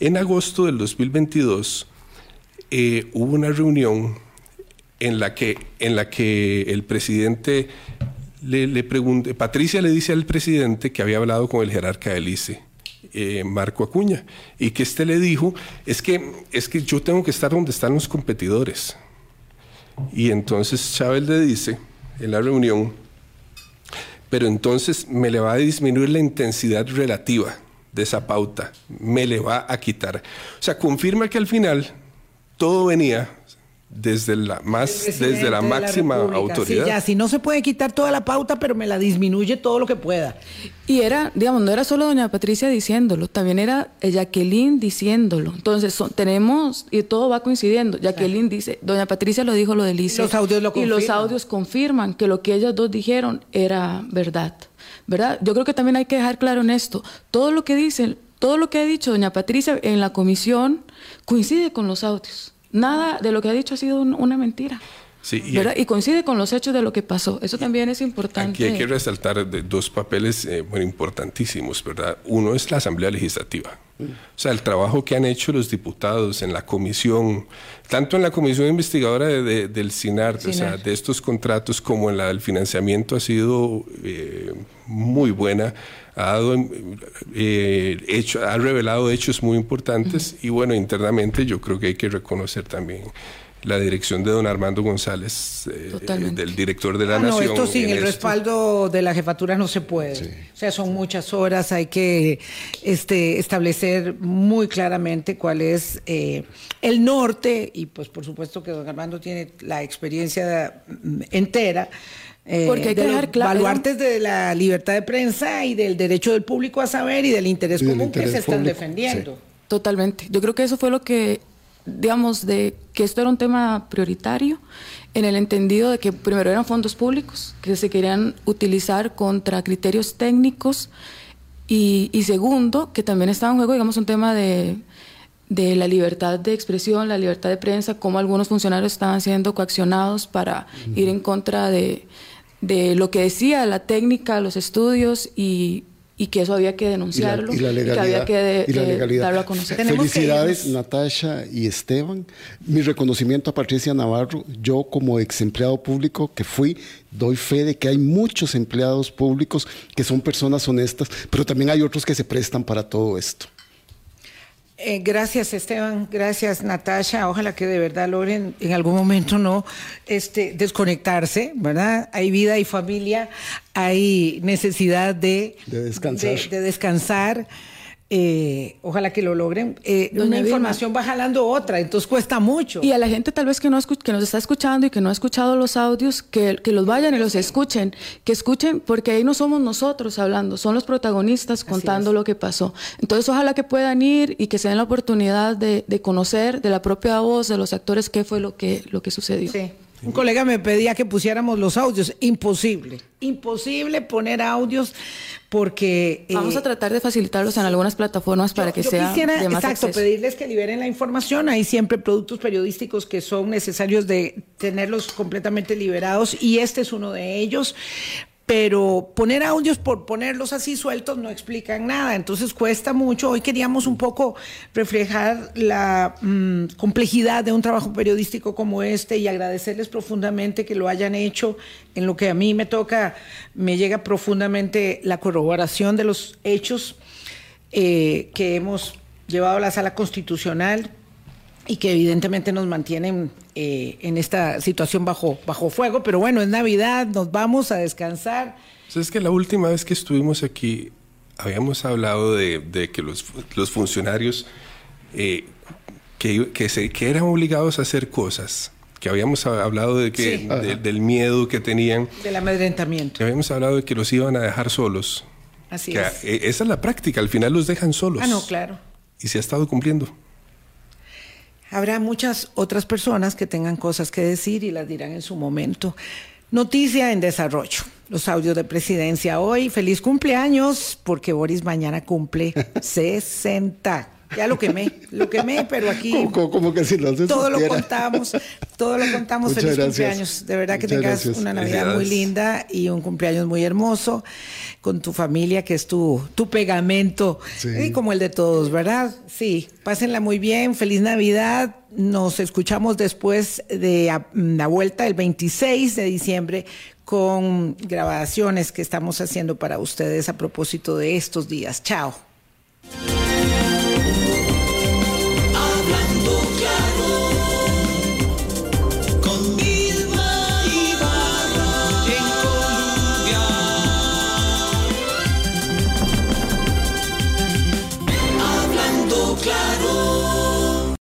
En 0.00 0.16
agosto 0.16 0.66
del 0.66 0.78
2022 0.78 1.86
eh, 2.70 3.08
hubo 3.12 3.34
una 3.34 3.50
reunión 3.50 4.18
en 4.98 5.20
la 5.20 5.34
que, 5.34 5.58
en 5.78 5.94
la 5.94 6.10
que 6.10 6.62
el 6.62 6.82
presidente 6.82 7.68
le, 8.42 8.66
le 8.66 8.84
Patricia 9.34 9.80
le 9.80 9.90
dice 9.90 10.12
al 10.12 10.26
presidente 10.26 10.92
que 10.92 11.02
había 11.02 11.18
hablado 11.18 11.48
con 11.48 11.62
el 11.62 11.70
jerarca 11.70 12.12
del 12.12 12.28
ICE, 12.28 12.62
eh, 13.12 13.44
Marco 13.44 13.84
Acuña, 13.84 14.24
y 14.58 14.72
que 14.72 14.82
este 14.82 15.04
le 15.04 15.20
dijo, 15.20 15.54
es 15.86 16.02
que, 16.02 16.32
es 16.50 16.68
que 16.68 16.82
yo 16.82 17.00
tengo 17.00 17.22
que 17.22 17.30
estar 17.30 17.52
donde 17.52 17.70
están 17.70 17.94
los 17.94 18.08
competidores. 18.08 18.96
Y 20.12 20.30
entonces 20.30 20.94
Chávez 20.94 21.22
le 21.22 21.40
dice 21.40 21.78
en 22.20 22.30
la 22.30 22.40
reunión, 22.40 22.92
pero 24.30 24.46
entonces 24.46 25.08
me 25.08 25.30
le 25.30 25.40
va 25.40 25.52
a 25.52 25.56
disminuir 25.56 26.10
la 26.10 26.18
intensidad 26.18 26.86
relativa 26.86 27.56
de 27.96 28.02
esa 28.02 28.26
pauta 28.26 28.72
me 29.00 29.26
le 29.26 29.40
va 29.40 29.64
a 29.66 29.80
quitar. 29.80 30.18
O 30.18 30.62
sea, 30.62 30.78
confirma 30.78 31.28
que 31.28 31.38
al 31.38 31.46
final 31.46 31.90
todo 32.58 32.84
venía 32.84 33.28
desde 33.88 34.34
la 34.34 34.60
más 34.64 35.04
desde 35.06 35.48
la 35.48 35.62
máxima 35.62 36.16
autoridad. 36.16 36.84
Sí, 36.84 36.88
ya, 36.88 37.00
si 37.00 37.14
no 37.14 37.28
se 37.28 37.38
puede 37.38 37.62
quitar 37.62 37.92
toda 37.92 38.10
la 38.10 38.24
pauta, 38.24 38.58
pero 38.58 38.74
me 38.74 38.86
la 38.86 38.98
disminuye 38.98 39.56
todo 39.56 39.78
lo 39.78 39.86
que 39.86 39.96
pueda. 39.96 40.36
Y 40.88 41.00
era, 41.00 41.32
digamos, 41.34 41.62
no 41.62 41.70
era 41.70 41.84
solo 41.84 42.06
doña 42.06 42.28
Patricia 42.28 42.68
diciéndolo, 42.68 43.28
también 43.28 43.58
era 43.58 43.92
Jacqueline 44.02 44.78
diciéndolo. 44.78 45.52
Entonces, 45.54 45.96
tenemos, 46.14 46.86
y 46.90 47.02
todo 47.02 47.28
va 47.28 47.40
coincidiendo. 47.40 47.98
Jacqueline 47.98 48.48
dice, 48.48 48.78
doña 48.82 49.06
Patricia 49.06 49.44
lo 49.44 49.52
dijo 49.52 49.74
lo 49.74 49.84
de 49.84 49.94
Lice. 49.94 50.22
Los 50.22 50.34
audios 50.34 50.62
lo 50.62 50.72
Y 50.76 50.86
los 50.86 51.08
audios 51.08 51.44
confirman 51.46 52.14
que 52.14 52.26
lo 52.26 52.42
que 52.42 52.54
ellas 52.54 52.74
dos 52.74 52.90
dijeron 52.90 53.44
era 53.52 54.04
verdad. 54.10 54.54
¿Verdad? 55.08 55.38
Yo 55.42 55.52
creo 55.52 55.64
que 55.64 55.74
también 55.74 55.96
hay 55.96 56.06
que 56.06 56.16
dejar 56.16 56.38
claro 56.38 56.60
en 56.60 56.70
esto. 56.70 57.02
Todo 57.30 57.52
lo 57.52 57.64
que 57.64 57.76
dicen, 57.76 58.18
todo 58.38 58.56
lo 58.56 58.70
que 58.70 58.78
ha 58.78 58.84
dicho 58.84 59.12
doña 59.12 59.32
Patricia 59.32 59.78
en 59.82 60.00
la 60.00 60.12
comisión 60.12 60.82
coincide 61.24 61.72
con 61.72 61.86
los 61.86 62.04
audios. 62.04 62.52
Nada 62.72 63.18
de 63.20 63.32
lo 63.32 63.40
que 63.42 63.48
ha 63.48 63.52
dicho 63.52 63.74
ha 63.74 63.76
sido 63.76 64.00
una 64.00 64.36
mentira. 64.36 64.80
Sí, 65.26 65.42
y, 65.44 65.58
y, 65.58 65.86
coincide 65.86 66.22
con 66.22 66.38
los 66.38 66.52
hechos 66.52 66.72
de 66.72 66.82
lo 66.82 66.92
que 66.92 67.02
pasó. 67.02 67.40
Eso 67.42 67.58
también 67.58 67.88
es 67.88 68.00
importante. 68.00 68.62
Aquí 68.62 68.62
hay 68.62 68.78
que 68.78 68.86
resaltar 68.86 69.44
dos 69.68 69.90
papeles 69.90 70.44
eh, 70.44 70.64
importantísimos, 70.80 71.82
¿verdad? 71.82 72.18
Uno 72.26 72.54
es 72.54 72.70
la 72.70 72.76
Asamblea 72.76 73.10
Legislativa. 73.10 73.76
O 73.98 74.04
sea, 74.36 74.52
el 74.52 74.62
trabajo 74.62 75.04
que 75.04 75.16
han 75.16 75.24
hecho 75.24 75.50
los 75.50 75.68
diputados 75.68 76.42
en 76.42 76.52
la 76.52 76.64
comisión, 76.64 77.48
tanto 77.88 78.14
en 78.14 78.22
la 78.22 78.30
comisión 78.30 78.68
investigadora 78.68 79.26
del 79.26 79.90
CINAR, 79.90 80.36
o 80.36 80.52
sea, 80.52 80.76
de 80.76 80.92
estos 80.92 81.20
contratos, 81.20 81.80
como 81.80 82.08
en 82.08 82.18
la 82.18 82.28
del 82.28 82.40
financiamiento, 82.40 83.16
ha 83.16 83.20
sido 83.20 83.84
eh, 84.04 84.52
muy 84.86 85.32
buena. 85.32 85.74
Ha, 86.14 86.34
dado, 86.34 86.54
eh, 87.34 87.98
hecho, 88.06 88.46
ha 88.46 88.56
revelado 88.58 89.10
hechos 89.10 89.42
muy 89.42 89.56
importantes 89.56 90.36
y 90.40 90.50
bueno, 90.50 90.72
internamente 90.72 91.44
yo 91.44 91.60
creo 91.60 91.80
que 91.80 91.88
hay 91.88 91.94
que 91.96 92.08
reconocer 92.08 92.62
también 92.62 93.02
la 93.66 93.80
dirección 93.80 94.22
de 94.22 94.30
don 94.30 94.46
Armando 94.46 94.80
González, 94.80 95.66
eh, 95.66 95.92
del 96.32 96.54
director 96.54 96.96
de 96.96 97.04
la 97.04 97.16
ah, 97.16 97.18
Nación. 97.18 97.46
No, 97.46 97.52
esto 97.52 97.66
sin 97.66 97.90
el 97.90 98.00
respaldo 98.00 98.88
de 98.88 99.02
la 99.02 99.12
jefatura 99.12 99.58
no 99.58 99.66
se 99.66 99.80
puede. 99.80 100.46
O 100.54 100.56
sea, 100.56 100.70
son 100.70 100.94
muchas 100.94 101.34
horas, 101.34 101.72
hay 101.72 101.86
que 101.86 102.38
este, 102.84 103.40
establecer 103.40 104.14
muy 104.20 104.68
claramente 104.68 105.36
cuál 105.36 105.60
es 105.62 106.00
eh, 106.06 106.44
el 106.80 107.04
norte, 107.04 107.72
y 107.74 107.86
pues 107.86 108.08
por 108.08 108.24
supuesto 108.24 108.62
que 108.62 108.70
don 108.70 108.88
Armando 108.88 109.20
tiene 109.20 109.50
la 109.60 109.82
experiencia 109.82 110.84
mm, 110.86 111.22
entera. 111.32 111.90
Eh, 112.44 112.66
Porque 112.68 112.90
hay 112.90 112.94
que 112.94 113.02
dejar 113.02 113.32
claro. 113.32 113.54
Baluartes 113.54 113.98
de 113.98 114.20
la 114.20 114.54
libertad 114.54 114.92
de 114.92 115.02
prensa 115.02 115.64
y 115.64 115.74
del 115.74 115.96
derecho 115.96 116.32
del 116.32 116.44
público 116.44 116.80
a 116.80 116.86
saber 116.86 117.24
y 117.24 117.32
del 117.32 117.48
interés 117.48 117.82
común 117.82 118.12
que 118.12 118.28
se 118.28 118.38
están 118.38 118.62
defendiendo. 118.62 119.36
Totalmente. 119.66 120.28
Yo 120.30 120.40
creo 120.40 120.54
que 120.54 120.62
eso 120.62 120.76
fue 120.76 120.90
lo 120.90 121.02
que 121.02 121.40
digamos, 121.86 122.44
de 122.44 122.76
que 122.92 123.04
esto 123.04 123.20
era 123.20 123.30
un 123.30 123.36
tema 123.36 123.88
prioritario, 123.88 124.58
en 125.14 125.24
el 125.24 125.36
entendido 125.36 125.90
de 125.90 125.98
que 125.98 126.12
primero 126.12 126.50
eran 126.50 126.64
fondos 126.64 126.94
públicos 126.94 127.54
que 127.62 127.74
se 127.76 127.88
querían 127.88 128.34
utilizar 128.44 129.14
contra 129.14 129.62
criterios 129.62 130.16
técnicos 130.16 130.90
y, 131.68 132.10
segundo, 132.24 132.92
que 132.92 133.02
también 133.02 133.28
estaba 133.30 133.52
en 133.52 133.58
juego, 133.58 133.72
digamos, 133.72 133.96
un 133.96 134.06
tema 134.06 134.34
de, 134.34 134.78
la 135.48 135.88
libertad 135.88 136.38
de 136.38 136.52
expresión, 136.52 137.08
la 137.08 137.18
libertad 137.18 137.48
de 137.48 137.56
prensa, 137.56 137.98
cómo 137.98 138.18
algunos 138.18 138.48
funcionarios 138.48 138.92
estaban 138.92 139.20
siendo 139.20 139.54
coaccionados 139.54 140.26
para 140.26 140.66
ir 140.94 141.08
en 141.08 141.20
contra 141.20 141.70
de, 141.70 142.06
de 142.60 142.94
lo 142.94 143.10
que 143.10 143.20
decía 143.20 143.64
la 143.66 143.80
técnica, 143.80 144.40
los 144.40 144.56
estudios 144.56 145.30
y 145.34 145.84
y 146.18 146.28
que 146.28 146.40
eso 146.40 146.54
había 146.54 146.76
que 146.76 146.88
denunciarlo 146.88 147.52
y, 147.52 147.58
que 147.58 147.66
había 147.66 148.24
que 148.24 149.18
darlo 149.18 149.40
a 149.40 149.44
conocer. 149.44 149.76
Felicidades 149.84 150.66
Natasha 150.66 151.44
y 151.50 151.66
Esteban. 151.66 152.26
Mi 152.64 152.80
reconocimiento 152.80 153.50
a 153.50 153.54
Patricia 153.54 153.92
Navarro. 153.92 154.44
Yo 154.62 154.84
como 154.84 155.20
ex 155.20 155.42
empleado 155.42 155.82
público 155.82 156.32
que 156.32 156.44
fui, 156.44 156.78
doy 157.10 157.36
fe 157.36 157.64
de 157.64 157.76
que 157.76 157.88
hay 157.88 157.98
muchos 157.98 158.54
empleados 158.54 159.10
públicos 159.10 159.68
que 159.94 160.04
son 160.04 160.20
personas 160.20 160.66
honestas, 160.66 161.08
pero 161.28 161.44
también 161.44 161.70
hay 161.70 161.82
otros 161.82 162.06
que 162.06 162.14
se 162.14 162.24
prestan 162.24 162.64
para 162.64 162.88
todo 162.88 163.18
esto. 163.18 163.46
Eh, 164.78 165.00
gracias 165.02 165.54
Esteban, 165.54 166.06
gracias 166.10 166.62
Natasha. 166.62 167.30
Ojalá 167.30 167.54
que 167.54 167.66
de 167.66 167.78
verdad 167.78 168.08
logren 168.10 168.54
en 168.60 168.74
algún 168.74 168.94
momento 168.94 169.38
no 169.38 169.64
este, 170.06 170.52
desconectarse, 170.52 171.52
¿verdad? 171.54 172.10
Hay 172.12 172.30
vida, 172.30 172.58
y 172.58 172.64
familia, 172.64 173.30
hay 173.72 174.38
necesidad 174.42 175.14
de, 175.14 175.56
descansar. 175.66 176.50
de 176.50 176.60
descansar. 176.60 177.46
Eh, 178.08 178.76
ojalá 178.82 179.12
que 179.12 179.20
lo 179.20 179.34
logren. 179.34 179.80
Eh, 179.82 180.12
una 180.14 180.38
información 180.38 180.92
va 180.94 181.02
jalando 181.02 181.46
otra, 181.46 181.80
entonces 181.80 182.06
cuesta 182.06 182.38
mucho. 182.38 182.80
Y 182.82 182.92
a 182.92 182.98
la 182.98 183.08
gente 183.08 183.32
tal 183.32 183.46
vez 183.46 183.58
que, 183.58 183.68
no 183.68 183.80
que 183.80 184.12
nos 184.12 184.22
está 184.22 184.38
escuchando 184.38 184.86
y 184.86 184.90
que 184.90 185.00
no 185.00 185.08
ha 185.08 185.12
escuchado 185.12 185.56
los 185.56 185.76
audios, 185.76 186.22
que, 186.22 186.56
que, 186.62 186.70
los 186.70 186.86
vayan 186.86 187.14
y 187.14 187.18
los 187.18 187.34
escuchen, 187.34 187.94
que 188.22 188.32
escuchen, 188.32 188.78
porque 188.78 189.10
ahí 189.10 189.24
no 189.24 189.34
somos 189.34 189.60
nosotros 189.60 190.20
hablando, 190.20 190.56
son 190.56 190.74
los 190.74 190.84
protagonistas 190.84 191.64
contando 191.64 192.12
lo 192.12 192.22
que 192.22 192.36
pasó. 192.36 192.74
Entonces 193.00 193.28
ojalá 193.28 193.54
que 193.54 193.64
puedan 193.64 194.00
ir 194.02 194.36
y 194.38 194.46
que 194.46 194.58
se 194.58 194.68
den 194.68 194.76
la 194.76 194.84
oportunidad 194.84 195.56
de, 195.56 195.84
de 195.88 196.00
conocer 196.00 196.60
de 196.62 196.70
la 196.70 196.82
propia 196.82 197.18
voz 197.20 197.48
de 197.48 197.58
los 197.58 197.72
actores 197.72 198.08
qué 198.08 198.22
fue 198.22 198.38
lo 198.38 198.56
que, 198.56 198.84
lo 198.90 199.02
que 199.02 199.10
sucedió. 199.10 199.50
Sí. 199.50 199.72
Un 200.06 200.12
colega 200.12 200.44
me 200.44 200.60
pedía 200.60 200.94
que 200.94 201.04
pusiéramos 201.04 201.58
los 201.58 201.76
audios. 201.76 202.14
Imposible. 202.20 203.00
Imposible 203.18 204.02
poner 204.02 204.40
audios 204.40 204.94
porque... 205.48 206.26
Eh, 206.28 206.34
Vamos 206.34 206.56
a 206.56 206.62
tratar 206.62 206.92
de 206.92 207.00
facilitarlos 207.00 207.56
en 207.56 207.64
algunas 207.64 207.96
plataformas 207.96 208.54
para 208.54 208.70
que 208.70 208.84
sea 208.84 209.08
quisiera, 209.08 209.42
de 209.42 209.48
más 209.48 209.64
Exacto, 209.64 209.90
pedirles 209.90 210.36
que 210.36 210.46
liberen 210.46 210.78
la 210.78 210.86
información. 210.86 211.48
Hay 211.48 211.64
siempre 211.64 211.98
productos 211.98 212.38
periodísticos 212.38 213.04
que 213.04 213.20
son 213.20 213.50
necesarios 213.50 214.06
de 214.06 214.44
tenerlos 214.58 215.12
completamente 215.12 215.74
liberados 215.74 216.40
y 216.40 216.60
este 216.60 216.82
es 216.82 216.92
uno 216.92 217.10
de 217.10 217.38
ellos 217.38 217.74
pero 218.46 219.12
poner 219.16 219.42
audios 219.42 219.76
por 219.76 220.06
ponerlos 220.06 220.52
así 220.52 220.76
sueltos 220.76 221.18
no 221.18 221.30
explican 221.30 221.88
nada, 221.88 222.14
entonces 222.14 222.54
cuesta 222.54 222.92
mucho. 222.92 223.30
Hoy 223.30 223.40
queríamos 223.40 223.88
un 223.88 223.98
poco 223.98 224.36
reflejar 224.72 225.50
la 225.56 226.14
mm, 226.22 226.66
complejidad 226.76 227.42
de 227.42 227.52
un 227.52 227.60
trabajo 227.60 227.92
periodístico 227.92 228.54
como 228.54 228.84
este 228.84 229.16
y 229.16 229.26
agradecerles 229.26 229.88
profundamente 229.88 230.64
que 230.64 230.76
lo 230.76 230.86
hayan 230.86 231.16
hecho. 231.16 231.56
En 231.96 232.06
lo 232.06 232.16
que 232.16 232.30
a 232.30 232.34
mí 232.34 232.54
me 232.54 232.66
toca, 232.66 233.16
me 233.54 233.76
llega 233.76 234.04
profundamente 234.04 235.00
la 235.02 235.18
corroboración 235.18 235.96
de 235.96 236.04
los 236.04 236.38
hechos 236.44 236.94
eh, 237.72 238.30
que 238.32 238.54
hemos 238.54 238.94
llevado 239.26 239.56
a 239.56 239.60
la 239.60 239.72
sala 239.72 239.96
constitucional 239.96 240.92
y 241.66 241.76
que 241.76 241.92
evidentemente 241.92 242.52
nos 242.52 242.66
mantienen 242.66 243.30
eh, 243.54 243.98
en 244.02 244.18
esta 244.18 244.60
situación 244.60 245.04
bajo, 245.04 245.38
bajo 245.46 245.70
fuego. 245.70 246.02
Pero 246.02 246.18
bueno, 246.18 246.40
es 246.40 246.48
Navidad, 246.48 247.06
nos 247.06 247.30
vamos 247.32 247.72
a 247.72 247.76
descansar. 247.76 248.56
es 248.94 249.10
que 249.10 249.20
la 249.20 249.30
última 249.30 249.68
vez 249.68 249.84
que 249.84 249.94
estuvimos 249.94 250.42
aquí 250.42 250.92
habíamos 251.38 251.84
hablado 251.84 252.34
de, 252.34 252.90
que 252.92 253.02
los, 253.02 253.24
los 253.54 253.70
funcionarios 253.70 254.46
eh, 255.14 255.44
que, 256.18 256.50
que, 256.52 256.68
se, 256.68 256.88
que 256.90 257.10
eran 257.10 257.24
obligados 257.24 257.78
a 257.78 257.82
hacer 257.82 258.10
cosas 258.10 258.72
que 259.00 259.10
habíamos 259.10 259.46
hablado 259.46 259.98
de 259.98 260.10
que 260.10 260.78
del 260.82 261.00
miedo 261.00 261.48
que 261.48 261.60
tenían. 261.60 262.08
Del 262.22 262.36
amedrentamiento. 262.36 263.18
Que 263.18 263.24
habíamos 263.24 263.50
hablado 263.50 263.76
de 263.76 263.84
que 263.84 263.94
los 263.94 264.12
iban 264.12 264.36
a 264.36 264.40
dejar 264.40 264.70
solos. 264.70 265.24
Así 265.68 265.96
es. 265.96 266.24
e, 266.24 266.48
esa 266.48 266.64
es 266.64 266.68
la 266.68 266.80
práctica 266.80 267.20
al 267.20 267.28
final 267.28 267.52
los 267.52 267.66
dejan 267.66 267.92
solos. 267.92 268.22
Ah 268.22 268.26
no 268.26 268.40
claro. 268.46 268.78
Y 269.20 269.28
se 269.28 269.38
ha 269.38 269.40
estado 269.40 269.68
cumpliendo 269.68 270.08
Habrá 271.70 271.98
muchas 271.98 272.50
otras 272.54 272.86
personas 272.86 273.34
que 273.34 273.46
tengan 273.46 273.76
cosas 273.76 274.10
que 274.10 274.22
decir 274.22 274.64
y 274.64 274.70
las 274.70 274.86
dirán 274.86 275.12
en 275.12 275.22
su 275.22 275.36
momento. 275.36 275.96
Noticia 276.50 277.12
en 277.12 277.20
desarrollo. 277.20 277.82
Los 278.08 278.28
audios 278.28 278.54
de 278.54 278.62
presidencia 278.64 279.40
hoy. 279.40 279.68
Feliz 279.68 280.00
cumpleaños, 280.00 280.98
porque 281.02 281.32
Boris 281.32 281.64
mañana 281.64 282.04
cumple 282.04 282.54
60. 282.80 284.15
Ya 284.34 284.46
lo 284.46 284.58
quemé, 284.58 284.92
lo 285.10 285.30
quemé, 285.30 285.66
pero 285.68 285.90
aquí. 285.90 286.28
Como, 286.32 286.74
que 286.74 286.84
si 286.84 286.96
Todo 286.98 287.50
lo 287.50 287.66
contamos, 287.68 288.36
todo 288.76 288.98
lo 288.98 289.10
contamos. 289.12 289.54
Feliz 289.54 289.78
cumpleaños. 289.78 290.46
De 290.46 290.56
verdad 290.56 290.78
que 290.78 290.88
tengas 290.88 291.26
una 291.26 291.52
Navidad 291.52 291.94
muy 291.94 292.06
linda 292.06 292.66
y 292.70 292.88
un 292.88 293.00
cumpleaños 293.00 293.46
muy 293.46 293.64
hermoso 293.64 294.24
con 294.80 295.00
tu 295.00 295.12
familia, 295.12 295.64
que 295.64 295.74
es 295.74 295.86
tu, 295.86 296.22
tu 296.34 296.48
pegamento, 296.48 297.40
y 297.64 297.92
como 297.92 298.12
el 298.12 298.18
de 298.18 298.28
todos, 298.28 298.70
¿verdad? 298.70 299.14
Sí, 299.26 299.68
pásenla 299.82 300.20
muy 300.20 300.38
bien. 300.38 300.74
Feliz 300.74 301.00
Navidad. 301.00 301.76
Nos 301.96 302.40
escuchamos 302.40 302.96
después 302.96 303.62
de 303.68 304.12
la 304.34 304.66
vuelta 304.66 305.06
el 305.06 305.14
26 305.14 305.96
de 305.96 306.04
diciembre 306.04 306.66
con 307.06 307.76
grabaciones 307.78 308.72
que 308.72 308.82
estamos 308.82 309.20
haciendo 309.20 309.56
para 309.56 309.78
ustedes 309.78 310.28
a 310.28 310.36
propósito 310.36 310.96
de 310.96 311.16
estos 311.16 311.48
días. 311.48 311.82
Chao. 311.82 312.14